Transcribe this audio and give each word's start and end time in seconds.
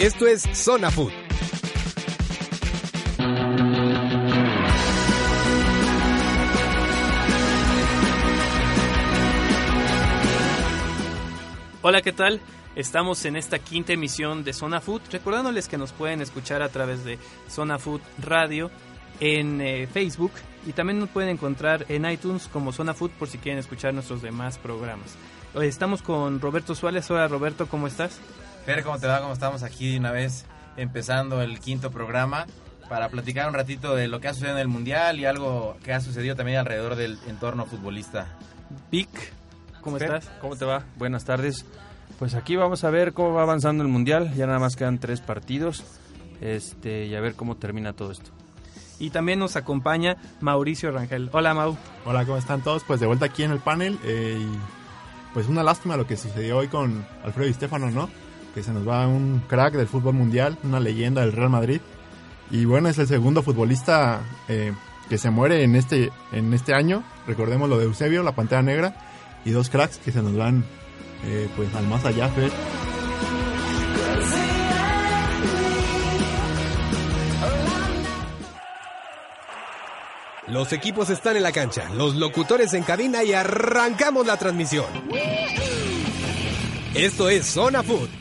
Esto 0.00 0.26
es 0.26 0.40
Zona 0.54 0.90
Food. 0.90 1.12
Hola, 11.82 12.00
¿qué 12.00 12.12
tal? 12.14 12.40
Estamos 12.76 13.26
en 13.26 13.36
esta 13.36 13.58
quinta 13.58 13.92
emisión 13.92 14.42
de 14.42 14.54
Zona 14.54 14.80
Food, 14.80 15.02
recordándoles 15.12 15.68
que 15.68 15.76
nos 15.76 15.92
pueden 15.92 16.22
escuchar 16.22 16.62
a 16.62 16.70
través 16.70 17.04
de 17.04 17.18
Zona 17.50 17.78
Food 17.78 18.00
Radio 18.22 18.70
en 19.20 19.60
eh, 19.60 19.86
Facebook 19.86 20.32
y 20.66 20.72
también 20.72 20.98
nos 20.98 21.10
pueden 21.10 21.28
encontrar 21.28 21.84
en 21.90 22.10
iTunes 22.10 22.48
como 22.48 22.72
Zona 22.72 22.94
Food 22.94 23.10
por 23.18 23.28
si 23.28 23.36
quieren 23.36 23.58
escuchar 23.58 23.92
nuestros 23.92 24.22
demás 24.22 24.56
programas. 24.56 25.14
Estamos 25.60 26.00
con 26.00 26.40
Roberto 26.40 26.74
Suárez. 26.74 27.10
Hola 27.10 27.28
Roberto, 27.28 27.66
¿cómo 27.66 27.86
estás? 27.86 28.18
Fer, 28.64 28.82
¿cómo 28.84 28.98
te 28.98 29.06
va? 29.06 29.20
¿Cómo 29.20 29.32
estamos 29.32 29.62
aquí 29.62 29.96
una 29.96 30.12
vez 30.12 30.44
empezando 30.76 31.42
el 31.42 31.58
quinto 31.60 31.90
programa 31.90 32.46
para 32.88 33.08
platicar 33.08 33.48
un 33.48 33.54
ratito 33.54 33.94
de 33.94 34.08
lo 34.08 34.20
que 34.20 34.28
ha 34.28 34.34
sucedido 34.34 34.56
en 34.56 34.60
el 34.62 34.68
Mundial 34.68 35.18
y 35.18 35.24
algo 35.24 35.76
que 35.82 35.92
ha 35.92 36.00
sucedido 36.00 36.36
también 36.36 36.58
alrededor 36.58 36.96
del 36.96 37.18
entorno 37.26 37.66
futbolista? 37.66 38.26
Vic, 38.90 39.08
¿cómo 39.80 39.98
Fer, 39.98 40.14
estás? 40.14 40.32
¿Cómo 40.40 40.56
te 40.56 40.64
va? 40.64 40.84
Buenas 40.96 41.24
tardes. 41.24 41.64
Pues 42.18 42.34
aquí 42.34 42.56
vamos 42.56 42.84
a 42.84 42.90
ver 42.90 43.12
cómo 43.12 43.32
va 43.32 43.42
avanzando 43.42 43.82
el 43.82 43.88
mundial. 43.88 44.34
Ya 44.34 44.46
nada 44.46 44.58
más 44.58 44.76
quedan 44.76 44.98
tres 44.98 45.20
partidos. 45.20 45.84
Este, 46.40 47.06
y 47.06 47.14
a 47.14 47.20
ver 47.20 47.34
cómo 47.34 47.56
termina 47.56 47.92
todo 47.92 48.12
esto. 48.12 48.30
Y 48.98 49.10
también 49.10 49.38
nos 49.38 49.56
acompaña 49.56 50.16
Mauricio 50.40 50.90
Rangel. 50.90 51.30
Hola 51.32 51.54
Mau. 51.54 51.76
Hola, 52.04 52.24
¿cómo 52.26 52.36
están 52.36 52.62
todos? 52.62 52.84
Pues 52.84 53.00
de 53.00 53.06
vuelta 53.06 53.24
aquí 53.26 53.42
en 53.42 53.52
el 53.52 53.60
panel. 53.60 53.98
eh, 54.04 54.38
y 54.38 54.58
pues 55.32 55.46
una 55.48 55.62
lástima 55.62 55.96
lo 55.96 56.06
que 56.06 56.16
sucedió 56.16 56.58
hoy 56.58 56.66
con 56.68 57.06
Alfredo 57.24 57.46
Di 57.46 57.54
Stefano, 57.54 57.90
¿no? 57.90 58.10
Que 58.54 58.62
se 58.62 58.72
nos 58.72 58.86
va 58.88 59.06
un 59.06 59.42
crack 59.46 59.74
del 59.74 59.86
fútbol 59.86 60.14
mundial, 60.14 60.58
una 60.64 60.80
leyenda 60.80 61.20
del 61.22 61.32
Real 61.32 61.50
Madrid. 61.50 61.80
Y 62.50 62.64
bueno, 62.64 62.88
es 62.88 62.98
el 62.98 63.06
segundo 63.06 63.42
futbolista 63.42 64.20
eh, 64.48 64.72
que 65.08 65.18
se 65.18 65.30
muere 65.30 65.62
en 65.62 65.76
este, 65.76 66.10
en 66.32 66.52
este 66.52 66.74
año. 66.74 67.04
Recordemos 67.26 67.68
lo 67.68 67.78
de 67.78 67.84
Eusebio, 67.84 68.22
la 68.22 68.34
Pantera 68.34 68.62
Negra. 68.62 68.94
Y 69.44 69.50
dos 69.50 69.70
cracks 69.70 69.98
que 69.98 70.12
se 70.12 70.22
nos 70.22 70.36
van 70.36 70.64
eh, 71.24 71.48
pues 71.56 71.74
al 71.74 71.86
más 71.86 72.04
allá, 72.04 72.28
Fer. 72.28 72.50
Los 80.50 80.72
equipos 80.72 81.10
están 81.10 81.36
en 81.36 81.44
la 81.44 81.52
cancha, 81.52 81.88
los 81.94 82.16
locutores 82.16 82.74
en 82.74 82.82
cabina 82.82 83.22
y 83.22 83.32
arrancamos 83.32 84.26
la 84.26 84.36
transmisión. 84.36 84.86
Esto 86.92 87.28
es 87.28 87.46
Zona 87.46 87.84
Food. 87.84 88.19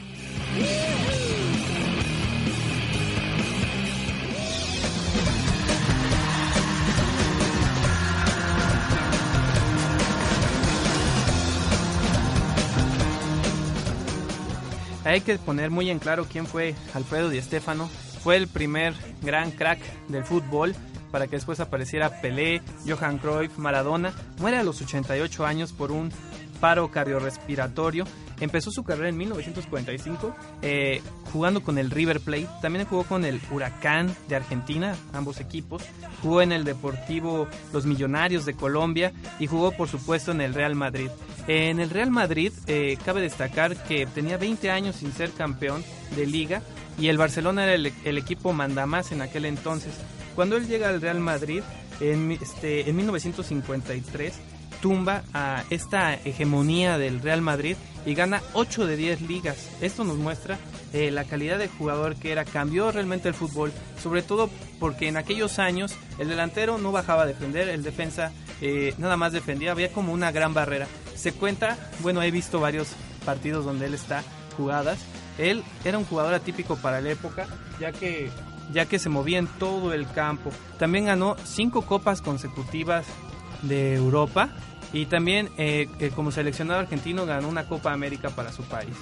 Hay 15.10 15.22
que 15.22 15.40
poner 15.40 15.72
muy 15.72 15.90
en 15.90 15.98
claro 15.98 16.28
quién 16.32 16.46
fue 16.46 16.76
Alfredo 16.94 17.30
Di 17.30 17.42
Stéfano. 17.42 17.90
Fue 18.22 18.36
el 18.36 18.48
primer 18.48 18.94
gran 19.24 19.50
crack 19.50 19.80
del 20.08 20.24
fútbol 20.24 20.76
para 21.12 21.26
que 21.26 21.36
después 21.36 21.60
apareciera 21.60 22.22
Pelé, 22.22 22.62
Johan 22.88 23.18
Cruyff, 23.18 23.58
Maradona. 23.58 24.14
Muere 24.38 24.58
a 24.58 24.64
los 24.64 24.80
88 24.84 25.48
años 25.48 25.74
por 25.74 25.92
un 25.92 26.12
paro 26.60 26.92
cardiorrespiratorio. 26.92 28.06
Empezó 28.40 28.70
su 28.70 28.84
carrera 28.84 29.10
en 29.10 29.18
1945 29.18 30.36
eh, 30.62 31.02
jugando 31.34 31.64
con 31.64 31.80
el 31.80 31.90
River 31.90 32.20
Plate. 32.20 32.48
También 32.62 32.86
jugó 32.86 33.04
con 33.04 33.26
el 33.26 33.42
Huracán 33.52 34.16
de 34.28 34.36
Argentina, 34.36 34.96
ambos 35.12 35.40
equipos. 35.40 35.82
Jugó 36.22 36.44
en 36.44 36.52
el 36.52 36.66
Deportivo 36.66 37.48
Los 37.74 37.88
Millonarios 37.88 38.46
de 38.46 38.54
Colombia 38.54 39.12
y 39.40 39.48
jugó 39.48 39.72
por 39.72 39.88
supuesto 39.88 40.32
en 40.34 40.42
el 40.42 40.54
Real 40.54 40.76
Madrid. 40.76 41.10
En 41.50 41.80
el 41.80 41.90
Real 41.90 42.12
Madrid 42.12 42.54
eh, 42.68 42.96
cabe 43.04 43.22
destacar 43.22 43.76
que 43.76 44.06
tenía 44.06 44.38
20 44.38 44.70
años 44.70 44.98
sin 44.98 45.12
ser 45.12 45.32
campeón 45.32 45.84
de 46.16 46.28
liga 46.28 46.62
y 47.00 47.08
el 47.08 47.18
Barcelona 47.18 47.64
era 47.64 47.74
el, 47.74 47.92
el 48.06 48.18
equipo 48.20 48.54
mandamás 48.54 49.12
en 49.12 49.24
aquel 49.24 49.46
entonces. 49.46 49.96
Cuando 50.36 50.58
él 50.58 50.68
llega 50.68 50.90
al 50.90 51.02
Real 51.02 51.20
Madrid 51.20 51.64
en, 52.02 52.34
este, 52.34 52.88
en 52.88 52.96
1953 52.96 54.34
tumba 54.80 55.24
a 55.34 55.64
esta 55.72 56.14
hegemonía 56.14 57.00
del 57.00 57.20
Real 57.20 57.42
Madrid 57.42 57.78
y 58.06 58.14
gana 58.14 58.44
8 58.54 58.86
de 58.86 58.96
10 58.96 59.22
ligas. 59.22 59.70
Esto 59.82 60.04
nos 60.04 60.18
muestra 60.18 60.60
eh, 60.94 61.10
la 61.10 61.24
calidad 61.24 61.58
de 61.58 61.68
jugador 61.68 62.16
que 62.16 62.32
era. 62.32 62.46
Cambió 62.46 62.92
realmente 62.92 63.28
el 63.28 63.34
fútbol, 63.34 63.74
sobre 64.00 64.22
todo 64.22 64.52
porque 64.80 65.08
en 65.08 65.18
aquellos 65.18 65.58
años 65.58 65.96
el 66.20 66.30
delantero 66.30 66.78
no 66.78 66.92
bajaba 66.92 67.24
a 67.24 67.26
defender, 67.26 67.70
el 67.70 67.82
defensa 67.82 68.32
eh, 68.62 68.94
nada 69.00 69.18
más 69.18 69.34
defendía, 69.34 69.72
había 69.72 69.92
como 69.92 70.14
una 70.14 70.32
gran 70.32 70.54
barrera. 70.54 70.88
Se 71.20 71.34
cuenta, 71.34 71.78
bueno, 72.00 72.22
he 72.22 72.32
visto 72.32 72.62
varios 72.62 72.94
partidos 73.26 73.66
donde 73.66 73.88
él 73.88 73.94
está 73.94 74.24
jugadas. 74.56 75.00
Él 75.38 75.66
era 75.84 75.98
un 75.98 76.06
jugador 76.06 76.34
atípico 76.34 76.78
para 76.78 77.02
la 77.02 77.10
época, 77.10 77.46
ya 77.78 77.92
que 77.92 78.30
ya 78.72 78.86
que 78.86 79.00
se 79.00 79.10
movía 79.10 79.38
en 79.38 79.48
todo 79.48 79.94
el 79.94 80.08
campo. 80.08 80.50
También 80.78 81.06
ganó 81.06 81.36
cinco 81.44 81.82
copas 81.82 82.22
consecutivas 82.22 83.06
de 83.64 83.96
Europa 83.96 84.50
y 84.94 85.08
también 85.08 85.50
eh, 85.58 85.90
eh, 86.00 86.12
como 86.16 86.32
seleccionado 86.32 86.80
argentino 86.80 87.26
ganó 87.26 87.50
una 87.50 87.68
Copa 87.68 87.92
América 87.92 88.30
para 88.30 88.54
su 88.54 88.64
país. 88.64 88.96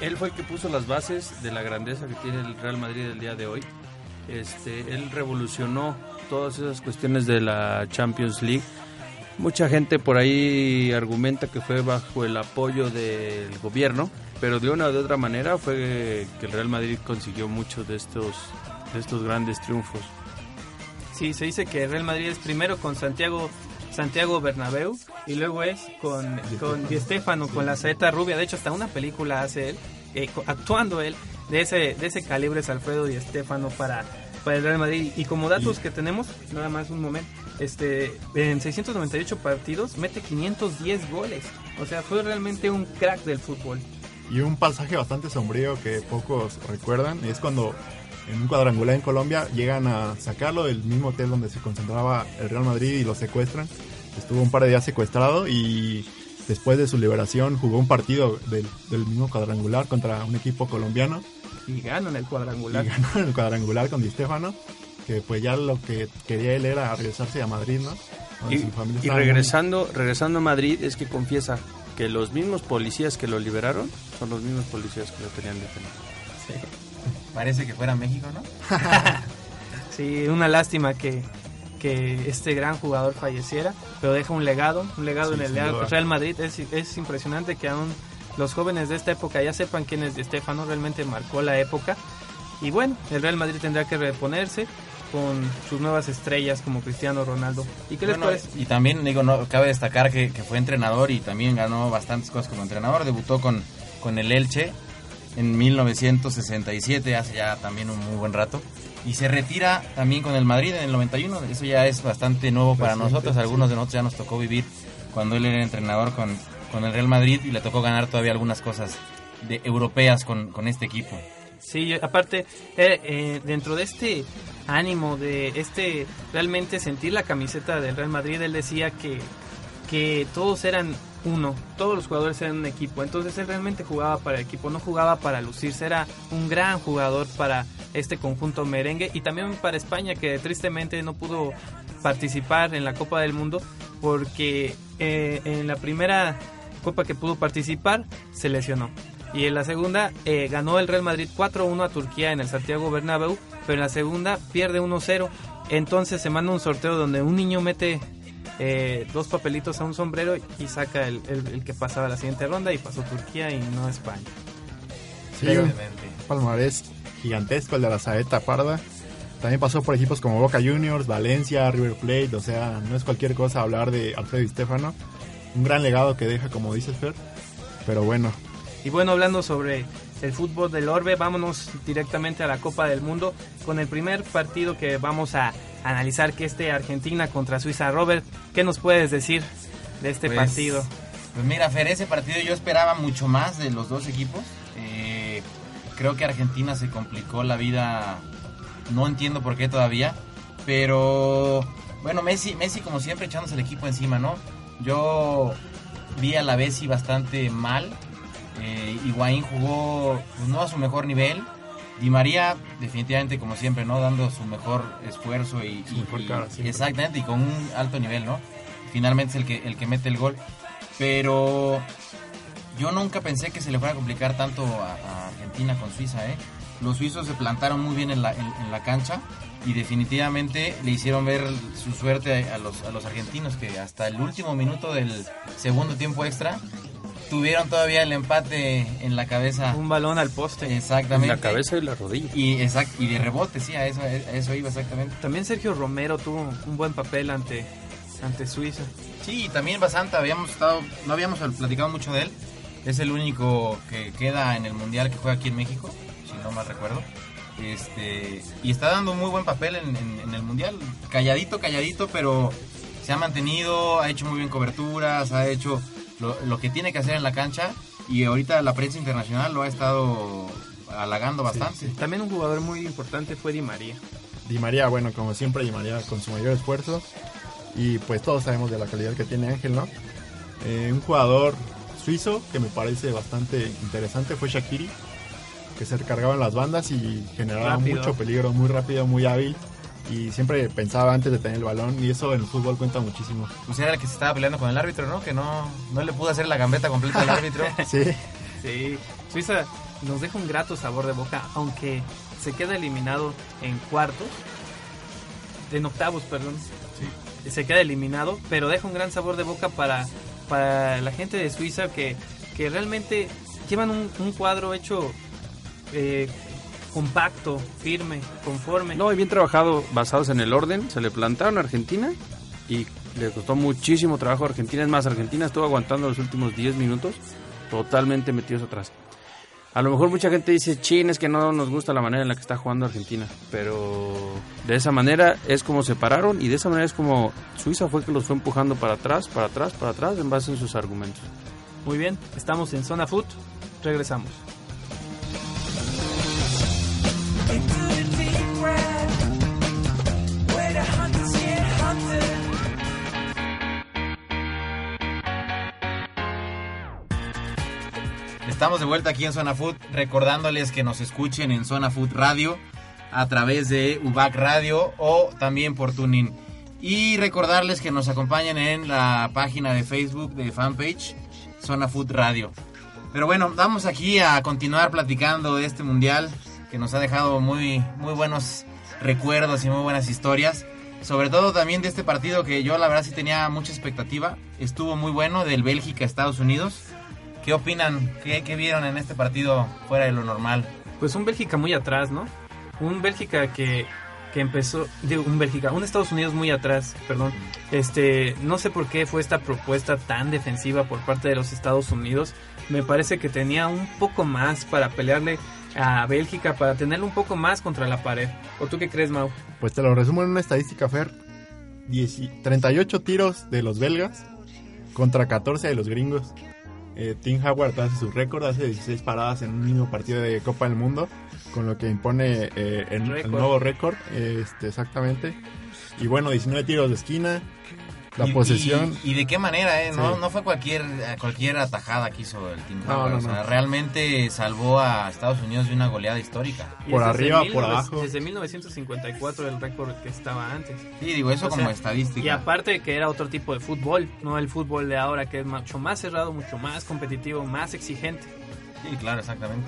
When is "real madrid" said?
2.56-3.02, 16.52-16.98, 21.86-22.28, 34.62-35.12, 52.48-52.98, 85.88-86.38, 93.22-93.56, 116.92-117.40, 127.96-128.40, 150.88-151.28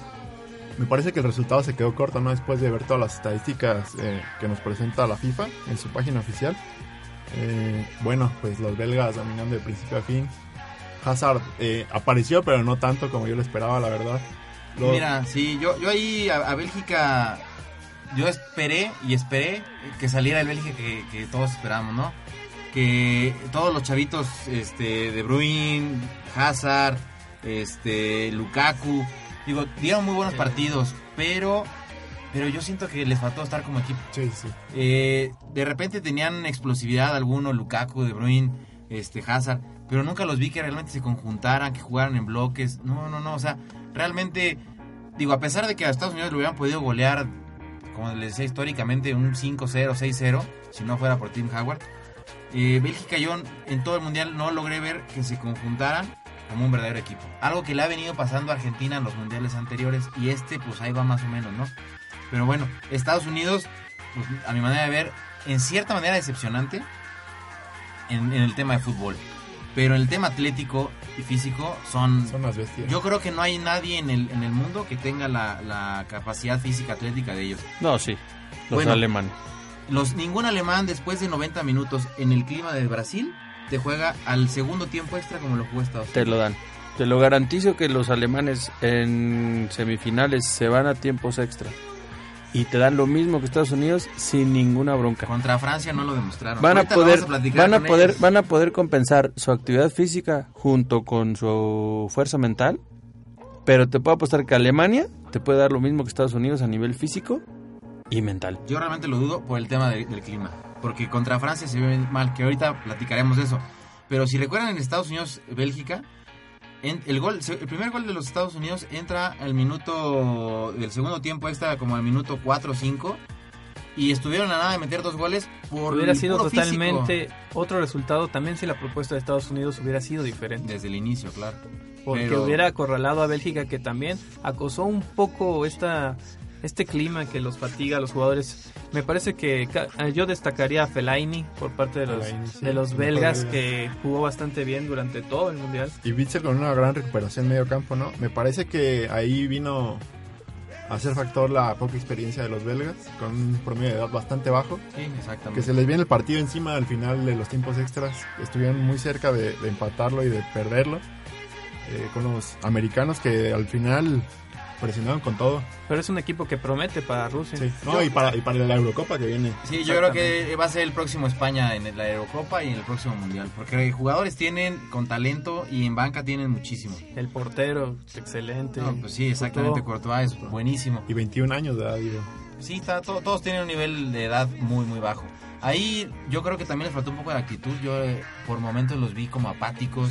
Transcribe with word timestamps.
Me 0.78 0.86
parece 0.86 1.12
que 1.12 1.18
el 1.18 1.26
resultado 1.26 1.62
se 1.64 1.74
quedó 1.74 1.94
corto, 1.96 2.20
¿no? 2.20 2.30
Después 2.30 2.60
de 2.60 2.70
ver 2.70 2.84
todas 2.84 3.00
las 3.00 3.14
estadísticas 3.16 3.94
eh, 4.00 4.22
que 4.38 4.46
nos 4.46 4.60
presenta 4.60 5.06
la 5.08 5.16
FIFA 5.16 5.46
en 5.68 5.76
su 5.76 5.88
página 5.88 6.20
oficial. 6.20 6.56
Eh, 7.36 7.86
bueno, 8.00 8.32
pues 8.40 8.58
los 8.58 8.76
belgas 8.76 9.16
dominando 9.16 9.54
de 9.56 9.60
principio 9.60 9.98
a 9.98 10.02
fin. 10.02 10.28
Hazard 11.04 11.40
eh, 11.58 11.86
apareció, 11.90 12.42
pero 12.42 12.62
no 12.64 12.76
tanto 12.78 13.10
como 13.10 13.26
yo 13.28 13.36
lo 13.36 13.42
esperaba, 13.42 13.78
la 13.80 13.88
verdad. 13.88 14.20
Lo- 14.78 14.92
Mira, 14.92 15.24
sí, 15.26 15.58
yo, 15.60 15.78
yo 15.80 15.90
ahí 15.90 16.28
a, 16.28 16.36
a 16.50 16.54
Bélgica, 16.54 17.38
yo 18.16 18.26
esperé 18.28 18.90
y 19.06 19.14
esperé 19.14 19.62
que 20.00 20.08
saliera 20.08 20.40
el 20.40 20.46
Bélgica 20.48 20.76
que, 20.76 21.04
que 21.12 21.26
todos 21.26 21.50
esperábamos, 21.52 21.94
¿no? 21.94 22.12
Que 22.74 23.34
todos 23.52 23.72
los 23.72 23.82
chavitos, 23.82 24.26
este, 24.48 25.10
De 25.12 25.22
Bruyne, 25.22 25.96
Hazard, 26.36 26.96
este, 27.42 28.30
Lukaku, 28.32 29.04
digo, 29.46 29.64
dieron 29.80 30.04
muy 30.04 30.14
buenos 30.14 30.34
partidos, 30.34 30.94
pero, 31.16 31.64
pero 32.38 32.50
yo 32.50 32.60
siento 32.60 32.86
que 32.86 33.04
les 33.04 33.18
faltó 33.18 33.42
estar 33.42 33.64
como 33.64 33.80
equipo. 33.80 33.98
Sí, 34.12 34.30
sí. 34.32 34.46
Eh, 34.72 35.32
de 35.52 35.64
repente 35.64 36.00
tenían 36.00 36.46
explosividad 36.46 37.16
alguno, 37.16 37.52
Lukaku, 37.52 38.04
De 38.04 38.12
Bruyne, 38.12 38.52
este, 38.90 39.24
Hazard, 39.26 39.60
pero 39.88 40.04
nunca 40.04 40.24
los 40.24 40.38
vi 40.38 40.50
que 40.50 40.62
realmente 40.62 40.92
se 40.92 41.00
conjuntaran, 41.00 41.72
que 41.72 41.80
jugaran 41.80 42.14
en 42.14 42.26
bloques. 42.26 42.78
No, 42.84 43.08
no, 43.08 43.18
no, 43.18 43.34
o 43.34 43.40
sea, 43.40 43.56
realmente, 43.92 44.56
digo, 45.16 45.32
a 45.32 45.40
pesar 45.40 45.66
de 45.66 45.74
que 45.74 45.84
a 45.84 45.90
Estados 45.90 46.14
Unidos 46.14 46.30
le 46.30 46.36
hubieran 46.36 46.54
podido 46.54 46.80
golear, 46.80 47.26
como 47.96 48.12
les 48.12 48.30
decía 48.30 48.44
históricamente, 48.44 49.14
un 49.14 49.34
5-0, 49.34 49.96
6-0, 49.96 50.40
si 50.70 50.84
no 50.84 50.96
fuera 50.96 51.18
por 51.18 51.30
Tim 51.30 51.48
Howard, 51.52 51.80
eh, 52.54 52.78
Bélgica 52.80 53.18
y 53.18 53.22
yo 53.22 53.34
en 53.66 53.82
todo 53.82 53.96
el 53.96 54.02
mundial 54.02 54.36
no 54.36 54.52
logré 54.52 54.78
ver 54.78 55.04
que 55.08 55.24
se 55.24 55.40
conjuntaran 55.40 56.06
como 56.48 56.66
un 56.66 56.70
verdadero 56.70 57.00
equipo. 57.00 57.22
Algo 57.40 57.64
que 57.64 57.74
le 57.74 57.82
ha 57.82 57.88
venido 57.88 58.14
pasando 58.14 58.52
a 58.52 58.54
Argentina 58.54 58.98
en 58.98 59.02
los 59.02 59.16
mundiales 59.16 59.56
anteriores 59.56 60.08
y 60.20 60.28
este 60.28 60.60
pues 60.60 60.80
ahí 60.80 60.92
va 60.92 61.02
más 61.02 61.24
o 61.24 61.26
menos, 61.26 61.52
¿no? 61.54 61.66
Pero 62.30 62.46
bueno, 62.46 62.68
Estados 62.90 63.26
Unidos, 63.26 63.66
pues, 64.14 64.26
a 64.46 64.52
mi 64.52 64.60
manera 64.60 64.84
de 64.84 64.90
ver, 64.90 65.12
en 65.46 65.60
cierta 65.60 65.94
manera 65.94 66.14
decepcionante 66.14 66.82
en, 68.10 68.32
en 68.32 68.42
el 68.42 68.54
tema 68.54 68.74
de 68.74 68.80
fútbol. 68.80 69.16
Pero 69.74 69.94
en 69.94 70.00
el 70.02 70.08
tema 70.08 70.28
atlético 70.28 70.90
y 71.18 71.22
físico 71.22 71.76
son... 71.90 72.26
Son 72.28 72.42
las 72.42 72.56
bestias. 72.56 72.90
Yo 72.90 73.00
creo 73.00 73.20
que 73.20 73.30
no 73.30 73.42
hay 73.42 73.58
nadie 73.58 73.98
en 73.98 74.10
el, 74.10 74.30
en 74.30 74.42
el 74.42 74.50
mundo 74.50 74.86
que 74.88 74.96
tenga 74.96 75.28
la, 75.28 75.60
la 75.62 76.04
capacidad 76.08 76.58
física 76.58 76.94
atlética 76.94 77.34
de 77.34 77.42
ellos. 77.42 77.60
No, 77.80 77.98
sí. 77.98 78.12
Los 78.70 78.76
Bueno. 78.78 78.92
alemanes. 78.92 79.30
Los, 79.88 80.14
ningún 80.14 80.46
alemán 80.46 80.86
después 80.86 81.20
de 81.20 81.28
90 81.28 81.62
minutos 81.62 82.08
en 82.18 82.32
el 82.32 82.44
clima 82.44 82.72
de 82.72 82.86
Brasil 82.88 83.32
te 83.70 83.78
juega 83.78 84.14
al 84.26 84.48
segundo 84.48 84.86
tiempo 84.86 85.16
extra 85.16 85.38
como 85.38 85.56
lo 85.56 85.64
jugó 85.66 85.82
Estados 85.82 86.08
Te 86.08 86.22
Unidos. 86.22 86.36
lo 86.38 86.42
dan. 86.42 86.56
Te 86.98 87.06
lo 87.06 87.18
garantizo 87.20 87.76
que 87.76 87.88
los 87.88 88.10
alemanes 88.10 88.72
en 88.80 89.68
semifinales 89.70 90.46
se 90.48 90.68
van 90.68 90.86
a 90.86 90.94
tiempos 90.94 91.38
extra. 91.38 91.70
Y 92.54 92.64
te 92.64 92.78
dan 92.78 92.96
lo 92.96 93.06
mismo 93.06 93.38
que 93.40 93.44
Estados 93.44 93.72
Unidos 93.72 94.08
sin 94.16 94.52
ninguna 94.54 94.94
bronca. 94.94 95.26
Contra 95.26 95.58
Francia 95.58 95.92
no 95.92 96.04
lo 96.04 96.14
demostraron. 96.14 96.62
Van 96.62 96.76
a 96.78 96.80
Ahorita 96.80 96.94
poder, 96.94 97.24
platicar 97.26 97.70
van 97.70 97.74
a 97.82 97.86
poder, 97.86 98.10
ellos. 98.10 98.20
van 98.20 98.36
a 98.38 98.42
poder 98.42 98.72
compensar 98.72 99.32
su 99.36 99.52
actividad 99.52 99.90
física 99.90 100.48
junto 100.54 101.02
con 101.04 101.36
su 101.36 102.06
fuerza 102.10 102.38
mental. 102.38 102.80
Pero 103.66 103.88
te 103.88 104.00
puedo 104.00 104.14
apostar 104.14 104.46
que 104.46 104.54
Alemania 104.54 105.08
te 105.30 105.40
puede 105.40 105.58
dar 105.58 105.72
lo 105.72 105.80
mismo 105.80 106.02
que 106.04 106.08
Estados 106.08 106.32
Unidos 106.32 106.62
a 106.62 106.66
nivel 106.66 106.94
físico 106.94 107.40
y 108.08 108.22
mental. 108.22 108.58
Yo 108.66 108.78
realmente 108.78 109.08
lo 109.08 109.18
dudo 109.18 109.42
por 109.42 109.58
el 109.58 109.68
tema 109.68 109.90
de- 109.90 110.06
del 110.06 110.22
clima. 110.22 110.50
Porque 110.80 111.10
contra 111.10 111.38
Francia 111.38 111.68
se 111.68 111.78
ve 111.78 111.98
mal, 111.98 112.32
que 112.32 112.44
ahorita 112.44 112.82
platicaremos 112.82 113.36
de 113.36 113.42
eso. 113.42 113.58
Pero 114.08 114.26
si 114.26 114.38
recuerdan 114.38 114.70
en 114.70 114.78
Estados 114.78 115.08
Unidos, 115.08 115.42
Bélgica, 115.54 116.02
en- 116.82 117.02
el, 117.06 117.20
gol, 117.20 117.42
se- 117.42 117.54
el 117.54 117.66
primer 117.66 117.90
gol 117.90 118.06
de 118.06 118.14
los 118.14 118.26
Estados 118.26 118.54
Unidos 118.54 118.86
entra 118.92 119.28
al 119.40 119.54
minuto 119.54 120.72
del 120.76 120.90
segundo 120.90 121.20
tiempo 121.20 121.48
extra, 121.48 121.76
como 121.78 121.96
al 121.96 122.02
minuto 122.02 122.38
4 122.42 122.72
o 122.72 122.74
5. 122.74 123.16
Y 123.96 124.12
estuvieron 124.12 124.48
a 124.52 124.58
nada 124.58 124.72
de 124.72 124.78
meter 124.78 125.02
dos 125.02 125.16
goles 125.16 125.48
por 125.70 125.94
Hubiera 125.94 126.14
sido 126.14 126.38
físico. 126.38 126.50
totalmente 126.62 127.28
otro 127.52 127.80
resultado 127.80 128.28
también 128.28 128.56
si 128.56 128.64
la 128.64 128.78
propuesta 128.78 129.16
de 129.16 129.18
Estados 129.18 129.50
Unidos 129.50 129.80
hubiera 129.82 130.00
sido 130.00 130.22
diferente. 130.22 130.72
Desde 130.74 130.86
el 130.86 130.94
inicio, 130.94 131.32
claro. 131.32 131.56
Porque 132.04 132.26
Pero- 132.28 132.44
hubiera 132.44 132.66
acorralado 132.66 133.22
a 133.22 133.26
Bélgica 133.26 133.64
que 133.66 133.80
también 133.80 134.16
acosó 134.44 134.84
un 134.84 135.00
poco 135.02 135.66
esta 135.66 136.16
este 136.62 136.84
clima 136.86 137.26
que 137.26 137.40
los 137.40 137.58
fatiga 137.58 137.98
a 137.98 138.00
los 138.00 138.12
jugadores. 138.12 138.70
Me 138.92 139.02
parece 139.02 139.34
que 139.34 139.62
eh, 139.62 140.12
yo 140.14 140.26
destacaría 140.26 140.82
a 140.84 140.86
Fellaini 140.86 141.44
por 141.58 141.70
parte 141.72 142.00
de 142.00 142.06
los, 142.06 142.24
Fellaini, 142.26 142.46
sí, 142.48 142.64
de 142.64 142.72
los 142.72 142.96
belgas 142.96 143.38
belga. 143.44 143.50
que 143.52 143.90
jugó 144.02 144.22
bastante 144.22 144.64
bien 144.64 144.86
durante 144.88 145.22
todo 145.22 145.50
el 145.50 145.58
mundial. 145.58 145.90
Y 146.04 146.12
Witzel 146.12 146.42
con 146.42 146.56
una 146.56 146.72
gran 146.74 146.94
recuperación 146.94 147.44
en 147.46 147.50
medio 147.50 147.66
campo, 147.66 147.96
¿no? 147.96 148.12
Me 148.20 148.30
parece 148.30 148.66
que 148.66 149.08
ahí 149.10 149.46
vino 149.46 149.98
a 150.88 150.98
ser 150.98 151.14
factor 151.14 151.50
la 151.50 151.74
poca 151.74 151.96
experiencia 151.96 152.42
de 152.42 152.48
los 152.48 152.64
belgas, 152.64 152.94
con 153.20 153.30
un 153.32 153.60
promedio 153.62 153.90
de 153.90 153.94
edad 153.98 154.08
bastante 154.08 154.48
bajo. 154.48 154.78
Sí, 154.96 155.02
Que 155.02 155.18
exactamente. 155.18 155.62
se 155.62 155.74
les 155.74 155.86
viene 155.86 156.00
el 156.00 156.08
partido 156.08 156.40
encima 156.40 156.74
al 156.76 156.86
final 156.86 157.26
de 157.26 157.36
los 157.36 157.46
tiempos 157.48 157.76
extras. 157.76 158.16
Estuvieron 158.42 158.80
muy 158.80 158.98
cerca 158.98 159.30
de, 159.30 159.52
de 159.52 159.68
empatarlo 159.68 160.24
y 160.24 160.30
de 160.30 160.42
perderlo. 160.54 160.96
eh, 161.90 162.06
con 162.14 162.24
los 162.24 162.56
americanos 162.62 163.18
que 163.20 163.52
al 163.52 163.66
final 163.66 164.22
presionaron 164.80 165.20
con 165.20 165.36
todo. 165.36 165.62
Pero 165.88 166.00
es 166.00 166.08
un 166.08 166.18
equipo 166.18 166.46
que 166.46 166.56
promete 166.56 167.02
para 167.02 167.28
Rusia. 167.28 167.58
Sí. 167.58 167.70
No, 167.84 168.02
y 168.02 168.10
para, 168.10 168.34
y 168.36 168.40
para 168.40 168.58
la 168.58 168.74
Eurocopa 168.76 169.18
que 169.18 169.26
viene. 169.26 169.52
Sí, 169.64 169.84
yo 169.84 169.96
creo 169.96 170.12
que 170.12 170.54
va 170.56 170.66
a 170.66 170.68
ser 170.68 170.82
el 170.82 170.92
próximo 170.92 171.26
España 171.26 171.74
en 171.74 171.96
la 171.96 172.08
Eurocopa 172.10 172.62
y 172.62 172.68
en 172.68 172.74
el 172.74 172.82
próximo 172.82 173.14
Mundial. 173.16 173.48
Porque 173.56 173.90
jugadores 173.92 174.36
tienen 174.36 174.78
con 174.90 175.06
talento 175.06 175.66
y 175.70 175.84
en 175.86 175.94
banca 175.94 176.24
tienen 176.24 176.50
muchísimo. 176.50 176.96
El 177.16 177.28
portero, 177.28 177.96
excelente. 178.14 178.80
No, 178.80 178.94
pues 178.96 179.12
sí, 179.14 179.26
exactamente. 179.28 179.82
Courtois 179.82 180.32
es 180.32 180.50
buenísimo. 180.50 181.02
Y 181.08 181.14
21 181.14 181.54
años 181.54 181.76
de 181.76 181.82
edad, 181.82 181.96
digo. 181.96 182.20
Sí, 182.60 182.74
está, 182.74 183.00
to- 183.00 183.20
todos 183.20 183.42
tienen 183.42 183.62
un 183.62 183.68
nivel 183.68 184.12
de 184.12 184.24
edad 184.24 184.48
muy, 184.60 184.84
muy 184.84 184.98
bajo. 185.00 185.24
Ahí 185.60 186.08
yo 186.30 186.42
creo 186.42 186.56
que 186.56 186.64
también 186.64 186.86
les 186.86 186.94
faltó 186.94 187.10
un 187.10 187.16
poco 187.16 187.30
de 187.30 187.36
actitud. 187.38 187.72
Yo 187.82 188.02
eh, 188.04 188.22
por 188.46 188.58
momentos 188.60 188.96
los 188.96 189.14
vi 189.14 189.26
como 189.26 189.48
apáticos. 189.48 190.10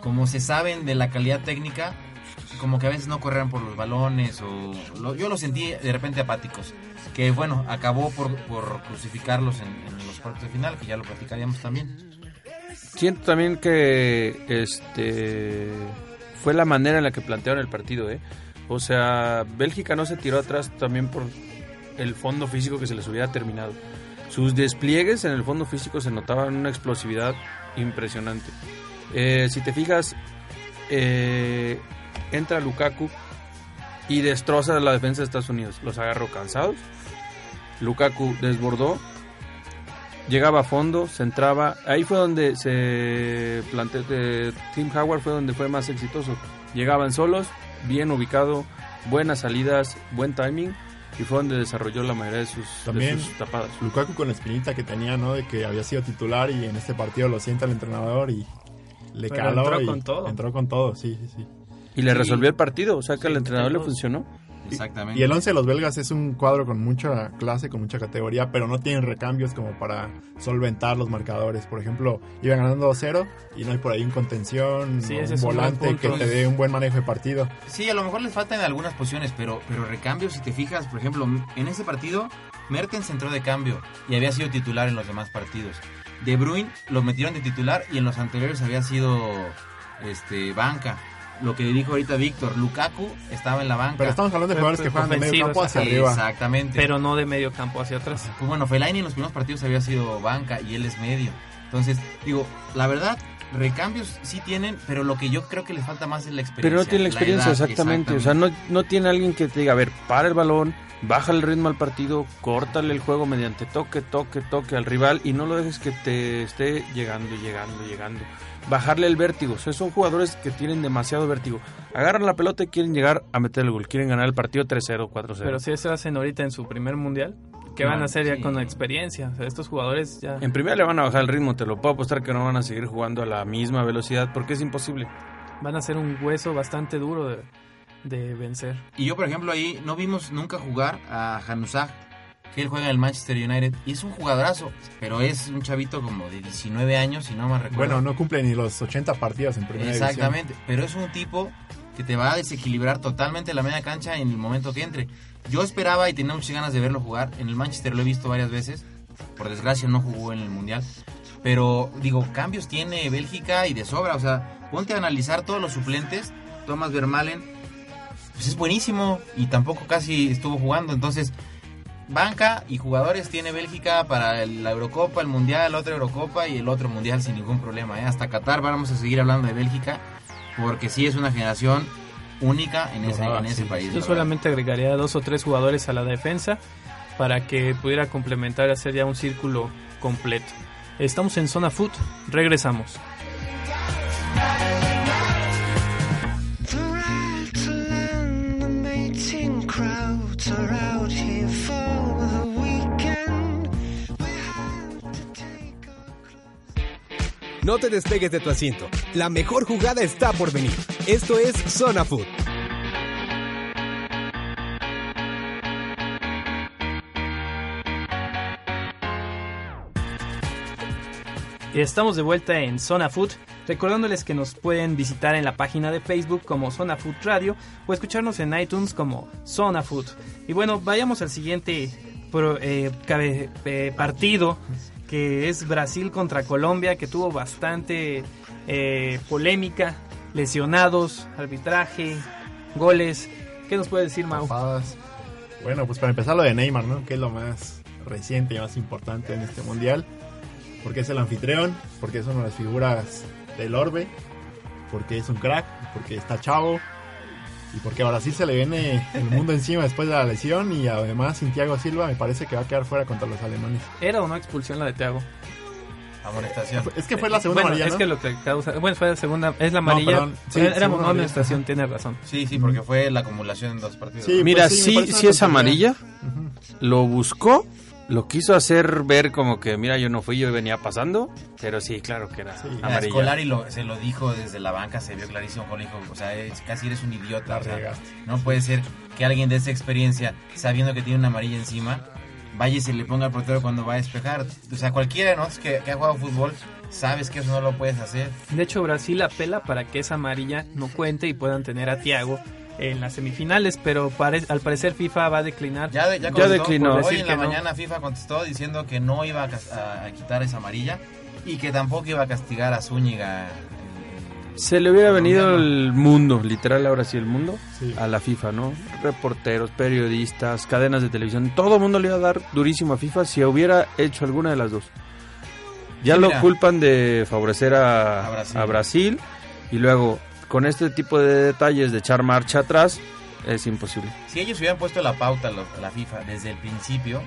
Como 0.00 0.26
se 0.26 0.40
saben 0.40 0.84
de 0.84 0.96
la 0.96 1.10
calidad 1.10 1.40
técnica, 1.42 1.94
como 2.62 2.78
que 2.78 2.86
a 2.86 2.90
veces 2.90 3.08
no 3.08 3.20
corrían 3.20 3.50
por 3.50 3.60
los 3.60 3.76
balones. 3.76 4.40
o 4.40 4.72
lo- 5.00 5.14
Yo 5.14 5.28
los 5.28 5.40
sentí 5.40 5.72
de 5.72 5.92
repente 5.92 6.20
apáticos. 6.20 6.72
Que 7.12 7.30
bueno, 7.32 7.66
acabó 7.68 8.10
por, 8.12 8.34
por 8.46 8.80
crucificarlos 8.84 9.60
en, 9.60 9.66
en 9.66 10.06
los 10.06 10.20
cuartos 10.20 10.44
de 10.44 10.48
final, 10.48 10.78
que 10.78 10.86
ya 10.86 10.96
lo 10.96 11.02
platicaríamos 11.02 11.58
también. 11.58 12.10
Siento 12.74 13.22
también 13.22 13.56
que 13.58 14.44
este 14.48 15.68
fue 16.42 16.54
la 16.54 16.64
manera 16.64 16.98
en 16.98 17.04
la 17.04 17.10
que 17.10 17.20
plantearon 17.20 17.60
el 17.60 17.68
partido, 17.68 18.08
¿eh? 18.10 18.20
O 18.68 18.78
sea, 18.80 19.44
Bélgica 19.56 19.96
no 19.96 20.06
se 20.06 20.16
tiró 20.16 20.38
atrás 20.38 20.70
también 20.78 21.08
por 21.08 21.24
el 21.98 22.14
fondo 22.14 22.46
físico 22.46 22.78
que 22.78 22.86
se 22.86 22.94
les 22.94 23.06
hubiera 23.08 23.30
terminado. 23.32 23.72
Sus 24.30 24.54
despliegues 24.54 25.24
en 25.24 25.32
el 25.32 25.42
fondo 25.42 25.66
físico 25.66 26.00
se 26.00 26.10
notaban 26.10 26.56
una 26.56 26.68
explosividad 26.70 27.34
impresionante. 27.76 28.50
Eh, 29.14 29.48
si 29.50 29.60
te 29.60 29.72
fijas, 29.74 30.14
eh, 30.88 31.78
entra 32.32 32.60
Lukaku 32.60 33.08
y 34.08 34.20
destroza 34.20 34.78
la 34.80 34.92
defensa 34.92 35.22
de 35.22 35.26
Estados 35.26 35.48
Unidos. 35.48 35.80
Los 35.82 35.98
agarró 35.98 36.26
cansados. 36.28 36.76
Lukaku 37.80 38.34
desbordó, 38.40 38.98
llegaba 40.28 40.60
a 40.60 40.64
fondo, 40.64 41.08
se 41.08 41.22
entraba. 41.22 41.76
Ahí 41.86 42.04
fue 42.04 42.16
donde 42.18 42.56
se 42.56 43.62
planteó. 43.70 44.04
eh, 44.10 44.52
Tim 44.74 44.90
Howard 44.96 45.20
fue 45.20 45.32
donde 45.32 45.52
fue 45.52 45.68
más 45.68 45.88
exitoso. 45.88 46.36
Llegaban 46.74 47.12
solos, 47.12 47.46
bien 47.88 48.10
ubicado, 48.10 48.64
buenas 49.10 49.40
salidas, 49.40 49.96
buen 50.12 50.34
timing 50.34 50.74
y 51.18 51.24
fue 51.24 51.38
donde 51.38 51.58
desarrolló 51.58 52.02
la 52.02 52.14
mayoría 52.14 52.40
de 52.40 52.46
sus, 52.46 52.64
de 52.64 52.84
También 52.86 53.20
sus 53.20 53.36
tapadas. 53.36 53.68
Lukaku 53.82 54.14
con 54.14 54.28
la 54.28 54.32
espinita 54.32 54.74
que 54.74 54.82
tenía, 54.82 55.16
¿no? 55.16 55.34
De 55.34 55.46
que 55.46 55.66
había 55.66 55.84
sido 55.84 56.02
titular 56.02 56.50
y 56.50 56.64
en 56.64 56.76
este 56.76 56.94
partido 56.94 57.28
lo 57.28 57.38
sienta 57.38 57.66
el 57.66 57.72
entrenador 57.72 58.30
y 58.30 58.46
le 59.12 59.28
Pero 59.28 59.44
caló. 59.44 59.62
entró 59.62 59.80
y 59.82 59.86
con 59.86 60.02
todo. 60.02 60.28
Entró 60.28 60.52
con 60.52 60.68
todo, 60.68 60.94
sí, 60.94 61.18
sí, 61.20 61.28
sí. 61.36 61.46
Y 61.96 62.02
le 62.02 62.12
Sí. 62.12 62.18
resolvió 62.18 62.48
el 62.48 62.54
partido, 62.54 62.96
o 62.96 63.02
sea 63.02 63.16
que 63.16 63.26
al 63.26 63.36
entrenador 63.36 63.72
le 63.72 63.80
funcionó. 63.80 64.24
Exactamente. 64.70 65.20
Y 65.20 65.22
el 65.24 65.30
11 65.32 65.50
de 65.50 65.54
los 65.54 65.66
belgas 65.66 65.98
es 65.98 66.10
un 66.12 66.32
cuadro 66.32 66.64
con 66.64 66.82
mucha 66.82 67.30
clase, 67.38 67.68
con 67.68 67.80
mucha 67.82 67.98
categoría, 67.98 68.50
pero 68.52 68.68
no 68.68 68.78
tienen 68.78 69.02
recambios 69.02 69.52
como 69.52 69.72
para 69.78 70.08
solventar 70.38 70.96
los 70.96 71.10
marcadores. 71.10 71.66
Por 71.66 71.80
ejemplo, 71.80 72.20
iban 72.42 72.58
ganando 72.58 72.86
2-0 72.88 73.26
y 73.56 73.64
no 73.64 73.72
hay 73.72 73.78
por 73.78 73.92
ahí 73.92 74.02
un 74.02 74.10
contención, 74.12 75.02
Sí, 75.02 75.16
un 75.18 75.40
volante 75.42 75.96
que 75.96 76.08
te 76.08 76.26
dé 76.26 76.46
un 76.46 76.56
buen 76.56 76.70
manejo 76.70 76.94
de 76.96 77.02
partido. 77.02 77.48
Sí, 77.66 77.90
a 77.90 77.94
lo 77.94 78.02
mejor 78.04 78.22
les 78.22 78.32
faltan 78.32 78.60
algunas 78.60 78.94
posiciones, 78.94 79.34
pero, 79.36 79.60
pero 79.68 79.84
recambios, 79.84 80.32
si 80.32 80.40
te 80.40 80.52
fijas, 80.52 80.86
por 80.86 81.00
ejemplo, 81.00 81.28
en 81.56 81.68
ese 81.68 81.84
partido, 81.84 82.28
Mertens 82.70 83.10
entró 83.10 83.30
de 83.30 83.42
cambio 83.42 83.78
y 84.08 84.14
había 84.14 84.32
sido 84.32 84.48
titular 84.48 84.88
en 84.88 84.94
los 84.94 85.06
demás 85.06 85.28
partidos. 85.28 85.76
De 86.24 86.36
Bruyne 86.36 86.70
lo 86.88 87.02
metieron 87.02 87.34
de 87.34 87.40
titular 87.40 87.82
y 87.92 87.98
en 87.98 88.04
los 88.04 88.16
anteriores 88.16 88.62
había 88.62 88.80
sido 88.82 89.18
este 90.08 90.52
banca. 90.52 90.96
Lo 91.40 91.56
que 91.56 91.64
dijo 91.64 91.92
ahorita 91.92 92.16
Víctor, 92.16 92.56
Lukaku 92.56 93.08
estaba 93.30 93.62
en 93.62 93.68
la 93.68 93.76
banca. 93.76 93.96
Pero 93.98 94.10
estamos 94.10 94.32
hablando 94.32 94.54
de 94.54 94.60
jugadores 94.60 94.80
que 94.80 94.90
juegan 94.90 95.10
de 95.10 95.18
medio 95.18 95.44
campo 95.46 95.64
hacia 95.64 95.80
arriba. 95.80 96.10
Exactamente. 96.10 96.78
Pero 96.78 96.98
no 96.98 97.16
de 97.16 97.26
medio 97.26 97.52
campo 97.52 97.80
hacia 97.80 97.96
atrás. 97.96 98.30
Pues 98.38 98.48
bueno, 98.48 98.66
Fellaini 98.66 99.00
en 99.00 99.04
los 99.04 99.14
primeros 99.14 99.32
partidos 99.32 99.62
había 99.64 99.80
sido 99.80 100.20
banca 100.20 100.60
y 100.60 100.74
él 100.74 100.84
es 100.84 100.98
medio. 100.98 101.32
Entonces, 101.64 101.98
digo, 102.24 102.46
la 102.74 102.86
verdad, 102.86 103.18
recambios 103.52 104.18
sí 104.22 104.40
tienen, 104.40 104.78
pero 104.86 105.04
lo 105.04 105.16
que 105.16 105.30
yo 105.30 105.48
creo 105.48 105.64
que 105.64 105.72
les 105.72 105.84
falta 105.84 106.06
más 106.06 106.26
es 106.26 106.32
la 106.32 106.42
experiencia. 106.42 106.70
Pero 106.70 106.82
no 106.82 106.88
tiene 106.88 107.02
la 107.04 107.08
experiencia, 107.08 107.52
edad, 107.52 107.60
exactamente. 107.60 108.14
O 108.14 108.20
sea, 108.20 108.34
no, 108.34 108.50
no 108.68 108.84
tiene 108.84 109.08
alguien 109.08 109.34
que 109.34 109.48
te 109.48 109.60
diga, 109.60 109.72
a 109.72 109.76
ver, 109.76 109.90
para 110.06 110.28
el 110.28 110.34
balón, 110.34 110.74
baja 111.02 111.32
el 111.32 111.42
ritmo 111.42 111.68
al 111.68 111.76
partido, 111.76 112.26
córtale 112.40 112.92
el 112.92 113.00
juego 113.00 113.26
mediante 113.26 113.66
toque, 113.66 114.00
toque, 114.00 114.40
toque 114.40 114.76
al 114.76 114.84
rival 114.84 115.20
y 115.24 115.32
no 115.32 115.46
lo 115.46 115.56
dejes 115.56 115.78
que 115.78 115.90
te 115.90 116.42
esté 116.42 116.84
llegando, 116.94 117.34
llegando, 117.36 117.84
llegando. 117.86 118.20
Bajarle 118.70 119.06
el 119.06 119.16
vértigo. 119.16 119.54
O 119.54 119.58
sea, 119.58 119.72
son 119.72 119.90
jugadores 119.90 120.36
que 120.36 120.50
tienen 120.50 120.82
demasiado 120.82 121.26
vértigo. 121.28 121.60
Agarran 121.94 122.24
la 122.24 122.34
pelota 122.34 122.64
y 122.64 122.68
quieren 122.68 122.94
llegar 122.94 123.24
a 123.32 123.40
meter 123.40 123.64
el 123.64 123.70
gol. 123.70 123.88
Quieren 123.88 124.08
ganar 124.08 124.26
el 124.26 124.34
partido 124.34 124.64
3-0, 124.64 125.10
4-0. 125.10 125.38
Pero 125.42 125.58
si 125.58 125.72
eso 125.72 125.92
hacen 125.92 126.16
ahorita 126.16 126.42
en 126.42 126.50
su 126.50 126.66
primer 126.66 126.96
mundial, 126.96 127.36
¿qué 127.76 127.84
No, 127.84 127.90
van 127.90 128.02
a 128.02 128.04
hacer 128.06 128.24
ya 128.26 128.40
con 128.40 128.54
la 128.54 128.62
experiencia? 128.62 129.30
O 129.32 129.36
sea, 129.36 129.46
estos 129.46 129.68
jugadores 129.68 130.20
ya 130.22 130.38
En 130.40 130.52
primera 130.52 130.76
le 130.76 130.84
van 130.84 130.98
a 130.98 131.02
bajar 131.02 131.22
el 131.22 131.28
ritmo, 131.28 131.54
te 131.56 131.66
lo 131.66 131.80
puedo 131.80 131.94
apostar 131.94 132.22
que 132.22 132.32
no 132.32 132.44
van 132.44 132.56
a 132.56 132.62
seguir 132.62 132.86
jugando 132.86 133.22
a 133.22 133.26
la 133.26 133.44
misma 133.44 133.84
velocidad 133.84 134.30
porque 134.32 134.52
es 134.54 134.60
imposible. 134.60 135.06
van 135.60 135.76
a 135.76 135.80
ser 135.82 135.96
un 135.96 136.16
hueso 136.22 136.54
bastante 136.54 136.98
duro 136.98 137.28
de, 137.28 137.38
de 138.04 138.34
vencer. 138.34 138.76
Y 138.96 139.06
yo, 139.06 139.16
por 139.16 139.26
ejemplo, 139.26 139.52
ahí 139.52 139.80
no 139.84 139.96
vimos 139.96 140.32
nunca 140.32 140.58
jugar 140.58 140.98
a 141.10 141.40
Januzaj, 141.44 141.90
que 142.54 142.62
él 142.62 142.68
juega 142.68 142.86
en 142.86 142.90
el 142.90 142.98
Manchester 142.98 143.36
United. 143.36 143.74
Y 143.86 143.92
es 143.92 144.04
un 144.04 144.10
jugadorazo, 144.12 144.72
pero 145.00 145.20
es 145.20 145.48
un 145.48 145.62
chavito 145.62 146.02
como 146.02 146.28
de 146.28 146.40
19 146.40 146.96
años, 146.96 147.26
si 147.26 147.34
no 147.34 147.48
me 147.48 147.58
recuerdo. 147.58 147.76
Bueno, 147.76 148.00
no 148.00 148.16
cumple 148.16 148.42
ni 148.42 148.54
los 148.54 148.80
80 148.80 149.14
partidos 149.14 149.56
en 149.56 149.66
primera 149.66 149.86
división. 149.86 150.08
Exactamente, 150.08 150.54
pero 150.66 150.84
es 150.84 150.94
un 150.94 151.10
tipo 151.12 151.50
que 151.96 152.04
te 152.04 152.16
va 152.16 152.32
a 152.32 152.36
desequilibrar 152.36 153.00
totalmente 153.00 153.54
la 153.54 153.62
media 153.62 153.82
cancha 153.82 154.16
en 154.16 154.30
el 154.30 154.36
momento 154.36 154.72
que 154.72 154.82
entre. 154.82 155.08
Yo 155.50 155.62
esperaba 155.62 156.08
y 156.08 156.14
tenía 156.14 156.34
muchas 156.34 156.52
ganas 156.52 156.72
de 156.72 156.80
verlo 156.80 157.00
jugar. 157.00 157.30
En 157.38 157.48
el 157.48 157.56
Manchester 157.56 157.94
lo 157.94 158.02
he 158.02 158.04
visto 158.04 158.28
varias 158.28 158.50
veces. 158.50 158.84
Por 159.36 159.48
desgracia 159.48 159.88
no 159.88 160.00
jugó 160.00 160.32
en 160.32 160.40
el 160.40 160.48
Mundial. 160.48 160.82
Pero 161.42 161.90
digo, 162.00 162.26
cambios 162.32 162.68
tiene 162.68 163.10
Bélgica 163.10 163.66
y 163.66 163.74
de 163.74 163.84
sobra. 163.84 164.14
O 164.14 164.20
sea, 164.20 164.68
ponte 164.70 164.94
a 164.94 164.98
analizar 164.98 165.42
todos 165.42 165.60
los 165.60 165.72
suplentes. 165.72 166.32
Thomas 166.66 166.92
Vermalen, 166.92 167.42
pues 168.34 168.46
es 168.46 168.56
buenísimo 168.56 169.18
y 169.36 169.46
tampoco 169.46 169.84
casi 169.86 170.30
estuvo 170.30 170.58
jugando. 170.58 170.92
Entonces, 170.92 171.32
banca 172.12 172.64
y 172.68 172.78
jugadores 172.78 173.28
tiene 173.28 173.52
Bélgica 173.52 174.04
para 174.04 174.44
la 174.46 174.70
Eurocopa, 174.70 175.20
el 175.20 175.26
Mundial, 175.26 175.72
la 175.72 175.78
otra 175.78 175.94
Eurocopa 175.94 176.46
y 176.48 176.58
el 176.58 176.68
otro 176.68 176.88
Mundial 176.88 177.22
sin 177.22 177.34
ningún 177.34 177.60
problema. 177.60 178.00
¿eh? 178.00 178.04
Hasta 178.04 178.28
Qatar 178.28 178.60
vamos 178.60 178.90
a 178.90 178.96
seguir 178.96 179.20
hablando 179.20 179.48
de 179.48 179.54
Bélgica 179.54 179.98
porque 180.56 180.88
sí 180.88 181.06
es 181.06 181.14
una 181.14 181.32
generación 181.32 181.86
única 182.40 182.92
en 182.94 183.04
ese, 183.04 183.22
Dorada, 183.22 183.40
en 183.40 183.46
ese 183.46 183.62
sí. 183.62 183.68
país. 183.68 183.86
Yo 183.86 183.94
verdad. 183.94 184.06
solamente 184.06 184.48
agregaría 184.48 184.94
dos 184.96 185.16
o 185.16 185.20
tres 185.20 185.44
jugadores 185.44 185.88
a 185.88 185.92
la 185.92 186.04
defensa 186.04 186.58
para 187.16 187.46
que 187.46 187.74
pudiera 187.74 188.06
complementar 188.06 188.68
y 188.68 188.72
hacer 188.72 188.94
ya 188.94 189.04
un 189.04 189.14
círculo 189.14 189.70
completo. 190.00 190.52
Estamos 190.98 191.36
en 191.36 191.48
Zona 191.48 191.70
Food, 191.70 191.92
regresamos. 192.28 192.98
No 207.64 207.78
te 207.78 207.88
despegues 207.90 208.30
de 208.30 208.40
tu 208.40 208.50
asiento. 208.50 208.88
La 209.14 209.28
mejor 209.28 209.64
jugada 209.66 210.02
está 210.02 210.32
por 210.32 210.50
venir. 210.52 210.72
Esto 211.06 211.38
es 211.38 211.54
Zona 211.72 212.04
Food. 212.04 212.26
Y 221.74 221.80
estamos 221.80 222.16
de 222.16 222.22
vuelta 222.22 222.58
en 222.60 222.78
Zona 222.78 223.08
Food, 223.08 223.30
recordándoles 223.66 224.24
que 224.24 224.34
nos 224.34 224.54
pueden 224.54 224.94
visitar 224.96 225.34
en 225.34 225.44
la 225.44 225.56
página 225.56 225.90
de 225.90 226.00
Facebook 226.00 226.42
como 226.44 226.70
Zona 226.70 226.96
Food 226.98 227.14
Radio 227.22 227.56
o 227.86 227.94
escucharnos 227.94 228.40
en 228.40 228.52
iTunes 228.58 228.92
como 228.92 229.28
Zona 229.46 229.82
Food. 229.82 230.06
Y 230.46 230.52
bueno, 230.52 230.80
vayamos 230.80 231.22
al 231.22 231.30
siguiente 231.30 231.88
pro- 232.30 232.58
eh, 232.60 232.90
cabe- 233.06 233.48
eh, 233.64 233.92
partido 233.96 234.58
que 235.12 235.50
es 235.50 235.68
Brasil 235.68 236.10
contra 236.10 236.42
Colombia, 236.42 236.96
que 236.96 237.06
tuvo 237.06 237.30
bastante 237.30 238.24
eh, 238.66 239.20
polémica, 239.28 239.94
lesionados, 240.32 241.28
arbitraje, 241.36 242.16
goles. 242.76 243.28
¿Qué 243.68 243.76
nos 243.76 243.88
puede 243.88 244.04
decir 244.04 244.26
Mau? 244.26 244.48
Bueno, 245.62 245.84
pues 245.84 245.98
para 245.98 246.08
empezar 246.08 246.34
lo 246.34 246.42
de 246.42 246.54
Neymar, 246.54 246.84
¿no? 246.84 247.04
Que 247.04 247.12
es 247.12 247.20
lo 247.20 247.28
más 247.28 247.82
reciente 248.06 248.54
y 248.54 248.58
más 248.58 248.78
importante 248.78 249.34
en 249.34 249.42
este 249.42 249.60
mundial. 249.60 250.06
Porque 250.82 251.00
es 251.00 251.10
el 251.10 251.18
anfitrión, 251.18 251.76
porque 252.00 252.20
es 252.20 252.26
una 252.26 252.36
de 252.36 252.44
las 252.44 252.54
figuras 252.54 253.24
del 253.58 253.74
orbe, 253.74 254.06
porque 254.90 255.18
es 255.18 255.28
un 255.28 255.36
crack, 255.36 255.66
porque 255.92 256.16
está 256.16 256.40
chavo 256.40 256.80
y 257.74 257.78
porque 257.78 258.02
a 258.02 258.08
Brasil 258.08 258.32
se 258.32 258.46
le 258.46 258.54
viene 258.54 259.06
el 259.14 259.24
mundo 259.24 259.52
encima 259.52 259.82
después 259.82 260.08
de 260.08 260.14
la 260.14 260.24
lesión 260.24 260.72
y 260.72 260.88
además 260.88 261.38
sin 261.38 261.52
Thiago 261.52 261.78
Silva 261.78 262.06
me 262.06 262.14
parece 262.14 262.46
que 262.46 262.56
va 262.56 262.62
a 262.62 262.68
quedar 262.68 262.84
fuera 262.84 263.04
contra 263.06 263.26
los 263.26 263.40
alemanes. 263.42 263.80
¿Era 264.00 264.22
o 264.22 264.28
no 264.28 264.36
expulsión 264.36 264.78
la 264.78 264.86
de 264.86 264.92
Thiago? 264.92 265.22
Amonestación. 266.24 266.84
Es 266.96 267.06
que 267.06 267.16
fue 267.16 267.28
la 267.28 267.40
segunda 267.40 267.62
bueno, 267.62 267.74
amarilla, 267.74 267.86
es 267.86 267.92
¿no? 267.92 267.98
que 267.98 268.06
lo 268.06 268.20
que 268.20 268.36
causa... 268.44 268.72
Bueno, 268.78 268.96
fue 268.96 269.08
la 269.08 269.16
segunda... 269.16 269.54
Es 269.58 269.72
la 269.72 269.80
amarilla. 269.80 270.10
perdón. 270.12 270.34
Sí, 270.50 270.60
era 270.60 270.88
una 270.88 271.04
amonestación, 271.04 271.64
tiene 271.64 271.86
razón. 271.86 272.16
Sí, 272.24 272.46
sí, 272.46 272.58
porque 272.58 272.82
fue 272.82 273.10
la 273.10 273.20
acumulación 273.20 273.72
en 273.72 273.80
dos 273.80 273.96
partidos. 273.96 274.26
Sí, 274.26 274.44
Mira, 274.44 274.68
pues 274.68 274.84
sí, 274.84 275.12
sí, 275.12 275.26
es 275.26 275.42
amarilla, 275.42 275.96
lo 276.80 277.06
buscó, 277.06 277.66
lo 278.12 278.28
quiso 278.28 278.54
hacer 278.54 279.02
ver 279.04 279.32
como 279.32 279.58
que, 279.58 279.76
mira, 279.78 279.96
yo 279.96 280.08
no 280.10 280.20
fui, 280.22 280.38
yo 280.38 280.52
venía 280.52 280.76
pasando, 280.76 281.30
pero 281.60 281.80
sí, 281.80 282.00
claro 282.00 282.28
que 282.28 282.42
era 282.42 282.56
Sí. 282.58 282.68
Scolari 283.08 283.44
lo, 283.44 283.70
se 283.70 283.84
lo 283.84 283.96
dijo 283.96 284.32
desde 284.34 284.60
la 284.60 284.70
banca, 284.70 285.00
se 285.00 285.16
vio 285.16 285.26
clarísimo 285.26 285.64
con 285.66 285.80
el 285.80 285.86
hijo, 285.86 285.98
o 286.10 286.14
sea, 286.14 286.34
es- 286.34 286.60
casi 286.62 286.88
eres 286.88 287.02
un 287.02 287.12
idiota. 287.14 287.56
O 287.58 287.62
sea, 287.62 287.94
no 288.26 288.36
puede 288.38 288.60
ser 288.60 288.82
que 289.16 289.24
alguien 289.24 289.48
de 289.48 289.56
esa 289.56 289.70
experiencia, 289.70 290.34
sabiendo 290.54 290.92
que 290.92 291.00
tiene 291.02 291.18
una 291.20 291.28
amarilla 291.28 291.56
encima, 291.56 292.00
vaya 292.58 292.76
y 292.76 292.80
se 292.82 292.92
le 292.92 293.04
ponga 293.06 293.26
al 293.26 293.32
portero 293.32 293.62
cuando 293.62 293.84
va 293.86 293.94
a 293.94 293.96
despejar. 293.96 294.44
O 294.70 294.76
sea, 294.76 294.92
cualquiera 294.92 295.34
¿no? 295.34 295.48
que, 295.62 295.80
que 295.82 295.90
ha 295.90 295.94
jugado 295.96 296.14
fútbol, 296.16 296.52
sabes 296.90 297.30
que 297.30 297.38
eso 297.38 297.50
no 297.50 297.62
lo 297.62 297.78
puedes 297.78 297.98
hacer. 297.98 298.28
De 298.50 298.62
hecho, 298.62 298.82
Brasil 298.82 299.22
apela 299.22 299.60
para 299.62 299.84
que 299.86 300.00
esa 300.00 300.16
amarilla 300.16 300.66
no 300.74 300.88
cuente 300.88 301.28
y 301.28 301.32
puedan 301.34 301.62
tener 301.62 301.88
a 301.88 301.98
Thiago 302.00 302.38
en 302.78 303.00
las 303.00 303.12
semifinales, 303.14 303.78
pero 303.82 304.10
pare- 304.10 304.44
al 304.48 304.60
parecer 304.60 304.94
FIFA 304.94 305.28
va 305.28 305.38
a 305.38 305.42
declinar. 305.42 305.90
Ya, 305.90 306.08
de- 306.08 306.20
ya, 306.20 306.30
Ya 306.32 306.48
declinó. 306.48 306.94
Hoy 306.96 307.02
Decir 307.02 307.20
en 307.20 307.26
la 307.28 307.36
no. 307.36 307.44
mañana 307.44 307.74
FIFA 307.74 308.00
contestó 308.00 308.44
diciendo 308.44 308.86
que 308.86 308.98
no 309.00 309.24
iba 309.24 309.42
a, 309.44 309.50
a- 309.74 310.06
a 310.06 310.10
quitar 310.12 310.42
esa 310.42 310.56
amarilla 310.58 310.98
y 311.44 311.56
que 311.56 311.70
tampoco 311.72 312.06
iba 312.08 312.22
a 312.22 312.26
castigar 312.26 312.72
a 312.72 312.80
Zúñiga. 312.82 313.46
el- 313.46 314.52
el- 314.54 314.58
Se 314.58 314.80
le 314.80 314.90
hubiera 314.90 315.10
venido 315.12 315.54
el 315.56 315.92
mundo, 315.92 316.40
literal 316.42 316.86
ahora 316.86 317.04
sí 317.04 317.16
el 317.16 317.24
mundo, 317.26 317.58
Sí. 317.78 317.94
a 317.98 318.06
la 318.06 318.20
FIFA, 318.20 318.52
¿no? 318.52 318.72
Reporteros, 319.02 319.70
periodistas, 319.70 320.66
cadenas 320.66 321.02
de 321.02 321.08
televisión, 321.08 321.52
todo 321.56 321.76
el 321.76 321.80
mundo 321.80 321.98
le 321.98 322.08
iba 322.08 322.16
a 322.16 322.20
dar 322.20 322.40
durísimo 322.52 322.94
a 322.94 322.96
FIFA 322.98 323.24
si 323.24 323.42
hubiera 323.44 323.86
hecho 323.98 324.24
alguna 324.24 324.50
de 324.50 324.56
las 324.56 324.70
dos. 324.70 324.84
Ya 326.04 326.16
Sí, 326.16 326.20
lo 326.20 326.26
mira. 326.28 326.40
culpan 326.40 326.80
de 326.80 327.26
favorecer 327.28 327.74
a, 327.74 328.26
A 328.26 328.30
Brasil. 328.30 328.56
a 328.58 328.64
Brasil 328.66 329.20
y 329.70 329.76
luego 329.78 330.18
con 330.52 330.66
este 330.66 330.90
tipo 330.90 331.18
de 331.18 331.44
detalles 331.44 331.92
de 331.92 331.98
echar 331.98 332.22
marcha 332.22 332.58
atrás 332.58 333.00
es 333.46 333.66
imposible. 333.66 334.10
Si 334.26 334.38
ellos 334.38 334.58
hubieran 334.58 334.76
puesto 334.76 335.00
la 335.00 335.14
pauta, 335.14 335.50
lo- 335.50 335.64
la 335.80 335.90
FIFA, 335.90 336.20
desde 336.26 336.50
el 336.50 336.58
principio, 336.58 337.22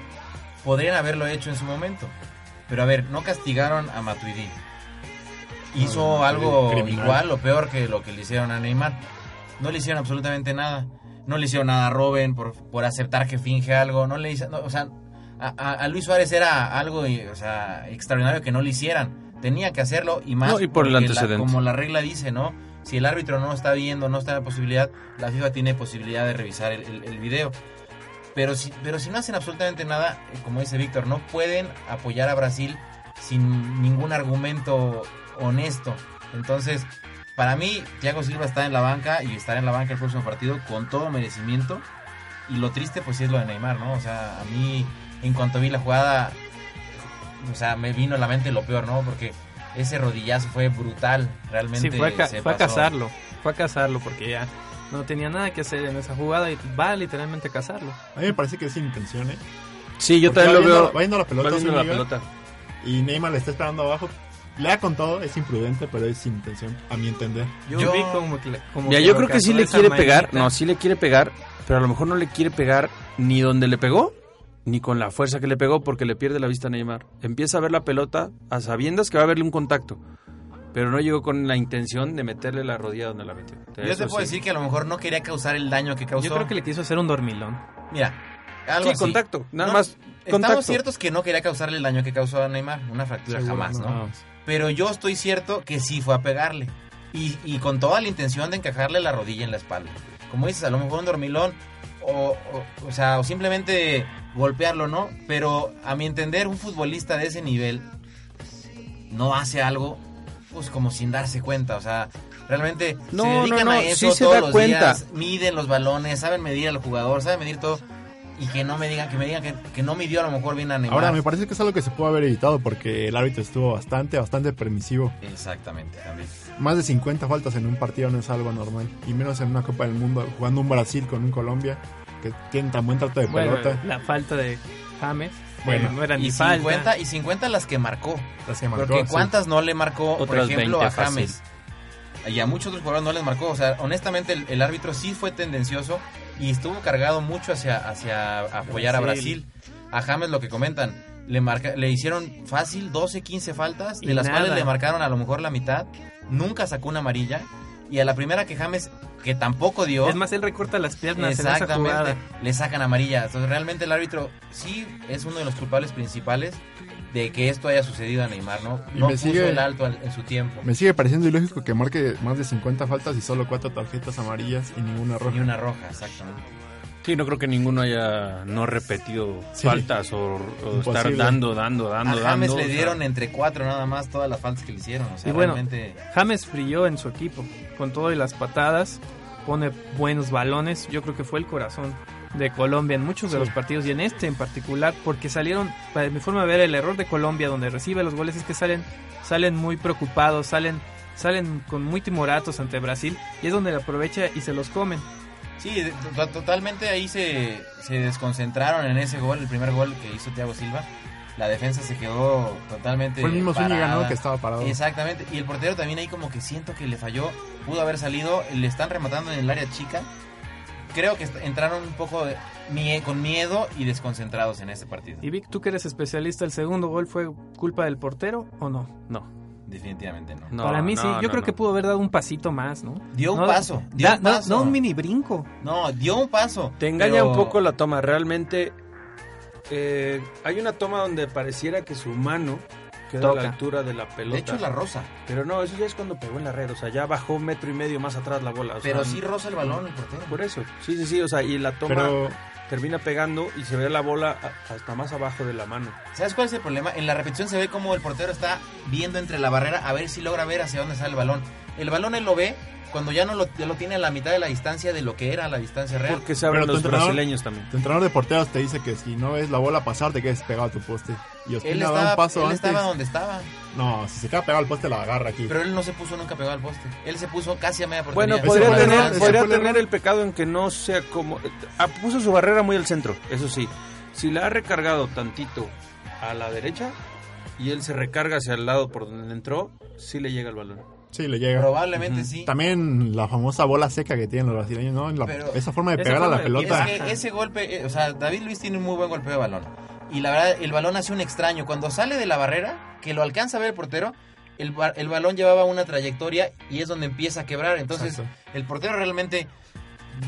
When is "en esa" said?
55.86-56.16, 161.28-161.52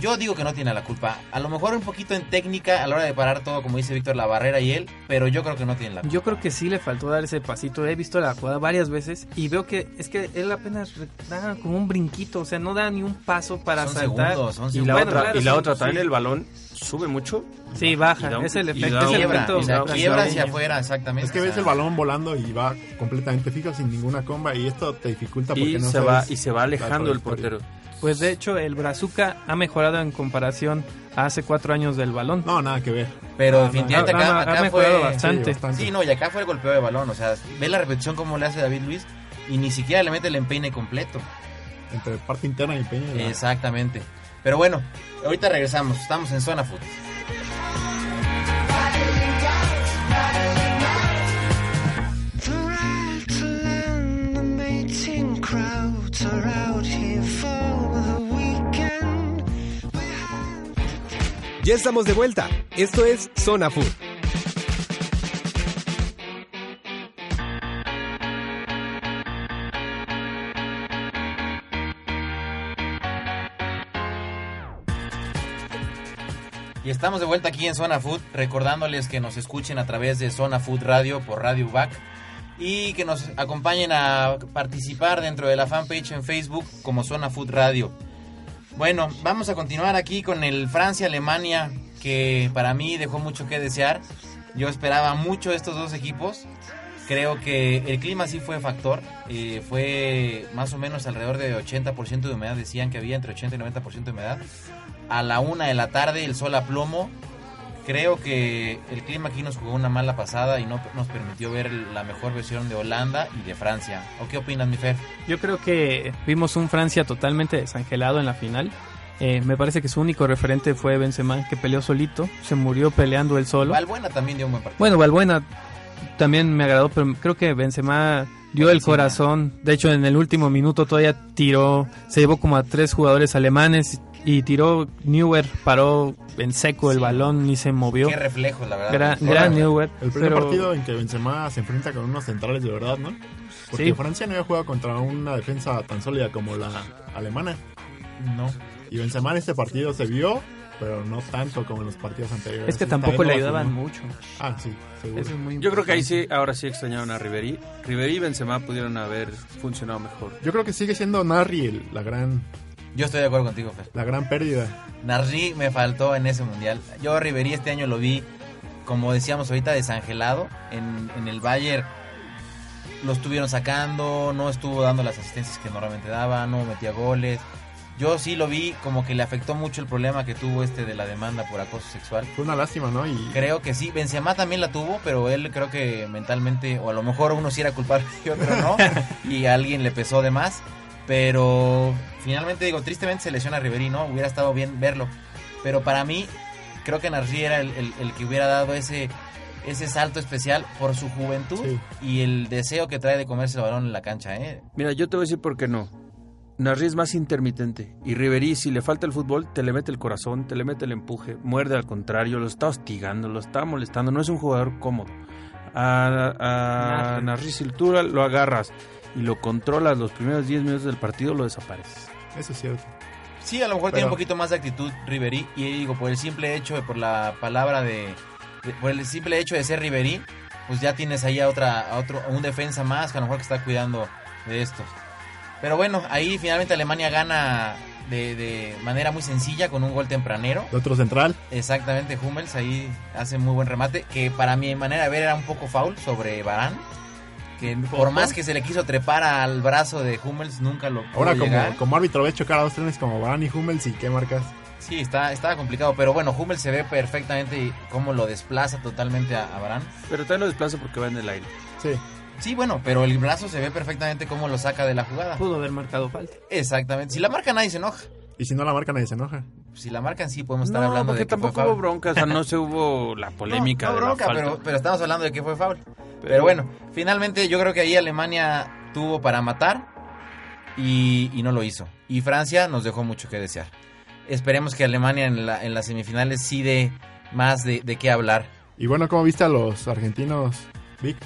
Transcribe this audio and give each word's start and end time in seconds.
yo 0.01 0.17
digo 0.17 0.35
que 0.35 0.43
no 0.43 0.53
tiene 0.53 0.73
la 0.73 0.83
culpa. 0.83 1.17
A 1.31 1.39
lo 1.39 1.49
mejor 1.49 1.73
un 1.73 1.81
poquito 1.81 2.13
en 2.13 2.29
técnica 2.29 2.83
a 2.83 2.87
la 2.87 2.95
hora 2.95 3.05
de 3.05 3.13
parar 3.13 3.43
todo, 3.43 3.61
como 3.61 3.77
dice 3.77 3.93
Víctor, 3.93 4.15
la 4.15 4.25
barrera 4.25 4.59
y 4.59 4.71
él, 4.71 4.89
pero 5.07 5.27
yo 5.27 5.43
creo 5.43 5.55
que 5.55 5.65
no 5.65 5.75
tiene 5.75 5.95
la 5.95 6.01
culpa. 6.01 6.13
Yo 6.13 6.23
creo 6.23 6.39
que 6.39 6.51
sí 6.51 6.69
le 6.69 6.79
faltó 6.79 7.09
dar 7.09 7.23
ese 7.23 7.41
pasito. 7.41 7.85
He 7.85 7.95
visto 7.95 8.19
la 8.19 8.33
jugada 8.33 8.57
varias 8.57 8.89
veces 8.89 9.27
y 9.35 9.47
veo 9.47 9.65
que 9.65 9.87
es 9.97 10.09
que 10.09 10.29
él 10.35 10.51
apenas 10.51 10.93
da 11.29 11.55
como 11.55 11.77
un 11.77 11.87
brinquito, 11.87 12.41
o 12.41 12.45
sea, 12.45 12.59
no 12.59 12.73
da 12.73 12.89
ni 12.91 13.03
un 13.03 13.13
paso 13.15 13.59
para 13.59 13.85
Son 13.85 13.93
saltar. 13.95 14.33
segundos, 14.33 14.55
son 14.55 14.65
Y 14.65 14.67
la 14.67 14.71
segundos. 14.71 14.93
Bueno, 14.95 15.09
otra, 15.09 15.21
claro, 15.21 15.39
y 15.39 15.43
la 15.43 15.51
sí, 15.51 15.57
otra 15.57 15.75
también 15.75 15.97
sí. 15.97 16.01
el 16.03 16.09
balón 16.09 16.47
sube 16.73 17.07
mucho. 17.07 17.43
Sí, 17.75 17.95
baja. 17.95 18.29
da 18.29 18.45
es 18.45 18.55
el 18.55 18.69
efecto. 18.69 18.97
Es 18.99 19.03
el 19.11 19.17
quiebra, 19.17 19.35
efecto 19.35 19.57
o 19.57 19.63
sea, 19.63 19.77
brasileño. 19.81 19.95
quiebra 20.01 20.23
hacia 20.23 20.43
afuera, 20.43 20.79
exactamente. 20.79 21.25
Es 21.25 21.31
que 21.31 21.39
o 21.39 21.43
ves 21.43 21.53
sea, 21.53 21.59
el 21.61 21.65
balón 21.65 21.95
volando 21.95 22.35
y 22.35 22.51
va 22.53 22.75
completamente 22.99 23.51
fijo 23.51 23.73
sin 23.73 23.89
ninguna 23.91 24.23
comba 24.23 24.55
y 24.55 24.67
esto 24.67 24.93
te 24.93 25.09
dificulta 25.09 25.53
porque 25.53 25.69
Y 25.71 25.77
no 25.79 25.89
se 25.89 25.99
va 25.99 26.21
sabes 26.21 26.31
y 26.31 26.37
se 26.37 26.51
va 26.51 26.63
alejando 26.63 27.11
el 27.11 27.19
portero. 27.19 27.59
Pues 28.01 28.19
de 28.19 28.31
hecho, 28.31 28.57
el 28.57 28.75
Brazuca 28.75 29.37
ha 29.47 29.55
mejorado 29.55 29.99
en 29.99 30.11
comparación 30.11 30.83
a 31.15 31.25
hace 31.25 31.41
cuatro 31.41 31.73
años 31.73 31.97
del 31.97 32.11
balón. 32.11 32.43
No, 32.45 32.61
nada 32.61 32.81
que 32.81 32.91
ver. 32.91 33.07
Pero 33.37 33.61
Ha, 33.61 33.63
definitivamente 33.65 34.11
ha- 34.13 34.17
acá, 34.17 34.37
ha 34.37 34.41
acá 34.53 34.61
mejorado 34.61 34.99
fue... 34.99 35.03
bastante. 35.09 35.43
Sí, 35.45 35.51
bastante. 35.51 35.83
Sí, 35.85 35.91
no, 35.91 36.03
y 36.03 36.11
acá 36.11 36.29
fue 36.29 36.41
el 36.41 36.47
golpeo 36.47 36.71
de 36.71 36.79
balón. 36.79 37.09
O 37.09 37.15
sea, 37.15 37.33
ve 37.59 37.67
la 37.69 37.79
repetición 37.79 38.15
como 38.15 38.37
le 38.37 38.45
hace 38.45 38.61
David 38.61 38.81
Luis 38.83 39.05
y 39.49 39.57
ni 39.57 39.71
siquiera 39.71 40.03
le 40.03 40.11
mete 40.11 40.27
el 40.27 40.35
empeine 40.35 40.71
completo. 40.71 41.19
Entre 41.91 42.17
parte 42.17 42.45
interna 42.45 42.75
y 42.75 42.83
la- 43.15 43.23
Exactamente. 43.29 44.01
Pero 44.43 44.57
bueno, 44.57 44.81
ahorita 45.25 45.49
regresamos. 45.49 45.97
Estamos 45.99 46.31
en 46.31 46.41
Zona 46.41 46.63
Food. 46.63 46.79
Ya 61.67 61.73
estamos 61.73 62.05
de 62.05 62.13
vuelta. 62.13 62.49
Esto 62.77 63.03
es 63.03 63.29
Zona 63.35 63.69
Food. 63.69 63.83
Y 76.85 76.89
estamos 76.89 77.19
de 77.19 77.25
vuelta 77.25 77.49
aquí 77.49 77.67
en 77.67 77.75
Zona 77.75 77.99
Food, 77.99 78.21
recordándoles 78.31 79.09
que 79.09 79.19
nos 79.19 79.35
escuchen 79.35 79.77
a 79.77 79.85
través 79.85 80.19
de 80.19 80.31
Zona 80.31 80.61
Food 80.61 80.83
Radio 80.83 81.19
por 81.19 81.43
Radio 81.43 81.69
Back 81.69 81.91
y 82.57 82.93
que 82.93 83.03
nos 83.03 83.27
acompañen 83.35 83.91
a 83.91 84.37
participar 84.53 85.19
dentro 85.19 85.49
de 85.49 85.57
la 85.57 85.67
fanpage 85.67 86.13
en 86.13 86.23
Facebook 86.23 86.63
como 86.81 87.03
Zona 87.03 87.29
Food 87.29 87.49
Radio. 87.49 87.91
Bueno, 88.77 89.09
vamos 89.23 89.49
a 89.49 89.55
continuar 89.55 89.95
aquí 89.95 90.21
con 90.21 90.43
el 90.43 90.69
Francia-Alemania, 90.69 91.71
que 91.99 92.51
para 92.53 92.75
mí 92.75 92.95
dejó 92.97 93.17
mucho 93.17 93.47
que 93.47 93.59
desear. 93.59 94.01
Yo 94.53 94.69
esperaba 94.69 95.15
mucho 95.15 95.51
estos 95.51 95.75
dos 95.75 95.93
equipos. 95.93 96.45
Creo 97.07 97.39
que 97.39 97.77
el 97.87 97.99
clima 97.99 98.27
sí 98.27 98.39
fue 98.39 98.59
factor. 98.59 99.01
eh, 99.29 99.63
fue 99.67 100.45
más 100.53 100.73
o 100.73 100.77
menos 100.77 101.07
alrededor 101.07 101.39
de 101.39 101.55
80% 101.57 102.21
de 102.21 102.33
humedad. 102.35 102.55
Decían 102.55 102.91
que 102.91 102.99
había 102.99 103.15
entre 103.15 103.33
80 103.33 103.55
y 103.55 103.59
90% 103.59 104.03
de 104.03 104.11
humedad. 104.11 104.37
A 105.09 105.23
la 105.23 105.39
una 105.39 105.65
de 105.65 105.73
la 105.73 105.87
tarde, 105.87 106.23
el 106.23 106.35
sol 106.35 106.53
a 106.53 106.65
plomo. 106.65 107.09
Creo 107.87 108.17
que 108.17 108.81
el 108.91 109.03
clima 109.03 109.29
aquí 109.29 109.43
nos 109.43 109.55
jugó 109.55 109.73
una 109.73 109.87
mala 109.87 110.17
pasada 110.17 110.59
y 110.59 110.65
no 110.65 110.77
nos 110.93 111.07
permitió 111.07 111.49
ver 111.51 111.71
la 111.71 112.03
mejor 112.03 112.33
versión 112.33 112.67
de 112.67 112.75
Holanda 112.75 113.29
y 113.39 113.47
de 113.47 113.55
Francia. 113.55 114.03
¿O 114.21 114.27
qué 114.27 114.35
opinas, 114.35 114.67
mi 114.67 114.75
Fer? 114.75 114.97
Yo 115.25 115.39
creo 115.39 115.57
que 115.57 116.11
vimos 116.25 116.57
un 116.57 116.67
Francia 116.67 117.05
totalmente 117.05 117.55
desangelado 117.55 118.19
en 118.19 118.25
la 118.25 118.33
final. 118.33 118.71
Eh, 119.21 119.41
me 119.45 119.55
parece 119.55 119.81
que 119.81 119.87
su 119.87 120.01
único 120.01 120.27
referente 120.27 120.75
fue 120.75 120.97
Benzema, 120.97 121.47
que 121.47 121.55
peleó 121.55 121.81
solito, 121.81 122.27
se 122.43 122.55
murió 122.55 122.91
peleando 122.91 123.37
él 123.37 123.45
solo. 123.45 123.71
Valbuena 123.71 124.09
también 124.09 124.37
dio 124.37 124.47
un 124.47 124.51
buen 124.51 124.63
partido. 124.63 124.79
Bueno, 124.79 124.97
Valbuena 124.97 125.43
también 126.17 126.53
me 126.57 126.65
agradó, 126.65 126.89
pero 126.89 127.15
creo 127.21 127.35
que 127.37 127.53
Benzema 127.53 128.27
dio 128.51 128.69
el 128.69 128.81
corazón. 128.81 129.53
De 129.63 129.73
hecho, 129.73 129.93
en 129.93 130.03
el 130.03 130.17
último 130.17 130.49
minuto 130.49 130.85
todavía 130.85 131.15
tiró, 131.35 131.87
se 132.09 132.19
llevó 132.19 132.35
como 132.35 132.57
a 132.57 132.63
tres 132.63 132.93
jugadores 132.93 133.33
alemanes 133.35 134.01
y 134.25 134.43
tiró 134.43 134.87
Neuer, 135.03 135.45
paró 135.63 136.15
en 136.37 136.53
seco 136.53 136.91
el 136.91 136.97
Sí. 136.97 137.01
balón, 137.01 137.47
ni 137.47 137.55
se 137.55 137.71
movió. 137.71 138.07
Qué 138.09 138.15
reflejos, 138.15 138.67
la 138.67 138.75
verdad. 138.75 138.93
Gran, 138.93 139.17
gran. 139.21 139.53
El 139.57 140.11
primer 140.11 140.29
pero- 140.29 140.39
partido 140.41 140.73
en 140.73 140.83
que 140.83 140.93
Benzema 140.93 141.49
se 141.49 141.61
enfrenta 141.61 141.91
con 141.93 142.03
unos 142.05 142.25
centrales 142.25 142.63
de 142.63 142.71
verdad, 142.71 142.97
¿no? 142.97 143.15
Porque 143.71 143.85
Sí. 143.85 143.93
Francia 143.93 144.25
no 144.27 144.33
había 144.33 144.43
jugado 144.45 144.65
contra 144.65 144.97
una 144.97 145.35
defensa 145.35 145.81
tan 145.83 146.01
sólida 146.01 146.31
como 146.31 146.55
la 146.55 146.69
alemana. 147.15 147.55
No. 148.35 148.51
Y 148.89 148.97
Benzema 148.97 149.31
en 149.31 149.37
este 149.37 149.53
partido 149.53 149.93
se 149.93 150.05
vio, 150.05 150.41
pero 150.79 151.03
no 151.03 151.19
tanto 151.31 151.65
como 151.65 151.81
en 151.81 151.87
los 151.87 151.95
partidos 151.95 152.31
anteriores. 152.31 152.69
Es 152.69 152.77
que 152.77 152.85
tampoco 152.85 153.23
le 153.23 153.33
ayudaban 153.33 153.73
mucho. 153.73 154.01
Ah, 154.39 154.55
sí, 154.57 154.71
seguro. 155.01 155.21
Eso 155.21 155.31
es 155.31 155.37
muy 155.39 155.59
Yo 155.59 155.71
creo 155.71 155.83
que 155.83 155.91
ahí 155.93 156.03
sí, 156.03 156.27
ahora 156.29 156.53
sí 156.53 156.67
extrañaron 156.67 157.11
a 157.11 157.17
Ribery. 157.17 157.59
Ribery 157.85 158.15
y 158.15 158.19
Benzema 158.19 158.59
pudieron 158.59 158.95
haber 158.97 159.31
funcionado 159.31 159.99
mejor. 159.99 160.31
Yo 160.43 160.51
creo 160.51 160.63
que 160.63 160.73
sigue 160.73 160.95
siendo 160.95 161.23
Narri 161.23 161.65
el- 161.65 161.83
la 161.93 162.03
gran 162.03 162.41
Yo 162.95 163.05
estoy 163.05 163.21
de 163.21 163.27
acuerdo 163.27 163.45
contigo, 163.45 163.71
Fer. 163.75 163.89
la 163.93 164.03
gran 164.03 164.27
pérdida. 164.27 164.67
Narri 165.03 165.53
me 165.55 165.69
faltó 165.71 166.15
en 166.15 166.25
ese 166.27 166.43
mundial. 166.43 166.79
Yo 167.01 167.15
a 167.15 167.19
Ribery 167.19 167.53
este 167.53 167.69
año 167.71 167.85
lo 167.87 167.97
vi, 167.99 168.23
como 168.85 169.13
decíamos 169.13 169.49
ahorita, 169.49 169.71
desangelado. 169.71 170.47
En, 170.71 171.11
en 171.17 171.27
el 171.27 171.39
Bayern 171.39 171.85
lo 173.03 173.13
estuvieron 173.13 173.49
sacando, 173.49 174.33
no 174.35 174.49
estuvo 174.49 174.81
dando 174.81 175.03
las 175.03 175.17
asistencias 175.17 175.59
que 175.59 175.69
normalmente 175.69 176.09
daba, 176.09 176.47
no 176.47 176.63
metía 176.65 176.91
goles. 176.91 177.39
Yo 177.99 178.19
sí 178.19 178.35
lo 178.35 178.47
vi 178.47 178.75
como 178.83 179.05
que 179.05 179.15
le 179.15 179.23
afectó 179.23 179.55
mucho 179.55 179.81
el 179.81 179.87
problema 179.87 180.23
que 180.23 180.35
tuvo 180.35 180.61
este 180.63 180.85
de 180.85 180.93
la 180.93 181.07
demanda 181.07 181.45
por 181.49 181.59
acoso 181.59 181.87
sexual. 181.89 182.27
Fue 182.35 182.45
una 182.45 182.55
lástima, 182.55 182.91
¿no? 182.91 183.07
Y 183.07 183.15
Creo 183.33 183.61
que 183.63 183.73
sí, 183.73 183.89
Benzema 183.89 184.35
también 184.35 184.61
la 184.61 184.71
tuvo, 184.71 184.99
pero 185.03 185.29
él 185.29 185.49
creo 185.51 185.71
que 185.71 186.07
mentalmente, 186.07 186.77
o 186.79 186.91
a 186.91 186.93
lo 186.93 187.01
mejor 187.01 187.31
uno 187.31 187.49
sí 187.49 187.61
era 187.61 187.71
culpable 187.71 188.05
y 188.23 188.29
otro 188.29 188.55
no, 188.57 188.77
y 189.29 189.45
a 189.47 189.55
alguien 189.55 189.81
le 189.81 189.91
pesó 189.91 190.21
de 190.21 190.29
más. 190.31 190.61
Pero 191.07 191.93
finalmente 192.27 192.65
digo, 192.65 192.81
tristemente 192.81 193.23
se 193.23 193.31
lesiona 193.31 193.57
a 193.57 193.59
Ribery, 193.59 193.89
¿no? 193.89 194.05
Hubiera 194.05 194.27
estado 194.27 194.53
bien 194.53 194.79
verlo. 194.79 195.07
Pero 195.63 195.81
para 195.81 196.03
mí, 196.05 196.25
creo 196.85 196.99
que 196.99 197.09
Narcí 197.09 197.43
era 197.43 197.59
el, 197.61 197.71
el- 197.71 197.93
el 197.99 198.13
que 198.13 198.25
hubiera 198.25 198.45
dado 198.47 198.73
ese, 198.73 199.09
ese 199.65 199.87
salto 199.87 200.19
especial 200.19 200.65
por 200.79 200.95
su 200.95 201.09
juventud 201.09 201.59
Sí. 201.63 201.79
y 202.01 202.21
el 202.21 202.47
deseo 202.49 202.87
que 202.87 202.99
trae 202.99 203.17
de 203.17 203.25
comerse 203.25 203.57
el 203.57 203.63
balón 203.63 203.85
en 203.87 203.93
la 203.93 204.01
cancha, 204.01 204.35
¿eh? 204.35 204.61
Mira, 204.75 204.91
yo 204.91 205.09
te 205.09 205.17
voy 205.17 205.23
a 205.23 205.25
decir 205.25 205.39
por 205.41 205.57
qué 205.57 205.67
no. 205.67 205.89
Narri 206.59 206.85
es 206.87 206.95
más 206.95 207.13
intermitente. 207.15 207.95
Y 208.03 208.15
Ribery, 208.15 208.55
si 208.55 208.71
le 208.71 208.81
falta 208.81 209.05
el 209.05 209.13
fútbol, 209.13 209.51
te 209.53 209.61
le 209.63 209.73
mete 209.73 209.91
el 209.91 209.99
corazón, 209.99 210.47
te 210.47 210.55
le 210.55 210.63
mete 210.63 210.85
el 210.85 210.91
empuje, 210.91 211.37
muerde 211.43 211.75
al 211.75 211.85
contrario, 211.85 212.39
lo 212.39 212.47
está 212.47 212.67
hostigando, 212.67 213.29
lo 213.29 213.39
está 213.39 213.63
molestando. 213.63 214.11
No 214.11 214.21
es 214.21 214.29
un 214.29 214.37
jugador 214.37 214.79
cómodo. 214.79 215.11
A, 215.75 216.33
a 216.39 217.21
Narri. 217.21 217.25
Narri, 217.25 217.51
si 217.51 217.65
tú 217.65 217.91
lo 217.91 218.23
agarras 218.23 218.71
y 219.15 219.21
lo 219.21 219.39
controlas 219.39 219.97
los 219.99 220.11
primeros 220.11 220.47
10 220.47 220.63
minutos 220.63 220.85
del 220.85 220.97
partido, 220.97 221.33
lo 221.35 221.43
desapareces. 221.43 222.09
Eso 222.39 222.53
es 222.53 222.59
cierto. 222.61 222.83
Sí, 223.43 223.61
a 223.61 223.67
lo 223.67 223.75
mejor 223.75 223.91
tiene 223.91 224.05
un 224.05 224.09
poquito 224.11 224.35
más 224.35 224.49
de 224.49 224.57
actitud 224.57 224.91
Riverí 225.05 225.47
y 225.55 225.63
digo 225.71 225.95
por 225.95 226.09
el 226.09 226.17
simple 226.17 226.55
hecho 226.55 226.75
de 226.75 226.81
por 226.81 226.97
la 226.97 227.35
palabra 227.39 227.81
de, 227.81 228.13
de- 228.63 228.73
por 228.81 228.91
el 228.91 229.05
simple 229.05 229.39
hecho 229.39 229.55
de 229.55 229.63
ser 229.63 229.79
Riverí, 229.79 230.21
pues 230.67 230.81
ya 230.81 230.93
tienes 230.93 231.23
ahí 231.23 231.39
a 231.39 231.47
otra 231.47 231.79
a 231.81 231.97
otro 231.97 232.21
a 232.25 232.27
un 232.29 232.41
defensa 232.41 232.83
más 232.83 233.11
que 233.11 233.17
a 233.19 233.21
lo 233.21 233.27
mejor 233.27 233.37
que 233.37 233.43
está 233.43 233.63
cuidando 233.63 234.07
de 234.47 234.61
estos. 234.61 234.85
Pero 235.61 235.77
bueno, 235.77 236.03
ahí 236.09 236.37
finalmente 236.37 236.73
Alemania 236.73 237.09
gana 237.09 237.75
de, 238.09 238.35
de 238.35 238.75
manera 238.83 239.11
muy 239.11 239.21
sencilla 239.21 239.69
con 239.69 239.83
un 239.83 239.93
gol 239.93 240.07
tempranero. 240.07 240.65
De 240.71 240.77
otro 240.77 240.95
central, 240.95 241.33
Exactamente, 241.51 242.17
Hummels 242.21 242.53
ahí 242.55 242.89
hace 243.15 243.37
muy 243.37 243.53
buen 243.53 243.67
remate, 243.67 244.03
que 244.13 244.29
para 244.29 244.55
mi 244.57 244.75
manera 244.75 245.03
de 245.03 245.09
ver 245.09 245.23
era 245.23 245.35
un 245.35 245.43
poco 245.43 245.67
foul 245.67 245.97
sobre 245.97 246.43
Barán. 246.43 246.77
Que 247.59 247.75
por 247.75 248.11
más 248.11 248.33
que 248.33 248.43
se 248.43 248.53
le 248.53 248.61
quiso 248.61 248.83
trepar 248.83 249.23
al 249.23 249.61
brazo 249.61 250.03
de 250.03 250.19
Hummels, 250.23 250.61
nunca 250.61 250.89
lo 250.89 251.01
pudo 251.01 251.17
ahora 251.17 251.31
como, 251.31 251.45
llegar. 251.45 251.75
como 251.75 251.95
árbitro 251.95 252.23
ves 252.23 252.35
chocar 252.35 252.59
a 252.59 252.63
dos 252.63 252.73
trenes 252.73 252.97
como 252.97 253.19
Varane 253.19 253.45
y 253.45 253.49
Hummels 253.57 253.87
y 253.87 253.93
qué 253.93 254.09
marcas. 254.09 254.43
Sí, 254.79 254.99
está, 254.99 255.31
estaba 255.33 255.55
complicado, 255.57 255.95
pero 255.97 256.13
bueno, 256.13 256.31
Hummels 256.37 256.61
se 256.61 256.71
ve 256.71 256.83
perfectamente 256.83 257.57
y 257.57 257.73
cómo 257.89 258.13
lo 258.13 258.25
desplaza 258.27 258.77
totalmente 258.81 259.35
a, 259.35 259.55
a 259.55 259.59
Varane. 259.59 259.85
Pero 260.09 260.23
también 260.23 260.41
lo 260.41 260.45
desplaza 260.47 260.77
porque 260.77 260.99
va 260.99 261.07
en 261.07 261.17
el 261.17 261.27
aire. 261.27 261.45
Sí, 261.81 261.89
Sí, 262.39 262.53
bueno, 262.53 262.79
pero 262.83 263.03
el 263.03 263.17
brazo 263.17 263.49
se 263.49 263.59
ve 263.59 263.71
perfectamente 263.71 264.27
cómo 264.27 264.47
lo 264.47 264.59
saca 264.59 264.85
de 264.85 264.93
la 264.93 265.03
jugada. 265.05 265.37
Pudo 265.37 265.55
haber 265.55 265.71
marcado 265.71 266.07
falta. 266.09 266.33
Exactamente. 266.51 267.15
Si 267.15 267.19
la 267.19 267.29
marca 267.29 267.51
nadie 267.51 267.71
se 267.71 267.77
enoja. 267.77 267.97
y 268.37 268.45
si 268.45 268.53
no 268.53 268.63
la 268.63 268.73
marca 268.73 268.93
nadie 268.93 269.07
se 269.07 269.15
enoja. 269.15 269.43
Si 269.73 269.89
la 269.89 270.01
marcan 270.01 270.29
sí 270.29 270.43
podemos 270.43 270.69
estar 270.69 270.81
no, 270.83 270.87
hablando 270.89 271.13
porque 271.13 271.21
de 271.21 271.27
que 271.27 271.35
fue 271.35 271.49
tampoco 271.49 271.67
hubo 271.67 271.75
bronca, 271.77 272.11
o 272.11 272.13
sea, 272.13 272.27
no 272.27 272.43
se 272.43 272.55
hubo 272.57 273.15
la 273.15 273.31
polémica 273.31 273.87
No, 273.87 273.93
no 273.93 273.95
de 273.95 274.01
la 274.01 274.07
bronca, 274.07 274.25
falta. 274.25 274.41
pero, 274.43 274.59
pero 274.63 274.77
estamos 274.77 275.01
hablando 275.01 275.23
de 275.25 275.31
que 275.31 275.41
fue 275.41 275.55
foul. 275.55 275.79
Pero, 276.21 276.27
Pero- 276.29 276.43
bueno, 276.43 276.69
finalmente 276.93 277.47
yo 277.47 277.59
creo 277.59 277.73
que 277.73 277.81
ahí 277.81 277.95
Alemania 277.95 278.89
tuvo 278.93 279.21
para 279.21 279.41
matar 279.41 279.87
y, 280.77 281.31
y 281.33 281.43
no 281.43 281.51
lo 281.51 281.63
hizo. 281.63 281.87
Y 282.07 282.21
Francia 282.21 282.67
nos 282.67 282.83
dejó 282.83 283.03
mucho 283.03 283.29
que 283.29 283.39
desear. 283.39 283.67
Esperemos 284.27 284.75
que 284.75 284.83
Alemania 284.83 285.25
en, 285.25 285.45
la, 285.45 285.63
en 285.63 285.73
las 285.73 285.85
semifinales 285.87 286.41
sí 286.41 286.61
dé 286.61 286.91
más 287.31 287.63
de, 287.63 287.81
de 287.83 287.95
qué 287.95 288.11
hablar. 288.11 288.45
Y 288.77 288.87
bueno, 288.87 289.07
¿cómo 289.07 289.23
viste 289.23 289.43
a 289.43 289.49
los 289.49 289.87
argentinos, 289.87 290.55
Vic? 291.01 291.17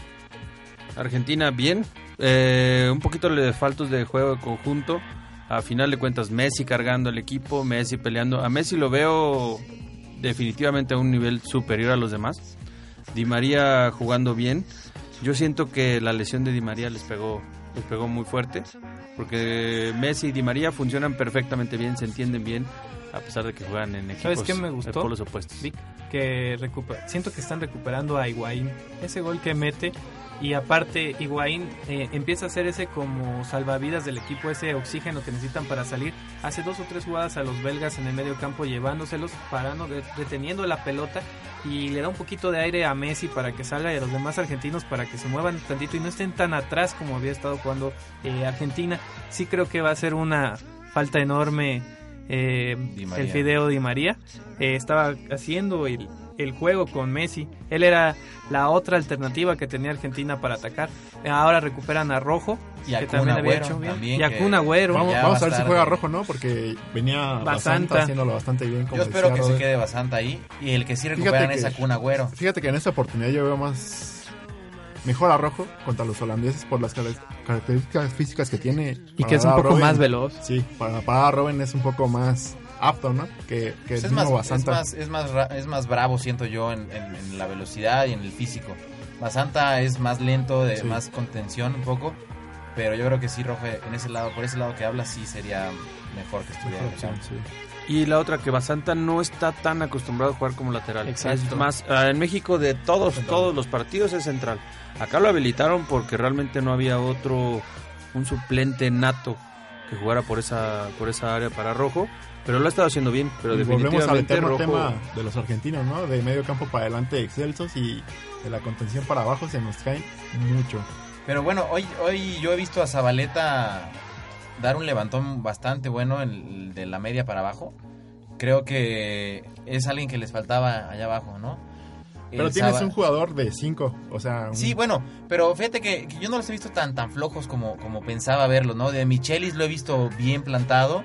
Argentina 0.95 1.51
bien, 1.51 1.85
eh, 2.17 2.89
un 2.91 2.99
poquito 2.99 3.29
de 3.29 3.53
faltos 3.53 3.89
de 3.89 4.05
juego 4.05 4.35
de 4.35 4.41
conjunto. 4.41 5.01
A 5.49 5.61
final 5.61 5.91
de 5.91 5.97
cuentas, 5.97 6.31
Messi 6.31 6.63
cargando 6.63 7.09
el 7.09 7.17
equipo, 7.17 7.63
Messi 7.65 7.97
peleando. 7.97 8.41
A 8.43 8.49
Messi 8.49 8.77
lo 8.77 8.89
veo 8.89 9.59
definitivamente 10.21 10.93
a 10.93 10.97
un 10.97 11.11
nivel 11.11 11.41
superior 11.41 11.91
a 11.91 11.97
los 11.97 12.11
demás. 12.11 12.57
Di 13.15 13.25
María 13.25 13.91
jugando 13.91 14.35
bien. 14.35 14.65
Yo 15.21 15.33
siento 15.33 15.71
que 15.71 16.01
la 16.01 16.13
lesión 16.13 16.43
de 16.43 16.51
Di 16.51 16.61
María 16.61 16.89
les 16.89 17.03
pegó, 17.03 17.41
les 17.75 17.83
pegó 17.85 18.07
muy 18.07 18.25
fuerte. 18.25 18.63
Porque 19.17 19.93
Messi 19.99 20.27
y 20.27 20.31
Di 20.31 20.41
María 20.41 20.71
funcionan 20.71 21.15
perfectamente 21.15 21.77
bien, 21.77 21.97
se 21.97 22.05
entienden 22.05 22.43
bien. 22.43 22.65
A 23.13 23.19
pesar 23.19 23.43
de 23.43 23.53
que 23.53 23.65
juegan 23.65 23.93
en 23.95 24.05
equipos 24.11 24.21
¿Sabes 24.23 24.41
qué 24.43 24.53
me 24.53 24.69
gustó? 24.69 24.91
de 24.91 25.01
polos 25.03 25.19
opuestos. 25.19 25.61
Vic, 25.61 25.75
que 26.09 26.57
recuper- 26.57 27.05
siento 27.07 27.31
que 27.33 27.41
están 27.41 27.59
recuperando 27.59 28.17
a 28.17 28.27
Higuaín. 28.29 28.69
Ese 29.03 29.19
gol 29.19 29.41
que 29.41 29.53
mete 29.53 29.91
y 30.41 30.53
aparte 30.53 31.15
Higuaín 31.19 31.69
eh, 31.87 32.09
empieza 32.11 32.45
a 32.45 32.47
hacer 32.47 32.65
ese 32.67 32.87
como 32.87 33.45
salvavidas 33.45 34.05
del 34.05 34.17
equipo, 34.17 34.49
ese 34.49 34.73
oxígeno 34.73 35.21
que 35.23 35.31
necesitan 35.31 35.65
para 35.65 35.83
salir. 35.85 36.13
Hace 36.43 36.63
dos 36.63 36.79
o 36.79 36.83
tres 36.89 37.05
jugadas 37.05 37.37
a 37.37 37.43
los 37.43 37.61
belgas 37.61 37.99
en 37.99 38.07
el 38.07 38.13
medio 38.13 38.35
campo 38.35 38.65
llevándoselos, 38.65 39.31
parando, 39.51 39.87
de- 39.87 40.03
deteniendo 40.17 40.65
la 40.65 40.83
pelota 40.83 41.21
y 41.63 41.89
le 41.89 42.01
da 42.01 42.07
un 42.09 42.15
poquito 42.15 42.51
de 42.51 42.59
aire 42.59 42.85
a 42.85 42.95
Messi 42.95 43.27
para 43.27 43.51
que 43.51 43.63
salga 43.63 43.93
y 43.93 43.97
a 43.97 43.99
los 44.01 44.11
demás 44.11 44.39
argentinos 44.39 44.83
para 44.83 45.05
que 45.05 45.17
se 45.19 45.27
muevan 45.27 45.59
tantito 45.67 45.95
y 45.95 45.99
no 45.99 46.07
estén 46.07 46.31
tan 46.31 46.55
atrás 46.55 46.95
como 46.95 47.15
había 47.17 47.31
estado 47.31 47.57
jugando 47.57 47.93
eh, 48.23 48.45
Argentina. 48.45 48.99
Sí 49.29 49.45
creo 49.45 49.69
que 49.69 49.81
va 49.81 49.91
a 49.91 49.95
ser 49.95 50.15
una 50.15 50.55
falta 50.91 51.19
enorme 51.19 51.83
eh, 52.29 52.75
el. 53.15 53.29
Fideo 53.29 53.67
Di 53.67 53.79
María. 53.79 54.17
Eh, 54.59 54.75
estaba 54.75 55.13
haciendo 55.31 55.85
el, 55.85 56.09
el 56.43 56.51
juego 56.53 56.85
con 56.87 57.11
Messi. 57.11 57.47
Él 57.69 57.83
era 57.83 58.15
la 58.49 58.69
otra 58.69 58.97
alternativa 58.97 59.55
que 59.55 59.67
tenía 59.67 59.91
Argentina 59.91 60.41
para 60.41 60.55
atacar. 60.55 60.89
Ahora 61.29 61.59
recuperan 61.59 62.11
a 62.11 62.19
Rojo, 62.19 62.57
Y 62.87 62.95
a 62.95 62.99
que 62.99 63.05
también 63.07 63.37
había 63.37 63.57
hecho 63.57 63.77
bien. 63.77 63.91
también, 63.93 64.19
y 64.19 64.23
a 64.23 64.37
Kun 64.37 64.53
Agüero. 64.53 64.93
Vamos, 64.95 65.13
vamos 65.13 65.33
va 65.33 65.37
a 65.37 65.49
ver 65.49 65.53
si 65.53 65.63
juega 65.63 65.85
rojo, 65.85 66.07
¿no? 66.07 66.23
Porque 66.23 66.75
venía 66.93 67.35
Basanta. 67.35 68.01
Haciéndolo 68.03 68.33
bastante 68.33 68.65
bien. 68.65 68.83
Como 68.87 68.97
Yo 68.97 69.03
espero 69.03 69.29
decía 69.29 69.43
que 69.43 69.51
se 69.53 69.57
quede 69.57 69.75
Basanta 69.75 70.15
ahí. 70.17 70.41
Y 70.61 70.71
el 70.71 70.85
que 70.85 70.95
sí 70.95 71.03
Fíjate 71.03 71.21
recuperan 71.21 71.51
es 71.51 71.61
que- 71.61 71.67
a 71.67 71.71
Kun 71.75 71.91
Agüero. 71.91 72.27
Fíjate 72.29 72.61
que 72.61 72.69
en 72.69 72.75
esta 72.75 72.89
oportunidad 72.89 73.29
yo 73.29 73.43
veo 73.45 73.57
más 73.57 74.27
mejor 75.05 75.31
a 75.31 75.37
Rojo 75.37 75.65
contra 75.85 76.05
los 76.05 76.21
holandeses 76.21 76.65
por 76.65 76.79
las 76.81 76.93
car- 76.93 77.05
características 77.47 78.13
físicas 78.13 78.49
que 78.49 78.57
tiene. 78.57 78.91
Y 79.17 79.21
Para 79.23 79.29
que 79.29 79.35
es 79.35 79.45
un 79.45 79.55
poco 79.55 79.75
más 79.77 79.97
veloz. 79.97 80.33
Sí, 80.41 80.63
para 80.77 81.01
parar 81.01 81.25
a 81.25 81.31
Robin 81.31 81.59
es 81.61 81.73
un 81.73 81.81
poco 81.81 82.07
más 82.07 82.55
apto, 82.81 83.13
¿no? 83.13 83.27
Que, 83.47 83.73
que 83.87 83.95
Pues 83.95 84.03
es, 84.03 84.11
más, 84.11 84.25
es, 84.25 84.31
Basanta. 84.33 84.71
más, 84.71 84.93
es, 84.93 85.07
más, 85.09 85.31
es 85.51 85.67
más 85.67 85.87
bravo, 85.87 86.17
siento 86.17 86.45
yo, 86.45 86.71
en, 86.73 86.91
en- 86.91 87.15
en 87.15 87.37
la 87.37 87.47
velocidad 87.47 88.05
y 88.07 88.13
en 88.13 88.21
el 88.21 88.31
físico. 88.31 88.75
Basanta 89.19 89.79
es 89.81 89.99
más 89.99 90.19
lento, 90.19 90.65
de 90.65 90.77
Sí. 90.77 90.83
más 90.85 91.09
contención 91.09 91.75
un 91.75 91.81
poco. 91.83 92.13
Pero 92.75 92.95
yo 92.95 93.05
creo 93.05 93.19
que 93.19 93.27
sí, 93.29 93.43
Rojo, 93.43 93.65
en 93.65 93.93
ese 93.93 94.07
lado, 94.09 94.33
por 94.33 94.43
ese 94.45 94.57
lado 94.57 94.73
que 94.75 94.85
habla, 94.85 95.03
sí 95.05 95.25
sería 95.25 95.69
mejor 96.15 96.41
que 96.43 96.53
estuviera 96.53 96.83
sí. 97.21 97.35
Y 97.87 98.05
la 98.05 98.17
otra, 98.19 98.37
que 98.37 98.49
Basanta 98.49 98.95
no 98.95 99.19
está 99.19 99.51
tan 99.51 99.81
acostumbrado 99.81 100.31
a 100.31 100.35
jugar 100.35 100.53
como 100.55 100.71
lateral. 100.71 101.09
Exacto. 101.09 101.41
Es 101.49 101.55
más, 101.55 101.83
ah, 101.89 102.07
en 102.07 102.17
México 102.17 102.57
de 102.57 102.73
todos, 102.73 103.15
todos 103.27 103.53
los 103.53 103.67
partidos 103.67 104.13
es 104.13 104.23
central. 104.23 104.59
Acá 104.99 105.19
lo 105.19 105.27
habilitaron 105.27 105.85
porque 105.85 106.15
realmente 106.15 106.61
no 106.61 106.71
había 106.71 106.97
otro, 106.99 107.61
un 108.13 108.25
suplente 108.25 108.89
nato 108.89 109.35
que 109.89 109.97
jugara 109.97 110.21
por 110.21 110.39
esa, 110.39 110.87
por 110.97 111.09
esa 111.09 111.35
área 111.35 111.49
para 111.49 111.73
Rojo. 111.73 112.07
Pero 112.45 112.59
lo 112.59 112.65
ha 112.65 112.69
estado 112.69 112.87
haciendo 112.87 113.11
bien. 113.11 113.29
Pero 113.41 113.53
Y 113.55 113.63
volvemos 113.63 113.83
al 114.07 114.17
definitivamente 114.17 114.33
eterno 114.33 114.49
Rojo... 114.49 114.59
tema 114.59 114.93
de 115.15 115.23
los 115.23 115.35
argentinos, 115.37 115.85
¿no? 115.85 116.07
De 116.07 116.21
medio 116.21 116.43
campo 116.43 116.65
para 116.65 116.85
adelante 116.85 117.21
excelsos 117.21 117.75
y 117.77 118.03
de 118.43 118.49
la 118.49 118.59
contención 118.59 119.03
para 119.05 119.21
abajo 119.21 119.47
se 119.47 119.61
nos 119.61 119.77
caen 119.77 120.03
mucho. 120.53 120.79
Pero 121.27 121.43
bueno, 121.43 121.65
hoy, 121.71 121.85
hoy 122.03 122.39
yo 122.41 122.51
he 122.51 122.55
visto 122.55 122.81
a 122.81 122.87
Zabaleta 122.87 123.91
dar 124.61 124.75
un 124.75 124.85
levantón 124.85 125.43
bastante 125.43 125.87
bueno 125.89 126.21
en- 126.21 126.73
de 126.73 126.85
la 126.87 126.97
media 126.99 127.25
para 127.25 127.41
abajo. 127.41 127.73
Creo 128.39 128.65
que 128.65 129.43
es 129.67 129.85
alguien 129.87 130.09
que 130.09 130.17
les 130.17 130.31
faltaba 130.31 130.89
allá 130.89 131.05
abajo, 131.05 131.37
¿no? 131.37 131.59
Pero 132.31 132.47
El 132.47 132.53
tienes 132.53 132.81
un 132.81 132.89
jugador 132.91 133.35
de 133.35 133.51
5, 133.51 133.93
o 134.09 134.19
sea... 134.19 134.47
un- 134.49 134.55
Sí, 134.55 134.73
bueno, 134.73 135.03
pero 135.27 135.53
fíjate 135.53 135.81
que, 135.81 136.07
que 136.07 136.17
yo 136.19 136.29
no 136.29 136.37
los 136.37 136.49
he 136.49 136.53
visto 136.53 136.69
tan 136.71 136.95
tan 136.95 137.11
flojos 137.11 137.45
como, 137.47 137.75
como 137.77 138.01
pensaba 138.01 138.47
verlos, 138.47 138.75
¿no? 138.75 138.91
De 138.91 139.05
Michelis 139.05 139.53
lo 139.53 139.65
he 139.65 139.67
visto 139.67 140.09
bien 140.17 140.41
plantado, 140.41 141.03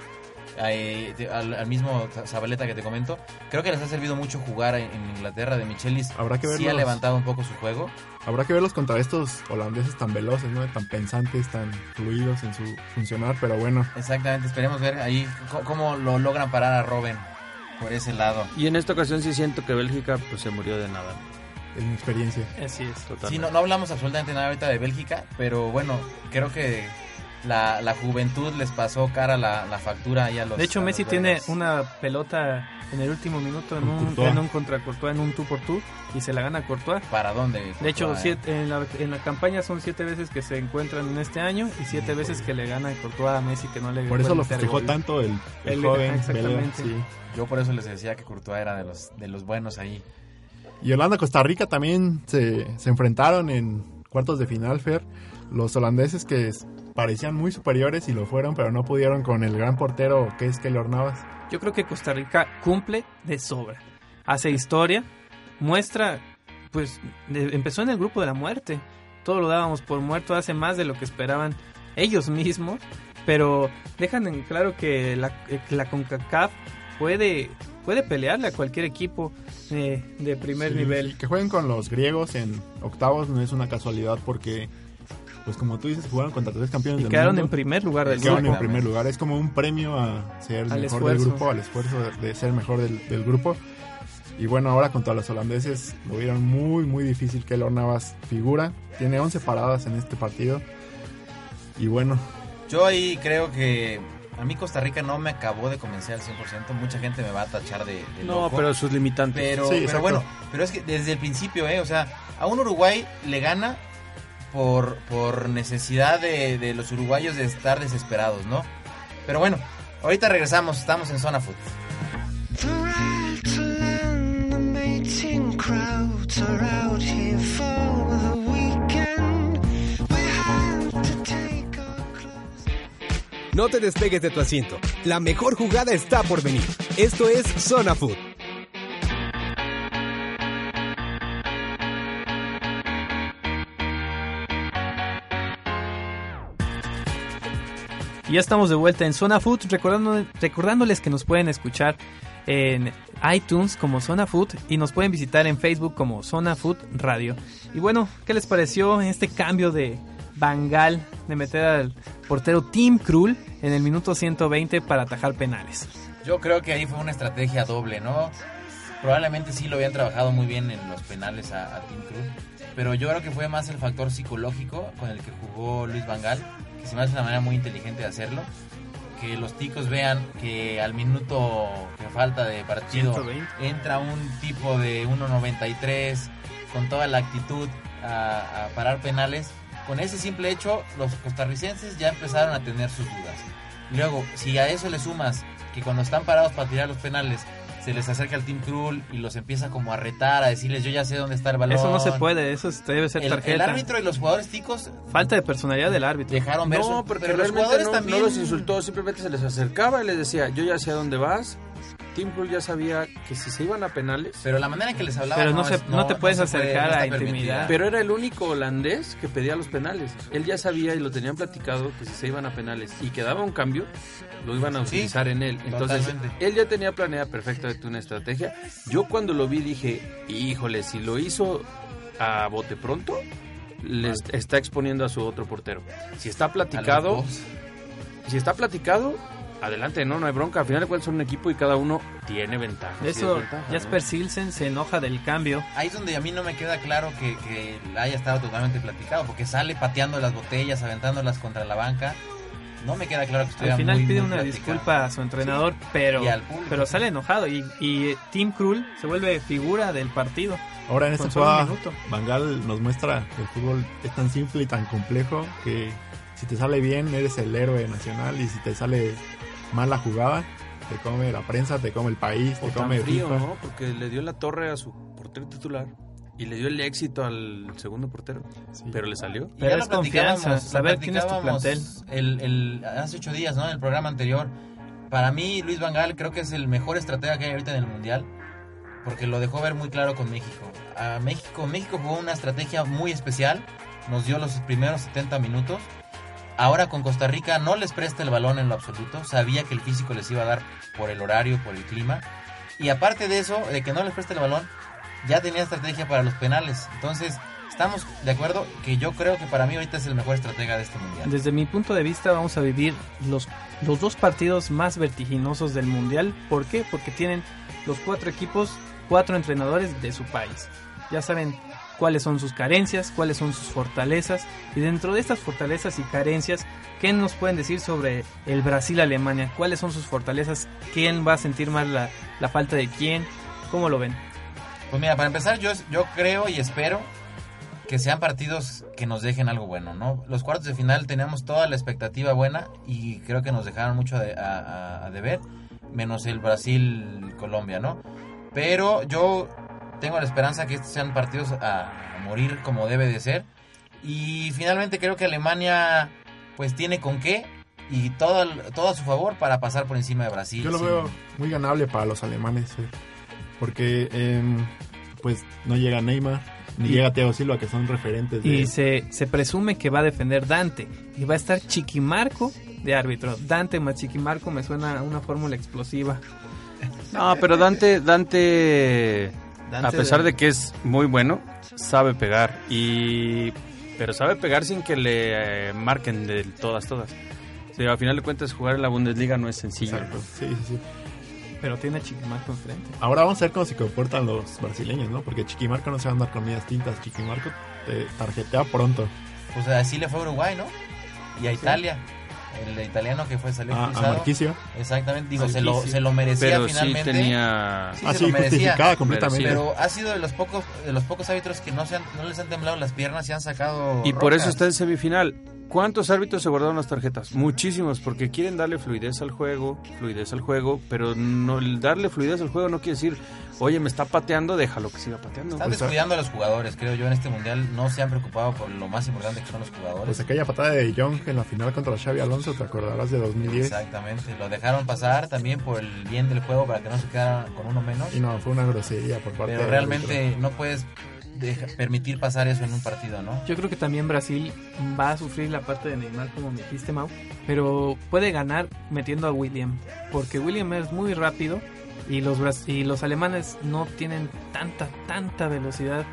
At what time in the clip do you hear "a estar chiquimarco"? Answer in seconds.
371.35-372.53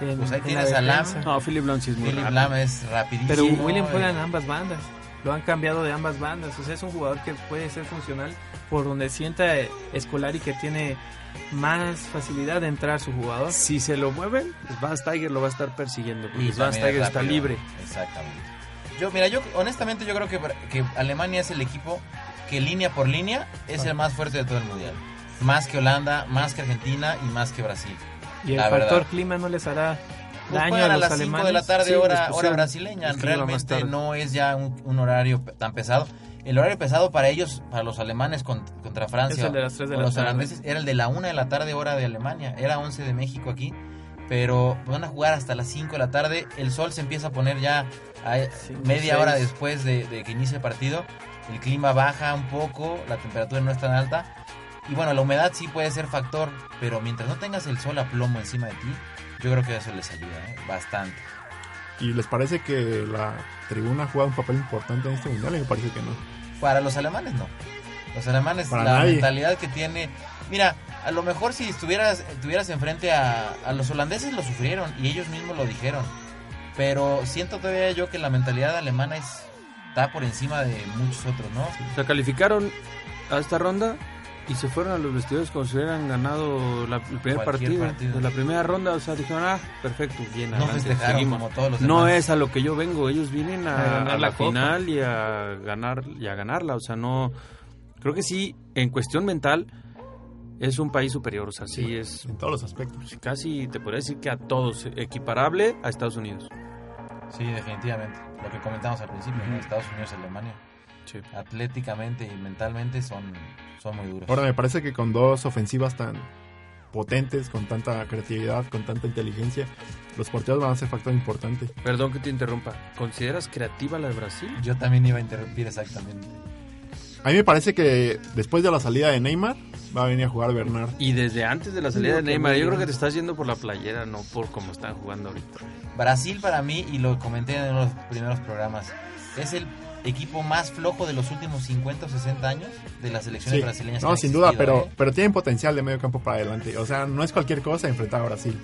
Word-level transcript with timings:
en, 0.00 0.18
Pues 0.18 0.30
ahí 0.30 0.38
en 0.38 0.44
tienes 0.44 0.70
la 0.72 0.78
a 0.78 0.82
Lam. 0.82 1.06
No, 1.24 1.40
Philip 1.40 1.64
Lam 1.64 1.80
sí 1.80 1.90
es 1.92 1.96
muy 1.96 2.10
Philip 2.10 2.24
rápido. 2.24 2.40
Lam 2.40 2.54
es 2.54 2.86
rapidísimo. 2.90 3.28
Pero 3.28 3.44
William 3.64 3.86
juega 3.90 4.10
en 4.10 4.16
eh, 4.16 4.20
ambas 4.20 4.46
bandas. 4.46 4.78
Lo 5.24 5.32
han 5.32 5.40
cambiado 5.40 5.82
de 5.82 5.92
ambas 5.92 6.20
bandas. 6.20 6.56
O 6.58 6.62
sea, 6.64 6.74
es 6.74 6.82
un 6.82 6.90
jugador 6.90 7.18
que 7.24 7.34
puede 7.48 7.70
ser 7.70 7.84
funcional 7.86 8.30
por 8.68 8.84
donde 8.84 9.08
sienta 9.08 9.56
eh, 9.58 9.70
Escolari 9.94 10.38
que 10.38 10.52
tiene 10.54 10.96
más 11.52 11.98
facilidad 12.00 12.60
de 12.60 12.68
entrar 12.68 13.00
su 13.00 13.12
jugador. 13.12 13.52
Si 13.52 13.80
se 13.80 13.96
lo 13.96 14.10
mueven, 14.12 14.52
Van 14.80 14.96
Tiger 14.96 15.30
lo 15.30 15.40
va 15.40 15.46
a 15.48 15.50
estar 15.50 15.74
persiguiendo. 15.76 16.28
Porque 16.28 16.44
Y 16.46 16.50
Tiger 16.52 17.02
está 17.02 17.22
libre. 17.22 17.56
Exactamente. 17.82 18.38
Yo, 19.00 19.10
mira, 19.12 19.28
yo 19.28 19.40
honestamente 19.54 20.04
yo 20.04 20.14
creo 20.14 20.28
que, 20.28 20.40
que 20.70 20.84
Alemania 20.96 21.40
es 21.40 21.50
el 21.50 21.60
equipo 21.60 22.00
que 22.50 22.60
línea 22.60 22.90
por 22.90 23.06
línea 23.08 23.46
es 23.68 23.84
el 23.84 23.94
más 23.94 24.12
fuerte 24.12 24.38
de 24.38 24.44
todo 24.44 24.58
el 24.58 24.64
mundial. 24.64 24.92
Más 25.40 25.68
que 25.68 25.78
Holanda, 25.78 26.26
más 26.28 26.54
que 26.54 26.62
Argentina 26.62 27.16
y 27.22 27.26
más 27.26 27.52
que 27.52 27.62
Brasil. 27.62 27.94
Y 28.44 28.52
el 28.52 28.56
La 28.56 28.70
factor 28.70 28.90
verdad. 28.90 29.06
clima 29.10 29.38
no 29.38 29.48
les 29.48 29.66
hará 29.68 29.96
Pues 30.50 30.60
daño 30.60 30.76
a 30.76 30.84
a 30.86 30.88
los 30.88 31.00
las 31.00 31.08
5 31.12 31.14
alemanes. 31.22 31.46
de 31.46 31.52
la 31.52 31.62
tarde, 31.62 31.84
Sí, 31.84 31.94
hora, 31.94 32.28
pusieron- 32.28 32.54
brasileña. 32.56 33.12
Realmente 33.12 33.84
no 33.84 34.14
es 34.14 34.32
ya 34.32 34.56
un, 34.56 34.80
un 34.84 34.98
horario 34.98 35.42
tan 35.58 35.74
pesado. 35.74 36.08
El 36.48 36.56
horario 36.58 36.78
pesado 36.78 37.10
para 37.10 37.28
ellos, 37.28 37.62
para 37.70 37.82
los 37.82 37.98
alemanes 37.98 38.42
con- 38.42 38.64
contra 38.82 39.06
Francia, 39.08 39.42
Es 39.42 39.46
el 39.48 39.52
de 39.52 39.60
las 39.60 39.74
tres 39.74 39.90
de 39.90 39.96
o 39.96 39.98
la 39.98 40.04
los 40.06 40.14
tarde. 40.14 40.28
holandeses, 40.28 40.60
era 40.64 40.78
el 40.78 40.86
de 40.86 40.94
la 40.94 41.08
1 41.08 41.26
de 41.28 41.34
la 41.34 41.48
tarde, 41.48 41.74
hora 41.74 41.94
de 41.94 42.06
Alemania. 42.06 42.54
Era 42.56 42.78
11 42.78 43.02
de 43.02 43.12
México 43.12 43.50
aquí. 43.50 43.74
Pero 44.28 44.78
van 44.86 45.04
a 45.04 45.08
jugar 45.08 45.32
hasta 45.34 45.54
las 45.54 45.66
5 45.68 45.92
de 45.92 45.98
la 45.98 46.10
tarde. 46.10 46.46
El 46.56 46.70
sol 46.70 46.92
se 46.92 47.00
empieza 47.02 47.28
a 47.28 47.30
poner 47.30 47.60
ya 47.60 47.86
a 48.24 48.36
Cinco, 48.50 48.80
media 48.84 49.12
seis. 49.12 49.22
hora 49.22 49.34
después 49.34 49.84
de, 49.84 50.06
de 50.06 50.24
que 50.24 50.32
inicie 50.32 50.56
el 50.56 50.62
partido. 50.62 51.04
El 51.52 51.60
clima 51.60 51.92
baja 51.92 52.34
un 52.34 52.46
poco, 52.48 52.98
la 53.08 53.16
temperatura 53.18 53.60
no 53.60 53.70
es 53.70 53.78
tan 53.78 53.92
alta. 53.92 54.24
Y 54.88 54.94
bueno, 54.94 55.12
la 55.14 55.20
humedad 55.20 55.52
sí 55.54 55.68
puede 55.68 55.90
ser 55.90 56.06
factor, 56.06 56.50
pero 56.80 57.00
mientras 57.02 57.28
no 57.28 57.36
tengas 57.36 57.66
el 57.66 57.78
sol 57.78 57.98
a 57.98 58.04
plomo 58.10 58.38
encima 58.38 58.66
de 58.68 58.72
ti, 58.74 58.88
yo 59.42 59.50
creo 59.50 59.62
que 59.64 59.76
eso 59.76 59.92
les 59.94 60.10
ayuda 60.10 60.28
¿eh? 60.48 60.56
bastante. 60.66 61.16
¿Y 62.00 62.12
les 62.14 62.26
parece 62.26 62.60
que 62.60 63.04
la 63.10 63.34
tribuna 63.68 64.06
juega 64.10 64.28
un 64.28 64.34
papel 64.34 64.56
importante 64.56 65.08
en 65.08 65.14
este 65.14 65.28
mundial? 65.30 65.56
Y 65.56 65.58
me 65.60 65.64
parece 65.64 65.90
que 65.90 66.00
no. 66.00 66.37
Para 66.60 66.80
los 66.80 66.96
alemanes 66.96 67.34
no. 67.34 67.46
Los 68.14 68.26
alemanes, 68.26 68.68
Para 68.68 68.84
la 68.84 68.92
nadie. 69.00 69.12
mentalidad 69.12 69.56
que 69.58 69.68
tiene... 69.68 70.08
Mira, 70.50 70.74
a 71.04 71.10
lo 71.10 71.22
mejor 71.22 71.52
si 71.52 71.68
estuvieras, 71.68 72.24
estuvieras 72.30 72.68
enfrente 72.70 73.12
a, 73.12 73.54
a 73.66 73.72
los 73.72 73.90
holandeses 73.90 74.32
lo 74.32 74.42
sufrieron 74.42 74.92
y 74.98 75.08
ellos 75.08 75.28
mismos 75.28 75.56
lo 75.56 75.66
dijeron. 75.66 76.04
Pero 76.76 77.20
siento 77.26 77.58
todavía 77.58 77.90
yo 77.92 78.08
que 78.08 78.18
la 78.18 78.30
mentalidad 78.30 78.76
alemana 78.76 79.16
es, 79.16 79.24
está 79.90 80.12
por 80.12 80.24
encima 80.24 80.62
de 80.62 80.80
muchos 80.96 81.26
otros, 81.26 81.50
¿no? 81.52 81.62
O 81.62 81.94
sea, 81.94 82.04
calificaron 82.04 82.70
a 83.30 83.38
esta 83.38 83.58
ronda 83.58 83.96
y 84.48 84.54
se 84.54 84.68
fueron 84.68 84.94
a 84.94 84.98
los 84.98 85.12
vestidores 85.14 85.50
como 85.50 85.64
si 85.64 85.76
hubieran 85.76 86.08
ganado 86.08 86.86
la- 86.86 86.96
el 86.96 87.18
primer 87.20 87.44
partido, 87.44 87.84
partido. 87.86 88.14
de 88.14 88.20
la 88.20 88.30
primera 88.30 88.62
ronda. 88.62 88.92
O 88.92 89.00
sea, 89.00 89.14
dijeron, 89.14 89.42
ah, 89.44 89.58
perfecto, 89.82 90.22
bien, 90.34 90.50
No 90.50 90.64
adelante, 90.64 91.26
como 91.28 91.48
todos 91.50 91.70
los 91.72 91.80
No 91.82 92.08
es 92.08 92.30
a 92.30 92.36
lo 92.36 92.50
que 92.50 92.62
yo 92.62 92.74
vengo, 92.76 93.08
ellos 93.08 93.30
vienen 93.30 93.66
a, 93.68 93.78
A 93.78 93.84
ganar 93.98 94.08
a 94.14 94.18
la 94.18 94.32
final 94.32 94.88
y 94.88 95.00
a 95.00 95.54
ganar 95.64 96.04
y 96.18 96.26
a 96.26 96.34
ganarla, 96.34 96.74
o 96.76 96.80
sea, 96.80 96.96
no 96.96 97.32
creo 98.00 98.14
que 98.14 98.22
sí 98.22 98.54
en 98.74 98.90
cuestión 98.90 99.24
mental 99.24 99.66
es 100.60 100.78
un 100.78 100.90
país 100.90 101.12
superior, 101.12 101.48
o 101.48 101.52
sea, 101.52 101.66
sí, 101.66 101.94
es 101.96 102.24
En 102.26 102.36
todos 102.36 102.50
los 102.52 102.64
aspectos. 102.64 103.16
casi 103.20 103.68
te 103.68 103.78
podría 103.80 103.98
decir 103.98 104.18
que 104.18 104.30
a 104.30 104.36
todos 104.36 104.86
equiparable 104.96 105.76
a 105.84 105.88
Estados 105.88 106.16
Unidos. 106.16 106.48
Sí, 107.36 107.44
definitivamente. 107.44 108.18
Lo 108.42 108.50
que 108.50 108.58
comentamos 108.60 109.00
al 109.00 109.08
principio. 109.10 109.40
Estados 109.60 109.84
Unidos 109.92 110.10
y 110.12 110.14
Alemania. 110.20 110.54
Sí. 111.10 111.20
Atléticamente 111.34 112.28
y 112.30 112.36
mentalmente 112.36 113.02
son, 113.02 113.32
son 113.82 113.96
muy 113.96 114.06
duros. 114.06 114.28
Ahora 114.28 114.42
me 114.42 114.54
parece 114.54 114.82
que 114.82 114.92
con 114.92 115.12
dos 115.12 115.46
ofensivas 115.46 115.96
tan 115.96 116.14
potentes, 116.92 117.48
con 117.50 117.66
tanta 117.66 118.04
creatividad, 118.06 118.66
con 118.66 118.84
tanta 118.84 119.06
inteligencia, 119.06 119.66
los 120.16 120.30
porteros 120.30 120.60
van 120.60 120.72
a 120.72 120.76
ser 120.76 120.88
factor 120.88 121.12
importante. 121.12 121.66
Perdón 121.82 122.12
que 122.12 122.18
te 122.18 122.30
interrumpa. 122.30 122.74
¿Consideras 122.96 123.48
creativa 123.48 123.98
la 123.98 124.08
de 124.08 124.14
Brasil? 124.14 124.50
Yo 124.62 124.76
también 124.76 125.06
iba 125.06 125.18
a 125.18 125.20
interrumpir 125.20 125.66
exactamente. 125.66 126.26
A 127.24 127.30
mí 127.30 127.34
me 127.34 127.44
parece 127.44 127.74
que 127.74 128.18
después 128.34 128.62
de 128.62 128.70
la 128.70 128.80
salida 128.80 129.10
de 129.10 129.20
Neymar 129.20 129.56
va 129.96 130.04
a 130.04 130.06
venir 130.06 130.26
a 130.26 130.28
jugar 130.28 130.52
Bernard. 130.54 130.90
Y 130.98 131.12
desde 131.12 131.44
antes 131.44 131.74
de 131.74 131.82
la 131.82 131.90
salida 131.90 132.16
de 132.16 132.22
Neymar, 132.22 132.54
yo 132.56 132.66
creo 132.68 132.78
que 132.78 132.86
te 132.86 132.92
estás 132.92 133.14
yendo 133.14 133.34
por 133.34 133.46
la 133.46 133.56
playera, 133.56 134.06
no 134.06 134.22
por 134.32 134.50
cómo 134.50 134.72
están 134.72 134.94
jugando 134.94 135.30
ahorita. 135.30 135.60
Brasil 135.96 136.38
para 136.40 136.62
mí, 136.62 136.86
y 136.92 136.98
lo 136.98 137.18
comenté 137.18 137.56
en 137.56 137.74
los 137.74 137.90
primeros 138.08 138.38
programas, 138.40 138.92
es 139.36 139.52
el 139.52 139.66
equipo 140.04 140.42
más 140.42 140.70
flojo 140.70 141.06
de 141.06 141.12
los 141.12 141.30
últimos 141.30 141.64
50 141.64 142.06
o 142.06 142.08
60 142.08 142.48
años 142.48 142.68
de 143.02 143.10
las 143.10 143.24
selecciones 143.24 143.58
Sí, 143.60 143.64
brasileñas. 143.64 144.02
no, 144.02 144.16
sin 144.16 144.32
duda, 144.32 144.52
pero, 144.56 144.84
¿eh? 144.86 144.92
pero 144.96 145.12
tienen 145.12 145.32
potencial 145.32 145.74
de 145.76 145.82
medio 145.82 145.98
campo 145.98 146.20
para 146.20 146.36
adelante. 146.38 146.76
O 146.78 146.86
sea, 146.86 147.06
no 147.06 147.22
es 147.24 147.32
cualquier 147.32 147.62
cosa 147.62 147.88
enfrentar 147.88 148.20
a 148.22 148.24
Brasil. 148.24 148.58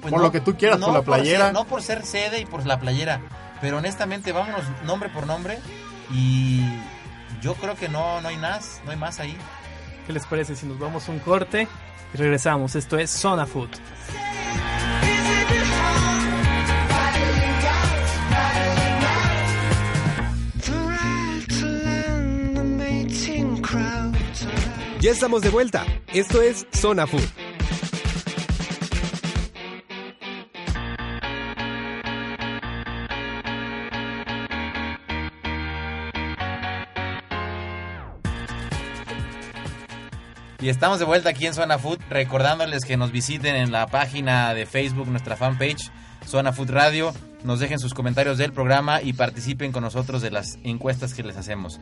Pues 0.00 0.12
por 0.12 0.22
lo 0.22 0.30
que 0.30 0.40
tú 0.40 0.56
quieras, 0.56 0.78
por 0.78 0.92
la 0.92 1.02
playera. 1.02 1.46
ser- 1.46 1.54
no 1.54 1.64
por 1.66 1.82
ser 1.82 2.04
sede 2.06 2.40
y 2.40 2.44
por 2.46 2.64
la 2.66 2.78
playera, 2.78 3.20
pero 3.60 3.78
honestamente, 3.78 4.30
vámonos 4.32 4.62
nombre 4.84 5.08
por 5.08 5.26
nombre 5.26 5.58
y 6.12 6.62
yo 7.42 7.54
creo 7.54 7.74
que 7.74 7.88
no, 7.88 8.20
no 8.20 8.28
hay 8.28 8.36
más, 8.36 8.80
no 8.84 8.90
hay 8.92 8.96
más 8.96 9.18
ahí. 9.20 9.36
¿Qué 10.06 10.12
les 10.12 10.24
parece 10.26 10.54
si 10.56 10.66
nos 10.66 10.78
vamos 10.78 11.08
a 11.08 11.12
un 11.12 11.18
corte 11.18 11.66
y 12.14 12.16
regresamos? 12.16 12.74
Esto 12.76 12.96
es 12.98 13.10
Zona 13.10 13.46
Food. 13.46 13.70
Estamos 25.08 25.40
de 25.40 25.48
vuelta. 25.48 25.86
Esto 26.12 26.42
es 26.42 26.66
Zona 26.70 27.06
Food. 27.06 27.22
Y 40.60 40.68
estamos 40.68 40.98
de 40.98 41.06
vuelta 41.06 41.30
aquí 41.30 41.46
en 41.46 41.54
Zona 41.54 41.78
Food, 41.78 42.00
recordándoles 42.10 42.84
que 42.84 42.98
nos 42.98 43.10
visiten 43.10 43.56
en 43.56 43.72
la 43.72 43.86
página 43.86 44.52
de 44.52 44.66
Facebook, 44.66 45.08
nuestra 45.08 45.36
fanpage, 45.36 45.90
Zona 46.26 46.52
Food 46.52 46.68
Radio, 46.68 47.14
nos 47.44 47.60
dejen 47.60 47.78
sus 47.78 47.94
comentarios 47.94 48.38
del 48.38 48.52
programa 48.52 49.00
y 49.02 49.12
participen 49.12 49.72
con 49.72 49.82
nosotros 49.82 50.22
de 50.22 50.30
las 50.30 50.58
encuestas 50.64 51.14
que 51.14 51.22
les 51.22 51.36
hacemos. 51.36 51.80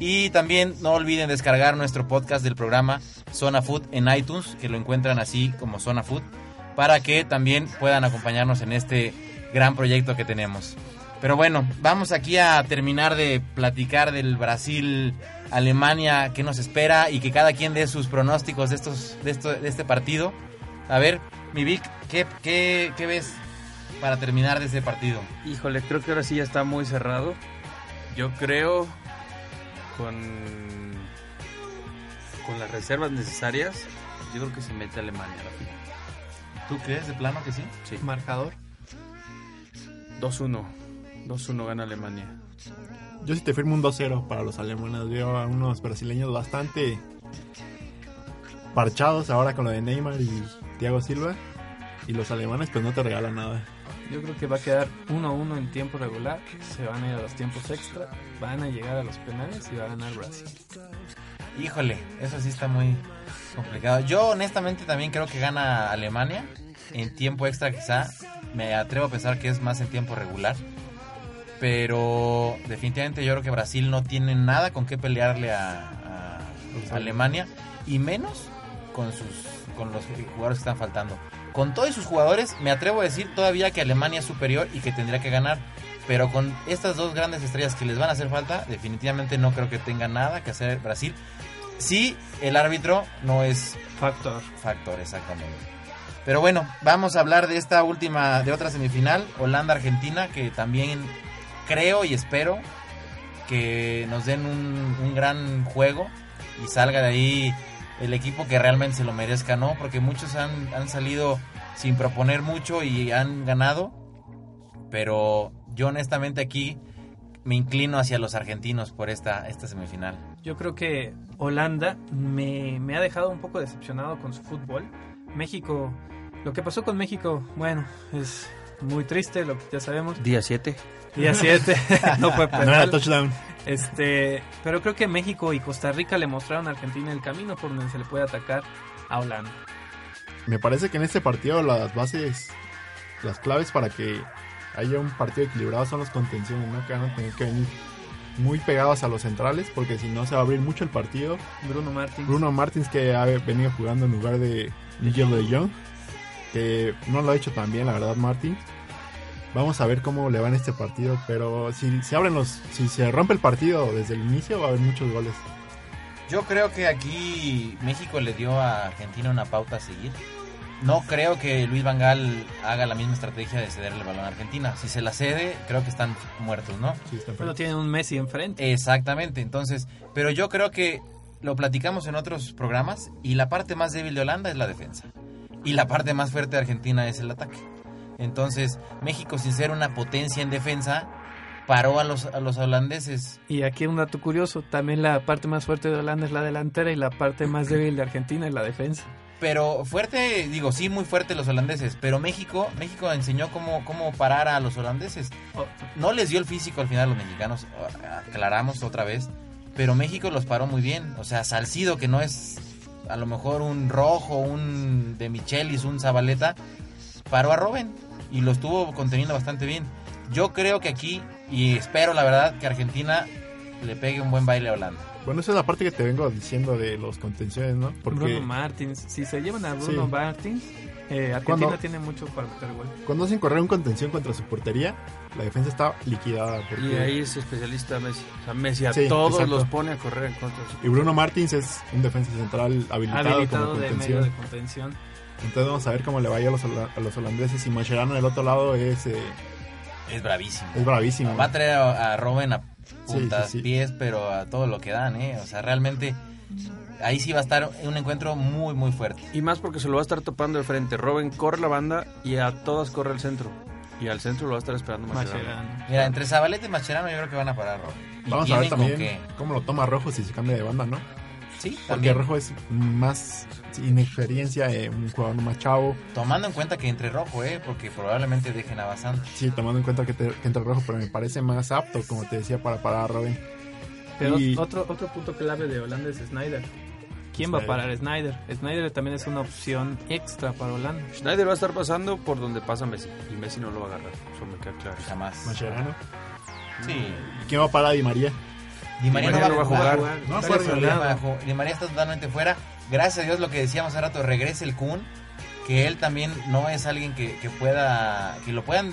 Y 0.00 0.30
también 0.30 0.74
no 0.80 0.92
olviden 0.92 1.28
descargar 1.28 1.76
nuestro 1.76 2.08
podcast 2.08 2.44
del 2.44 2.56
programa 2.56 3.00
Zona 3.32 3.62
Food 3.62 3.84
en 3.92 4.08
iTunes, 4.08 4.56
que 4.60 4.68
lo 4.68 4.76
encuentran 4.76 5.18
así 5.18 5.52
como 5.58 5.80
Zona 5.80 6.02
Food, 6.02 6.22
para 6.74 7.00
que 7.00 7.24
también 7.24 7.68
puedan 7.80 8.04
acompañarnos 8.04 8.60
en 8.60 8.72
este 8.72 9.14
gran 9.54 9.76
proyecto 9.76 10.16
que 10.16 10.24
tenemos. 10.24 10.76
Pero 11.20 11.36
bueno, 11.36 11.66
vamos 11.80 12.12
aquí 12.12 12.36
a 12.36 12.62
terminar 12.64 13.16
de 13.16 13.40
platicar 13.54 14.12
del 14.12 14.36
Brasil, 14.36 15.14
Alemania, 15.50 16.32
qué 16.34 16.42
nos 16.42 16.58
espera 16.58 17.10
y 17.10 17.20
que 17.20 17.32
cada 17.32 17.52
quien 17.54 17.72
dé 17.72 17.86
sus 17.86 18.06
pronósticos 18.06 18.70
de 18.70 18.76
estos, 18.76 19.16
de 19.24 19.30
esto, 19.30 19.52
de 19.54 19.68
este 19.68 19.84
partido. 19.84 20.34
A 20.88 20.98
ver, 20.98 21.20
mi 21.54 21.64
Vic, 21.64 21.82
¿qué, 22.10 22.26
qué, 22.42 22.92
qué 22.96 23.06
ves 23.06 23.32
para 24.00 24.18
terminar 24.18 24.60
de 24.60 24.66
ese 24.66 24.82
partido? 24.82 25.20
Híjole, 25.44 25.82
creo 25.82 26.00
que 26.00 26.10
ahora 26.10 26.22
sí 26.22 26.36
ya 26.36 26.42
está 26.42 26.64
muy 26.64 26.84
cerrado. 26.84 27.34
Yo 28.16 28.32
creo 28.34 28.86
con 29.96 30.16
con 32.46 32.58
las 32.60 32.70
reservas 32.70 33.10
necesarias, 33.10 33.84
yo 34.32 34.40
creo 34.42 34.54
que 34.54 34.62
se 34.62 34.72
mete 34.72 35.00
Alemania 35.00 35.34
a 35.40 35.44
la 35.44 35.50
final. 35.50 35.74
¿Tú 36.68 36.78
crees 36.78 37.06
de 37.06 37.14
plano 37.14 37.42
que 37.44 37.52
sí? 37.52 37.62
Sí. 37.84 37.98
Marcador. 38.02 38.52
2-1. 40.20 40.64
2-1 41.26 41.66
gana 41.66 41.82
Alemania. 41.82 42.26
Yo 43.24 43.34
sí 43.34 43.40
te 43.40 43.52
firmo 43.52 43.74
un 43.74 43.82
2-0 43.82 44.28
para 44.28 44.42
los 44.42 44.58
alemanes. 44.58 45.08
Veo 45.08 45.36
a 45.36 45.46
unos 45.46 45.82
brasileños 45.82 46.32
bastante 46.32 46.98
parchados 48.74 49.30
ahora 49.30 49.54
con 49.54 49.64
lo 49.64 49.70
de 49.70 49.82
Neymar 49.82 50.20
y 50.20 50.42
Thiago 50.78 51.00
Silva. 51.00 51.34
Y 52.06 52.12
los 52.12 52.30
alemanes 52.30 52.70
pues 52.70 52.84
no 52.84 52.92
te 52.92 53.02
regalan 53.02 53.34
nada. 53.34 53.64
Yo 54.10 54.22
creo 54.22 54.36
que 54.36 54.46
va 54.46 54.56
a 54.56 54.60
quedar 54.60 54.88
1-1 55.08 55.58
en 55.58 55.70
tiempo 55.70 55.98
regular. 55.98 56.40
Se 56.76 56.84
van 56.86 57.02
a 57.02 57.08
ir 57.08 57.14
a 57.14 57.22
los 57.22 57.34
tiempos 57.34 57.68
extra. 57.70 58.08
Van 58.40 58.62
a 58.62 58.68
llegar 58.68 58.96
a 58.96 59.02
los 59.02 59.18
penales 59.18 59.68
y 59.72 59.76
va 59.76 59.84
a 59.84 59.88
ganar 59.88 60.14
Brasil. 60.14 60.46
Híjole, 61.60 61.98
eso 62.20 62.40
sí 62.40 62.48
está 62.48 62.68
muy 62.68 62.94
complicado. 63.54 64.00
Yo 64.00 64.28
honestamente 64.28 64.84
también 64.84 65.10
creo 65.10 65.26
que 65.26 65.40
gana 65.40 65.90
Alemania 65.90 66.44
en 66.92 67.14
tiempo 67.14 67.46
extra 67.46 67.72
quizá. 67.72 68.10
Me 68.54 68.74
atrevo 68.74 69.06
a 69.06 69.10
pensar 69.10 69.38
que 69.38 69.48
es 69.48 69.60
más 69.60 69.80
en 69.80 69.88
tiempo 69.88 70.14
regular. 70.14 70.54
Pero 71.58 72.56
definitivamente 72.68 73.24
yo 73.24 73.32
creo 73.32 73.42
que 73.42 73.50
Brasil 73.50 73.90
no 73.90 74.02
tiene 74.02 74.34
nada 74.34 74.72
con 74.72 74.86
qué 74.86 74.98
pelearle 74.98 75.52
a, 75.52 76.40
a 76.90 76.94
Alemania. 76.94 77.48
Y 77.86 77.98
menos 77.98 78.48
con, 78.92 79.12
sus, 79.12 79.28
con 79.76 79.92
los 79.92 80.04
jugadores 80.34 80.58
que 80.58 80.62
están 80.62 80.76
faltando. 80.76 81.18
Con 81.56 81.72
todos 81.72 81.94
sus 81.94 82.04
jugadores 82.04 82.54
me 82.60 82.70
atrevo 82.70 83.00
a 83.00 83.04
decir 83.04 83.34
todavía 83.34 83.70
que 83.70 83.80
Alemania 83.80 84.18
es 84.18 84.26
superior 84.26 84.68
y 84.74 84.80
que 84.80 84.92
tendría 84.92 85.20
que 85.20 85.30
ganar. 85.30 85.56
Pero 86.06 86.30
con 86.30 86.54
estas 86.66 86.96
dos 86.96 87.14
grandes 87.14 87.42
estrellas 87.42 87.74
que 87.74 87.86
les 87.86 87.98
van 87.98 88.10
a 88.10 88.12
hacer 88.12 88.28
falta, 88.28 88.66
definitivamente 88.68 89.38
no 89.38 89.52
creo 89.52 89.70
que 89.70 89.78
tenga 89.78 90.06
nada 90.06 90.44
que 90.44 90.50
hacer 90.50 90.78
Brasil. 90.80 91.14
Sí, 91.78 92.14
el 92.42 92.56
árbitro 92.56 93.04
no 93.22 93.42
es 93.42 93.74
Factor. 93.98 94.42
factor, 94.62 95.00
exactamente. 95.00 95.56
Pero 96.26 96.42
bueno, 96.42 96.68
vamos 96.82 97.16
a 97.16 97.20
hablar 97.20 97.46
de 97.46 97.56
esta 97.56 97.82
última, 97.84 98.42
de 98.42 98.52
otra 98.52 98.68
semifinal, 98.68 99.26
Holanda-Argentina, 99.38 100.28
que 100.28 100.50
también 100.50 101.00
creo 101.66 102.04
y 102.04 102.12
espero 102.12 102.58
que 103.48 104.06
nos 104.10 104.26
den 104.26 104.44
un, 104.44 104.94
un 105.02 105.14
gran 105.14 105.64
juego 105.64 106.06
y 106.62 106.68
salga 106.68 107.00
de 107.00 107.08
ahí 107.08 107.54
el 108.00 108.12
equipo 108.14 108.46
que 108.46 108.58
realmente 108.58 108.96
se 108.96 109.04
lo 109.04 109.12
merezca, 109.12 109.56
¿no? 109.56 109.74
Porque 109.78 110.00
muchos 110.00 110.34
han, 110.34 110.50
han 110.74 110.88
salido 110.88 111.38
sin 111.74 111.96
proponer 111.96 112.42
mucho 112.42 112.82
y 112.82 113.12
han 113.12 113.44
ganado, 113.44 113.92
pero 114.90 115.52
yo 115.74 115.88
honestamente 115.88 116.40
aquí 116.40 116.78
me 117.44 117.54
inclino 117.54 117.98
hacia 117.98 118.18
los 118.18 118.34
argentinos 118.34 118.90
por 118.90 119.08
esta, 119.08 119.48
esta 119.48 119.68
semifinal. 119.68 120.18
Yo 120.42 120.56
creo 120.56 120.74
que 120.74 121.14
Holanda 121.38 121.96
me, 122.12 122.80
me 122.80 122.96
ha 122.96 123.00
dejado 123.00 123.30
un 123.30 123.38
poco 123.38 123.60
decepcionado 123.60 124.18
con 124.18 124.34
su 124.34 124.42
fútbol. 124.42 124.84
México, 125.34 125.92
lo 126.44 126.52
que 126.52 126.62
pasó 126.62 126.82
con 126.82 126.96
México, 126.96 127.44
bueno, 127.56 127.84
es 128.12 128.50
muy 128.80 129.04
triste, 129.04 129.44
lo 129.44 129.56
que 129.58 129.64
ya 129.72 129.80
sabemos. 129.80 130.22
Día 130.22 130.42
7. 130.42 130.76
Día 131.14 131.32
7, 131.34 131.74
no 132.18 132.30
fue 132.32 132.46
No 132.46 132.56
era 132.62 132.64
penal. 132.64 132.90
touchdown. 132.90 133.32
Este, 133.64 134.42
pero 134.62 134.80
creo 134.82 134.94
que 134.94 135.08
México 135.08 135.52
y 135.52 135.60
Costa 135.60 135.90
Rica 135.92 136.18
le 136.18 136.26
mostraron 136.26 136.68
a 136.68 136.70
Argentina 136.70 137.10
el 137.10 137.20
camino 137.20 137.56
por 137.56 137.70
donde 137.74 137.90
se 137.90 137.98
le 137.98 138.04
puede 138.04 138.24
atacar 138.24 138.62
a 139.08 139.18
Holanda. 139.20 139.50
Me 140.46 140.58
parece 140.58 140.90
que 140.90 140.98
en 140.98 141.02
este 141.02 141.20
partido 141.20 141.62
las 141.62 141.94
bases, 141.94 142.50
las 143.22 143.38
claves 143.40 143.72
para 143.72 143.88
que 143.88 144.20
haya 144.76 145.00
un 145.00 145.10
partido 145.10 145.46
equilibrado 145.48 145.86
son 145.86 146.00
las 146.00 146.10
contenciones, 146.10 146.68
¿no? 146.68 146.86
Que 146.86 146.92
van 146.92 147.10
a 147.10 147.14
tener 147.16 147.32
que 147.32 147.44
venir 147.44 147.66
muy 148.38 148.58
pegadas 148.58 149.02
a 149.02 149.08
los 149.08 149.22
centrales, 149.22 149.66
porque 149.74 149.98
si 149.98 150.08
no 150.08 150.26
se 150.26 150.34
va 150.34 150.42
a 150.42 150.44
abrir 150.44 150.60
mucho 150.60 150.84
el 150.84 150.90
partido. 150.90 151.38
Bruno 151.68 151.90
Martins. 151.90 152.28
Bruno 152.28 152.52
Martins, 152.52 152.88
que 152.88 153.14
ha 153.14 153.24
venido 153.24 153.70
jugando 153.76 154.04
en 154.04 154.12
lugar 154.12 154.38
de 154.38 154.70
Nigel 155.00 155.30
de 155.30 155.56
Jong, 155.56 155.70
que 156.52 156.94
no 157.08 157.22
lo 157.22 157.32
ha 157.32 157.36
hecho 157.36 157.52
tan 157.52 157.70
bien, 157.72 157.86
la 157.86 157.92
verdad, 157.94 158.16
Martins. 158.16 158.58
Vamos 159.54 159.80
a 159.80 159.86
ver 159.86 160.02
cómo 160.02 160.28
le 160.28 160.38
va 160.38 160.48
en 160.48 160.54
este 160.54 160.72
partido, 160.72 161.18
pero 161.26 161.72
si 161.72 162.02
se 162.02 162.14
abren 162.16 162.34
los, 162.34 162.60
si 162.72 162.88
se 162.88 163.10
rompe 163.10 163.32
el 163.32 163.38
partido 163.38 163.90
desde 163.92 164.14
el 164.14 164.20
inicio, 164.20 164.58
va 164.60 164.66
a 164.66 164.68
haber 164.68 164.80
muchos 164.80 165.10
goles. 165.12 165.32
Yo 166.28 166.42
creo 166.42 166.72
que 166.72 166.86
aquí 166.88 167.78
México 167.82 168.20
le 168.20 168.32
dio 168.34 168.58
a 168.60 168.86
Argentina 168.86 169.30
una 169.30 169.44
pauta 169.44 169.76
a 169.76 169.80
seguir. 169.80 170.10
No 170.82 171.00
creo 171.06 171.38
que 171.38 171.66
Luis 171.66 171.82
Vangal 171.84 172.44
haga 172.62 172.84
la 172.84 172.94
misma 172.94 173.14
estrategia 173.14 173.60
de 173.60 173.70
cederle 173.70 174.00
el 174.00 174.06
balón 174.06 174.24
a 174.24 174.28
Argentina. 174.28 174.76
Si 174.76 174.88
se 174.88 175.00
la 175.00 175.12
cede, 175.12 175.56
creo 175.68 175.82
que 175.82 175.88
están 175.88 176.14
muertos, 176.40 176.78
¿no? 176.78 176.92
Sí, 177.08 177.16
está 177.16 177.26
Pero 177.32 177.36
perfecto. 177.38 177.54
tiene 177.54 177.74
un 177.76 177.88
Messi 177.88 178.18
enfrente. 178.18 178.72
Exactamente, 178.72 179.40
entonces, 179.40 179.88
pero 180.14 180.30
yo 180.30 180.50
creo 180.50 180.70
que 180.70 181.00
lo 181.40 181.56
platicamos 181.56 182.06
en 182.08 182.14
otros 182.16 182.52
programas 182.52 183.10
y 183.22 183.36
la 183.36 183.48
parte 183.48 183.74
más 183.74 183.92
débil 183.92 184.14
de 184.14 184.20
Holanda 184.20 184.50
es 184.50 184.56
la 184.56 184.66
defensa. 184.66 185.04
Y 185.66 185.74
la 185.74 185.86
parte 185.86 186.14
más 186.14 186.30
fuerte 186.30 186.52
de 186.52 186.62
Argentina 186.62 187.08
es 187.08 187.20
el 187.20 187.30
ataque. 187.30 187.58
Entonces, 188.18 188.78
México, 189.02 189.36
sin 189.36 189.52
ser 189.52 189.70
una 189.70 189.94
potencia 189.94 190.42
en 190.42 190.48
defensa, 190.48 191.06
paró 191.66 192.00
a 192.00 192.04
los, 192.04 192.26
a 192.26 192.40
los 192.40 192.56
holandeses. 192.56 193.40
Y 193.48 193.62
aquí 193.62 193.86
un 193.86 193.96
dato 193.96 194.20
curioso, 194.20 194.62
también 194.62 195.02
la 195.02 195.26
parte 195.26 195.48
más 195.48 195.66
fuerte 195.66 195.90
de 195.90 195.96
Holanda 195.96 196.26
es 196.26 196.32
la 196.32 196.42
delantera 196.42 196.90
y 196.92 196.96
la 196.96 197.10
parte 197.10 197.46
más 197.46 197.68
débil 197.68 197.96
de 197.96 198.02
Argentina 198.02 198.46
es 198.46 198.54
la 198.54 198.62
defensa. 198.62 199.04
Pero 199.38 199.84
fuerte, 199.84 200.48
digo, 200.48 200.72
sí, 200.72 200.88
muy 200.88 201.04
fuerte 201.04 201.34
los 201.34 201.46
holandeses. 201.48 201.98
Pero 202.00 202.18
México, 202.18 202.70
México 202.78 203.12
enseñó 203.12 203.50
cómo, 203.50 203.84
cómo 203.84 204.12
parar 204.12 204.48
a 204.48 204.60
los 204.60 204.78
holandeses. 204.78 205.30
Oh, 205.54 205.66
No 205.96 206.12
les 206.12 206.30
dio 206.30 206.38
el 206.38 206.46
físico 206.46 206.80
al 206.80 206.88
final 206.88 207.04
a 207.04 207.06
los 207.14 207.18
mexicanos, 207.18 207.66
aclaramos 208.28 208.82
otra 208.82 209.04
vez. 209.04 209.28
Pero 209.74 209.94
México 209.94 210.30
los 210.30 210.46
paró 210.46 210.66
muy 210.66 210.80
bien. 210.80 211.14
O 211.18 211.24
sea, 211.24 211.44
Salcido, 211.44 211.98
que 211.98 212.08
no 212.08 212.22
es 212.22 212.56
a 213.08 213.16
lo 213.16 213.26
mejor 213.26 213.60
un 213.62 213.88
rojo, 213.88 214.36
un 214.38 215.16
de 215.18 215.28
Michelis, 215.28 215.84
un 215.84 216.00
Zabaleta, 216.00 216.54
paró 217.30 217.52
a 217.52 217.56
Robin 217.56 217.92
y 218.32 218.40
lo 218.40 218.52
estuvo 218.52 218.92
conteniendo 218.92 219.34
bastante 219.34 219.66
bien. 219.66 219.84
Yo 220.32 220.52
creo 220.52 220.80
que 220.80 220.88
aquí, 220.88 221.22
y 221.50 221.76
espero 221.76 222.12
la 222.14 222.24
verdad, 222.24 222.58
que 222.58 222.66
Argentina 222.66 223.26
le 223.84 223.94
pegue 223.96 224.20
un 224.20 224.30
buen 224.30 224.44
baile 224.46 224.68
a 224.70 224.72
Holanda. 224.72 225.00
Bueno, 225.24 225.40
esa 225.40 225.52
es 225.52 225.56
la 225.56 225.64
parte 225.64 225.84
que 225.84 225.90
te 225.90 226.04
vengo 226.04 226.28
diciendo 226.30 226.76
de 226.78 226.96
los 226.98 227.18
contenciones, 227.18 227.74
¿no? 227.76 227.92
Porque 228.02 228.20
Bruno 228.20 228.40
Martins, 228.42 229.04
si 229.08 229.24
se 229.24 229.40
llevan 229.40 229.64
a 229.64 229.74
Bruno 229.74 230.04
Sí. 230.06 230.10
Martins, 230.10 230.62
eh, 231.10 231.32
Argentina 231.34 231.40
Cuando- 231.44 231.78
tiene 231.78 231.98
mucho 231.98 232.26
para 232.26 232.48
meter 232.48 232.72
gol. 232.72 232.86
cuando 233.06 233.24
hacen 233.24 233.38
correr 233.38 233.60
un 233.60 233.68
contención 233.68 234.10
contra 234.10 234.34
su 234.34 234.42
portería, 234.44 234.94
la 235.38 235.44
defensa 235.44 235.68
está 235.70 235.94
liquidada. 236.06 236.60
Porque... 236.68 236.84
Y 236.86 236.96
ahí 236.96 237.18
es 237.20 237.36
especialista 237.36 238.00
Messi. 238.00 238.24
O 238.42 238.44
sea, 238.44 238.54
Messi 238.54 238.86
a 238.86 238.92
Sí, 238.92 239.06
todos 239.08 239.32
exacto. 239.34 239.54
los 239.56 239.64
pone 239.68 239.92
a 239.92 239.96
correr 239.96 240.24
en 240.24 240.32
contra 240.34 240.64
de 240.64 240.70
su 240.70 240.86
Y 240.86 240.88
Bruno 240.88 241.12
Martins 241.14 241.52
es 241.52 241.80
un 241.92 242.02
defensa 242.02 242.30
central 242.32 242.84
habilitado, 242.90 243.28
Habilitado 243.34 243.68
como 243.70 243.80
de 243.80 243.90
medio 243.90 244.22
de 244.22 244.30
contención. 244.30 244.94
Entonces 245.44 245.66
vamos 245.66 245.86
a 245.86 245.90
ver 245.90 246.02
cómo 246.02 246.18
le 246.20 246.28
vaya 246.28 246.48
a 246.48 246.50
los, 246.52 246.64
a 246.64 247.00
los 247.00 247.16
holandeses. 247.16 247.66
Y 247.66 247.70
Mascherano 247.70 248.14
del 248.14 248.24
otro 248.24 248.42
lado 248.42 248.74
es, 248.74 249.06
eh, 249.06 249.16
Es 250.10 250.22
bravísimo. 250.22 250.70
es 250.74 250.84
bravísimo. 250.84 251.36
Va 251.36 251.44
a 251.44 251.52
traer 251.52 251.72
a, 251.76 252.14
a 252.14 252.16
Robin 252.16 252.52
a 252.52 252.62
puntas, 253.06 253.46
Sí, 253.46 253.52
sí, 253.52 253.58
sí. 253.58 253.62
pies, 253.62 253.92
pero 253.98 254.30
a 254.32 254.46
todo 254.46 254.66
lo 254.66 254.80
que 254.80 254.90
dan, 254.92 255.20
¿eh? 255.20 255.38
O 255.42 255.46
sea, 255.46 255.60
realmente 255.62 256.14
ahí 257.02 257.20
sí 257.20 257.32
va 257.32 257.38
a 257.38 257.42
estar 257.42 257.70
un 257.84 257.96
encuentro 257.96 258.36
muy, 258.36 258.74
muy 258.74 258.92
fuerte. 258.92 259.22
Y 259.32 259.42
más 259.42 259.58
porque 259.58 259.80
se 259.80 259.88
lo 259.88 259.94
va 259.94 260.00
a 260.00 260.02
estar 260.02 260.20
topando 260.20 260.58
de 260.58 260.64
frente. 260.64 260.96
Robin 260.96 261.30
corre 261.30 261.60
la 261.60 261.68
banda 261.68 262.06
y 262.24 262.36
a 262.36 262.64
todas 262.64 262.90
corre 262.90 263.12
el 263.12 263.20
centro. 263.20 263.50
Y 264.00 264.08
al 264.08 264.20
centro 264.20 264.46
lo 264.46 264.52
va 264.52 264.56
a 264.56 264.60
estar 264.60 264.74
esperando 264.74 265.06
Mascherano. 265.08 265.38
Mascherano. 265.44 265.84
Mira, 265.88 266.04
entre 266.06 266.26
Zabaleta 266.26 266.66
y 266.66 266.68
Mascherano 266.68 267.08
yo 267.08 267.16
creo 267.16 267.30
que 267.30 267.36
van 267.36 267.48
a 267.48 267.56
parar 267.56 267.80
a 267.80 267.82
Robin. 267.84 267.96
Vamos 268.28 268.50
a 268.50 268.58
ver 268.58 268.68
también 268.68 269.18
cómo 269.38 269.54
lo 269.54 269.60
toma 269.62 269.86
Rojo 269.86 270.10
si 270.12 270.22
se 270.24 270.32
cambia 270.32 270.56
de 270.56 270.62
banda, 270.62 270.84
¿no? 270.84 270.98
Sí, 271.58 271.78
Porque. 271.88 272.12
Rojo 272.12 272.36
es 272.36 272.52
más 272.70 273.46
inexperiencia, 273.82 274.70
eh, 274.70 274.90
un 274.90 275.10
jugador 275.10 275.40
más 275.40 275.58
chavo. 275.58 275.96
Tomando 276.14 276.46
en 276.48 276.52
cuenta 276.52 276.76
que 276.76 276.88
entre 276.88 277.08
Rojo, 277.08 277.42
¿eh? 277.44 277.60
Porque 277.64 277.90
probablemente 277.90 278.52
dejen 278.52 278.78
a 278.78 278.84
Bazán. 278.84 279.22
Sí, 279.34 279.50
tomando 279.50 279.78
en 279.78 279.84
cuenta 279.84 280.04
que, 280.04 280.12
te- 280.12 280.28
que 280.32 280.46
entra 280.46 280.62
Rojo, 280.62 280.82
pero 280.86 280.98
me 280.98 281.06
parece 281.06 281.40
más 281.40 281.72
apto, 281.72 282.02
como 282.06 282.24
te 282.24 282.36
decía, 282.36 282.62
para 282.62 282.82
parar 282.82 283.04
a 283.04 283.06
Robin. 283.06 283.38
Pero 284.18 284.38
Y- 284.38 284.56
otro, 284.56 284.86
otro 284.88 285.08
punto 285.08 285.32
clave 285.36 285.66
de 285.66 285.80
Holanda 285.80 286.10
es 286.10 286.16
Snyder. 286.18 286.64
¿Quién 287.34 287.52
va 287.52 287.58
a 287.58 287.60
Snyder. 287.60 287.66
parar 287.66 287.96
Snyder? 287.96 288.38
Snyder 288.56 288.90
también 288.90 289.16
es 289.16 289.26
una 289.26 289.40
opción 289.40 289.98
extra 290.08 290.52
para 290.52 290.72
Holanda. 290.72 291.02
Schneider 291.14 291.46
va 291.46 291.50
a 291.50 291.54
estar 291.54 291.72
pasando 291.72 292.16
por 292.16 292.40
donde 292.40 292.60
pasa 292.62 292.86
Messi. 292.86 293.08
Y 293.30 293.34
Messi 293.36 293.60
no 293.60 293.70
lo 293.70 293.80
va 293.80 293.86
a 293.86 293.88
agarrar. 293.96 294.12
Eso 294.34 294.46
me 294.46 294.56
queda 294.58 294.72
claro. 294.82 294.96
Jamás. 295.06 295.46
Mascherano. 295.46 295.94
Sí. 296.84 296.92
¿Y 296.92 297.48
quién 297.48 297.60
va 297.60 297.66
a 297.66 297.70
parar 297.70 297.90
a 297.90 297.94
Di 297.94 298.02
María? 298.02 298.32
Di 299.02 299.10
María 299.10 299.30
no 299.30 299.38
María 299.38 299.40
va 299.40 299.46
a 299.46 299.48
no 299.48 299.56
va 299.56 299.62
a 299.62 299.64
jugar. 299.66 299.98
jugar. 299.98 300.18
No, 300.28 300.38
Está 300.40 300.56
lesionado. 300.56 301.38
Di 301.44 301.54
María 301.54 301.72
está 301.74 301.86
totalmente 301.86 302.28
fuera. 302.28 302.56
Gracias 302.90 303.18
a 303.24 303.28
Dios 303.28 303.40
lo 303.40 303.50
que 303.50 303.58
decíamos 303.58 303.92
hace 303.92 304.00
rato, 304.00 304.22
regrese 304.22 304.64
el 304.64 304.74
Kun. 304.74 305.02
Que 305.66 305.86
él 305.88 305.96
también 305.98 306.32
no 306.48 306.68
es 306.68 306.86
alguien 306.86 307.12
que, 307.14 307.36
que 307.40 307.50
pueda, 307.50 308.38
que 308.44 308.52
lo 308.52 308.62
puedan 308.64 308.92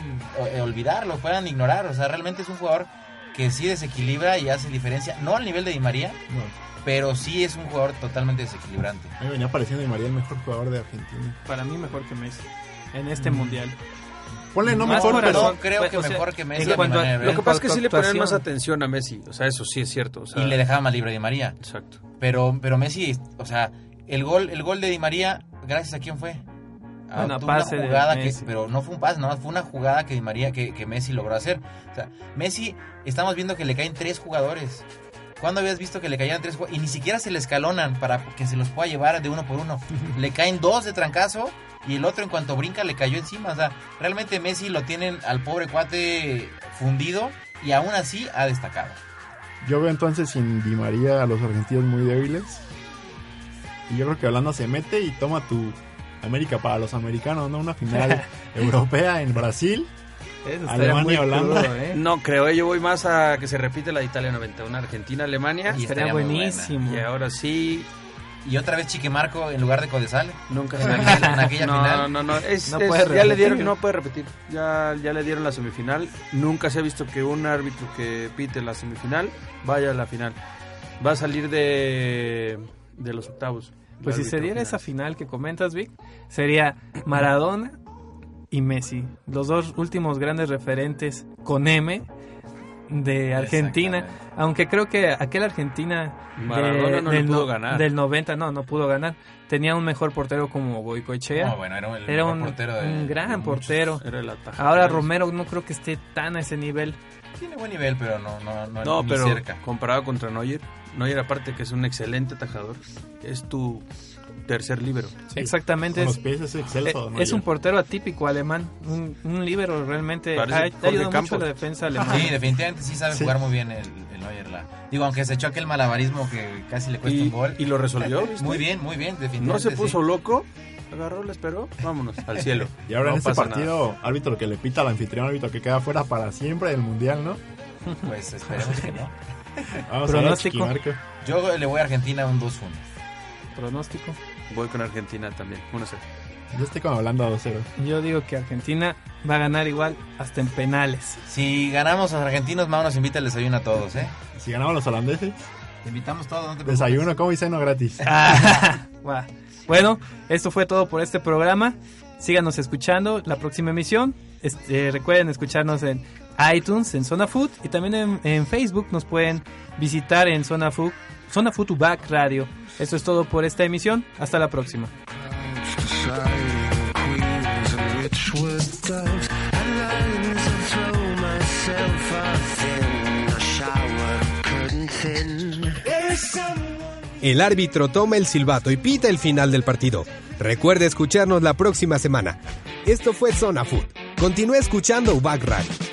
eh, 0.53 0.59
olvidar, 0.59 1.05
lo 1.05 1.17
puedan 1.17 1.47
ignorar. 1.47 1.85
O 1.85 1.93
sea, 1.93 2.07
realmente 2.07 2.41
es 2.41 2.49
un 2.49 2.55
jugador 2.57 2.87
que 3.35 3.49
sí 3.51 3.65
desequilibra 3.67 4.37
y 4.37 4.49
hace 4.49 4.69
diferencia. 4.69 5.17
No 5.21 5.35
al 5.35 5.45
nivel 5.45 5.65
de 5.65 5.71
Di 5.71 5.79
María, 5.79 6.09
No. 6.09 6.41
pero 6.85 7.15
sí 7.15 7.43
es 7.43 7.55
un 7.55 7.65
jugador 7.65 7.93
totalmente 7.93 8.43
desequilibrante. 8.43 9.07
A 9.17 9.19
mí 9.21 9.25
me 9.25 9.31
venía 9.31 9.51
pareciendo 9.51 9.81
Di 9.83 9.87
María 9.89 10.07
el 10.07 10.13
mejor 10.13 10.37
jugador 10.39 10.69
de 10.69 10.79
Argentina. 10.79 11.35
Para 11.47 11.63
mí 11.63 11.77
mejor 11.77 12.03
que 12.07 12.15
Messi 12.15 12.43
en 12.93 13.07
este 13.07 13.31
Mm. 13.31 13.35
mundial. 13.35 13.69
Ponle 14.53 14.75
no 14.75 14.85
Más 14.85 15.03
mejor, 15.03 15.23
pero... 15.23 15.41
No 15.41 15.53
creo 15.55 15.79
Pues, 15.79 15.89
que 15.91 15.97
o 15.97 16.01
sea, 16.01 16.11
mejor 16.11 16.33
que 16.35 16.45
Messi. 16.45 16.71
a 16.71 16.77
manera 16.77 17.17
de 17.17 17.25
Lo 17.25 17.33
que 17.35 17.41
pasa 17.41 17.55
es 17.55 17.61
que 17.61 17.69
sí 17.69 17.81
le 17.81 17.87
actuación. 17.87 18.17
más 18.19 18.33
atención 18.33 18.83
a 18.83 18.87
Messi. 18.87 19.19
O 19.27 19.33
sea, 19.33 19.47
eso 19.47 19.65
sí 19.65 19.81
es 19.81 19.89
cierto. 19.89 20.21
O 20.21 20.25
sea, 20.27 20.43
Y 20.43 20.45
le 20.45 20.57
dejaba 20.57 20.79
más 20.81 20.93
libre 20.93 21.09
a 21.09 21.13
Di 21.13 21.19
María. 21.19 21.55
Exacto. 21.57 21.97
Pero, 22.19 22.59
pero 22.61 22.77
Messi, 22.77 23.17
o 23.37 23.45
sea, 23.47 23.71
el 24.07 24.23
gol, 24.23 24.51
el 24.51 24.61
gol 24.61 24.79
de 24.79 24.89
Di 24.91 24.99
María, 24.99 25.43
gracias 25.67 25.95
a 25.95 25.99
quién 25.99 26.19
fue. 26.19 26.35
A 27.13 27.25
Una 27.25 27.39
pase 27.39 27.77
de 27.77 27.87
jugada 27.87 28.15
que, 28.15 28.25
Messi. 28.25 28.43
pero 28.45 28.67
no 28.67 28.81
fue 28.81 28.95
un 28.95 28.99
pase, 28.99 29.19
no, 29.19 29.35
fue 29.37 29.49
una 29.49 29.61
jugada 29.61 30.05
que 30.05 30.15
Di 30.15 30.21
María, 30.21 30.51
que, 30.51 30.73
que 30.73 30.85
Messi 30.87 31.13
logró 31.13 31.35
hacer. 31.35 31.59
O 31.91 31.95
sea, 31.95 32.09
Messi, 32.35 32.75
estamos 33.05 33.35
viendo 33.35 33.55
que 33.55 33.65
le 33.65 33.75
caen 33.75 33.93
tres 33.93 34.17
jugadores. 34.19 34.83
¿Cuándo 35.39 35.59
habías 35.59 35.77
visto 35.77 36.01
que 36.01 36.09
le 36.09 36.17
caían 36.17 36.41
tres 36.41 36.55
jugadores? 36.55 36.79
Y 36.79 36.81
ni 36.81 36.87
siquiera 36.87 37.19
se 37.19 37.29
le 37.29 37.37
escalonan 37.37 37.99
para 37.99 38.23
que 38.35 38.47
se 38.47 38.55
los 38.55 38.69
pueda 38.69 38.87
llevar 38.89 39.21
de 39.21 39.29
uno 39.29 39.45
por 39.45 39.59
uno. 39.59 39.79
le 40.17 40.31
caen 40.31 40.59
dos 40.59 40.85
de 40.85 40.93
trancazo 40.93 41.49
y 41.85 41.95
el 41.95 42.05
otro 42.05 42.23
en 42.23 42.29
cuanto 42.29 42.55
brinca 42.55 42.83
le 42.83 42.95
cayó 42.95 43.17
encima. 43.17 43.51
O 43.51 43.55
sea, 43.55 43.71
realmente 43.99 44.39
Messi 44.39 44.69
lo 44.69 44.83
tienen 44.83 45.19
al 45.27 45.43
pobre 45.43 45.67
cuate 45.67 46.49
fundido 46.79 47.29
y 47.63 47.73
aún 47.73 47.89
así 47.89 48.27
ha 48.33 48.45
destacado. 48.45 48.91
Yo 49.67 49.79
veo 49.79 49.89
entonces 49.89 50.29
sin 50.29 50.63
Di 50.63 50.75
María 50.75 51.21
a 51.21 51.27
los 51.27 51.41
argentinos 51.41 51.83
muy 51.83 52.05
débiles. 52.05 52.43
Y 53.89 53.97
yo 53.97 54.05
creo 54.05 54.17
que 54.17 54.27
Holanda 54.27 54.53
se 54.53 54.67
mete 54.67 55.01
y 55.01 55.11
toma 55.11 55.41
tu 55.47 55.71
América 56.23 56.57
para 56.57 56.79
los 56.79 56.93
americanos, 56.93 57.49
¿no? 57.49 57.59
Una 57.59 57.73
final 57.73 58.23
europea 58.55 59.21
en 59.21 59.33
Brasil. 59.33 59.85
Eso 60.47 60.69
Alemania, 60.69 61.21
Holanda. 61.21 61.61
crudo, 61.61 61.75
¿eh? 61.77 61.93
No 61.95 62.17
creo, 62.21 62.47
eh, 62.49 62.55
yo 62.55 62.65
voy 62.65 62.79
más 62.79 63.05
a 63.05 63.37
que 63.37 63.47
se 63.47 63.57
repite 63.57 63.91
la 63.93 64.01
de 64.01 64.07
Italia 64.07 64.31
91, 64.31 64.77
Argentina, 64.77 65.23
Alemania. 65.23 65.73
Y 65.77 65.83
Estaría 65.83 66.11
buenísimo. 66.11 66.93
Y 66.93 66.99
ahora 66.99 67.29
sí, 67.29 67.85
Y 68.45 68.57
otra 68.57 68.75
vez 68.75 68.87
Chiquimarco 68.87 69.49
en 69.51 69.61
lugar 69.61 69.79
de 69.79 69.87
Codesal. 69.87 70.29
nunca 70.49 70.75
En 70.81 70.91
aquella- 70.91 71.33
en 71.33 71.39
aquella 71.39 71.65
no, 71.65 71.81
final. 71.81 72.11
No, 72.11 72.23
no, 72.23 72.37
es, 72.39 72.71
No 72.71 72.77
es- 72.81 72.87
puede 72.89 73.15
ya 73.15 73.23
le 73.23 73.37
dieron, 73.37 73.63
no 73.63 73.77
puede 73.77 73.93
repetir. 73.93 74.25
Ya, 74.49 74.93
ya 75.01 75.13
le 75.13 75.23
dieron 75.23 75.45
la 75.45 75.53
semifinal. 75.53 76.09
Nunca 76.33 76.69
se 76.69 76.79
ha 76.79 76.81
visto 76.81 77.05
que 77.07 77.23
un 77.23 77.45
árbitro 77.45 77.87
que 77.95 78.29
pite 78.35 78.61
la 78.61 78.73
semifinal 78.73 79.29
vaya 79.63 79.91
a 79.91 79.93
la 79.93 80.05
final. 80.07 80.33
va 81.05 81.11
a 81.11 81.15
salir 81.15 81.49
de, 81.49 82.59
de 82.97 83.13
los 83.13 83.27
octavos. 83.29 83.71
Pues 84.03 84.15
si 84.17 84.23
se 84.23 84.37
diera 84.37 84.55
final. 84.55 84.63
esa 84.63 84.79
final 84.79 85.15
que 85.15 85.25
comentas, 85.27 85.73
Vic, 85.73 85.91
sería 86.27 86.75
Maradona 87.05 87.71
y 88.49 88.61
Messi, 88.61 89.03
los 89.27 89.47
dos 89.47 89.73
últimos 89.77 90.19
grandes 90.19 90.49
referentes 90.49 91.25
con 91.43 91.67
M 91.67 92.03
de 92.89 93.33
Argentina, 93.33 94.05
aunque 94.37 94.67
creo 94.67 94.87
que 94.87 95.09
aquel 95.09 95.43
Argentina 95.43 96.13
Maradona 96.37 97.01
no 97.01 97.09
del, 97.09 97.25
pudo 97.25 97.39
no- 97.41 97.45
ganar. 97.47 97.77
del 97.79 97.95
90 97.95 98.35
no, 98.35 98.51
no 98.51 98.63
pudo 98.63 98.87
ganar. 98.87 99.15
Tenía 99.47 99.75
un 99.75 99.83
mejor 99.83 100.11
portero 100.11 100.49
como 100.49 100.81
Goicoechea. 100.81 101.47
No, 101.47 101.57
bueno, 101.57 101.75
era, 101.77 101.95
el 101.97 102.03
Era 102.09 102.23
mejor 102.25 102.33
un, 102.37 102.43
portero 102.43 102.73
de- 102.75 102.87
un 102.87 103.07
gran 103.07 103.29
de 103.31 103.37
portero. 103.39 103.99
Era. 104.03 104.21
Ahora 104.57 104.87
Romero 104.87 105.31
no 105.31 105.45
creo 105.45 105.63
que 105.65 105.73
esté 105.73 105.97
tan 106.13 106.35
a 106.35 106.41
ese 106.41 106.57
nivel. 106.57 106.93
Tiene 107.39 107.55
buen 107.55 107.71
nivel, 107.71 107.95
pero 107.97 108.19
no, 108.19 108.39
no, 108.41 108.67
no, 108.67 108.83
No, 108.83 109.01
ni 109.03 109.09
pero 109.09 109.23
cerca. 109.27 109.57
comparado 109.65 110.03
contra 110.03 110.29
Neuer, 110.29 110.61
Neuer 110.97 111.19
aparte 111.19 111.53
que 111.55 111.63
es 111.63 111.71
un 111.71 111.85
excelente 111.85 112.35
atajador, 112.35 112.75
es 113.23 113.43
tu 113.49 113.81
tercer 114.47 114.81
líbero. 114.81 115.07
Exactamente. 115.35 116.01
Con 116.01 116.09
Es, 116.09 116.15
los 116.17 116.23
pies 116.23 116.41
es 116.41 116.55
eh, 116.75 116.93
es 117.19 117.31
un 117.31 117.41
portero 117.41 117.77
atípico 117.77 118.27
alemán, 118.27 118.69
un, 118.85 119.15
un 119.23 119.45
líbero 119.45 119.85
realmente 119.85 120.35
Parece 120.35 120.55
ha, 120.55 120.59
ha 120.65 120.69
Jorge 120.71 120.87
ayudado 120.87 121.05
mucho 121.05 121.11
Campos. 121.11 121.33
a 121.33 121.37
la 121.39 121.45
defensa 121.45 121.87
alemana. 121.87 122.15
Sí, 122.15 122.29
definitivamente 122.29 122.81
sí 122.83 122.95
sabe 122.95 123.13
Sí. 123.15 123.23
jugar 123.23 123.39
muy 123.39 123.51
bien 123.51 123.71
el, 123.71 123.85
el 124.13 124.19
Neuer. 124.19 124.49
La... 124.49 124.65
Digo, 124.91 125.05
aunque 125.05 125.23
se 125.25 125.33
echó 125.35 125.47
aquel 125.47 125.65
malabarismo 125.65 126.29
que 126.29 126.63
casi 126.69 126.91
le 126.91 126.99
cuesta 126.99 127.17
Y, 127.17 127.21
un 127.23 127.31
gol. 127.31 127.55
y 127.57 127.65
lo 127.65 127.77
resolvió, 127.77 128.21
¿viste? 128.27 128.43
Muy 128.43 128.57
bien, 128.57 128.81
muy 128.83 128.97
bien, 128.97 129.15
definitivamente. 129.19 129.53
No 129.53 129.59
se 129.59 129.71
puso 129.71 130.01
sí. 130.01 130.07
loco, 130.07 130.45
agarró, 130.91 131.23
le 131.23 131.31
esperó, 131.31 131.69
vámonos 131.81 132.15
al 132.27 132.39
cielo. 132.43 132.67
Y 132.89 132.93
ahora 132.95 133.09
No 133.11 133.15
en 133.15 133.19
este 133.19 133.33
partido, 133.33 133.95
árbitro 134.03 134.37
que 134.37 134.45
le 134.47 134.57
pita 134.57 134.81
al 134.81 134.87
anfitrión, 134.89 135.27
árbitro 135.27 135.49
que 135.49 135.61
queda 135.61 135.79
fuera 135.79 136.03
para 136.03 136.31
siempre 136.31 136.71
del 136.71 136.81
mundial, 136.81 137.23
¿no? 137.23 137.37
Pues 138.07 138.33
esperemos 138.33 138.79
que 138.81 138.91
no. 138.91 139.09
Vamos 139.91 140.09
Pronóstico. 140.11 140.63
a 140.63 140.67
a. 140.71 140.95
Yo 141.27 141.57
le 141.57 141.65
voy 141.65 141.79
a 141.79 141.83
Argentina 141.83 142.25
un 142.25 142.39
2-1. 142.39 142.51
Pronóstico. 143.55 144.13
Voy 144.55 144.67
con 144.67 144.81
Argentina 144.81 145.29
también, 145.31 145.61
1-0. 145.73 145.85
Yo 146.57 146.65
estoy 146.65 146.81
como 146.81 146.97
hablando 146.97 147.23
a 147.25 147.29
2-0. 147.29 147.53
Yo 147.85 148.01
digo 148.01 148.21
que 148.27 148.37
Argentina 148.37 148.95
va 149.29 149.35
a 149.35 149.39
ganar 149.39 149.67
igual 149.67 149.95
hasta 150.19 150.41
en 150.41 150.47
penales. 150.47 151.17
Si 151.27 151.71
ganamos 151.71 152.13
a 152.13 152.17
los 152.17 152.25
argentinos, 152.25 152.67
Mau 152.69 152.83
nos 152.83 152.95
invita 152.95 153.19
al 153.19 153.25
desayuno 153.25 153.57
a 153.57 153.61
todos, 153.61 153.95
¿eh? 153.95 154.07
Si 154.37 154.51
ganamos 154.51 154.75
los 154.75 154.85
holandeses, 154.85 155.33
Te 155.83 155.89
invitamos 155.89 156.27
todos, 156.27 156.43
no 156.43 156.49
te 156.51 156.63
preocupes. 156.63 156.79
desayuno, 156.79 157.15
como 157.15 157.31
y 157.31 157.37
ceno 157.37 157.59
gratis. 157.59 157.99
Ah, 158.05 159.25
bueno, 159.67 159.99
esto 160.29 160.49
fue 160.51 160.65
todo 160.65 160.87
por 160.87 161.01
este 161.01 161.19
programa. 161.19 161.73
Síganos 162.19 162.57
escuchando 162.57 163.21
la 163.25 163.35
próxima 163.37 163.71
emisión. 163.71 164.13
Este, 164.41 164.91
recuerden 164.91 165.29
escucharnos 165.29 165.83
en 165.83 166.03
iTunes, 166.53 166.93
en 166.95 167.03
Zona 167.05 167.27
Food 167.27 167.49
y 167.63 167.69
también 167.69 168.19
en, 168.23 168.47
Facebook. 168.47 168.87
Nos 168.91 169.05
pueden 169.05 169.43
visitar 169.77 170.27
en 170.27 170.43
Zona 170.43 170.71
Food, 170.71 170.91
Zona 171.31 171.51
Food 171.51 171.77
Back 171.77 172.09
Radio. 172.09 172.47
Esto 172.79 172.95
es 172.95 173.03
todo 173.03 173.25
por 173.25 173.45
esta 173.45 173.63
emisión. 173.63 174.03
Hasta 174.19 174.39
la 174.39 174.49
próxima. 174.49 174.87
El 187.21 187.39
árbitro 187.41 187.87
toma 187.87 188.17
el 188.17 188.25
silbato 188.25 188.69
y 188.69 188.77
pita 188.77 189.07
el 189.07 189.17
final 189.17 189.51
del 189.51 189.63
partido. 189.63 190.05
Recuerde 190.39 190.85
escucharnos 190.85 191.41
la 191.41 191.53
próxima 191.53 191.97
semana. 191.97 192.39
Esto 192.85 193.13
fue 193.13 193.31
Zona 193.31 193.63
Food. 193.63 193.85
Continúe 194.19 194.55
escuchando 194.55 195.15
UBAC 195.15 195.43
Radio. 195.45 195.92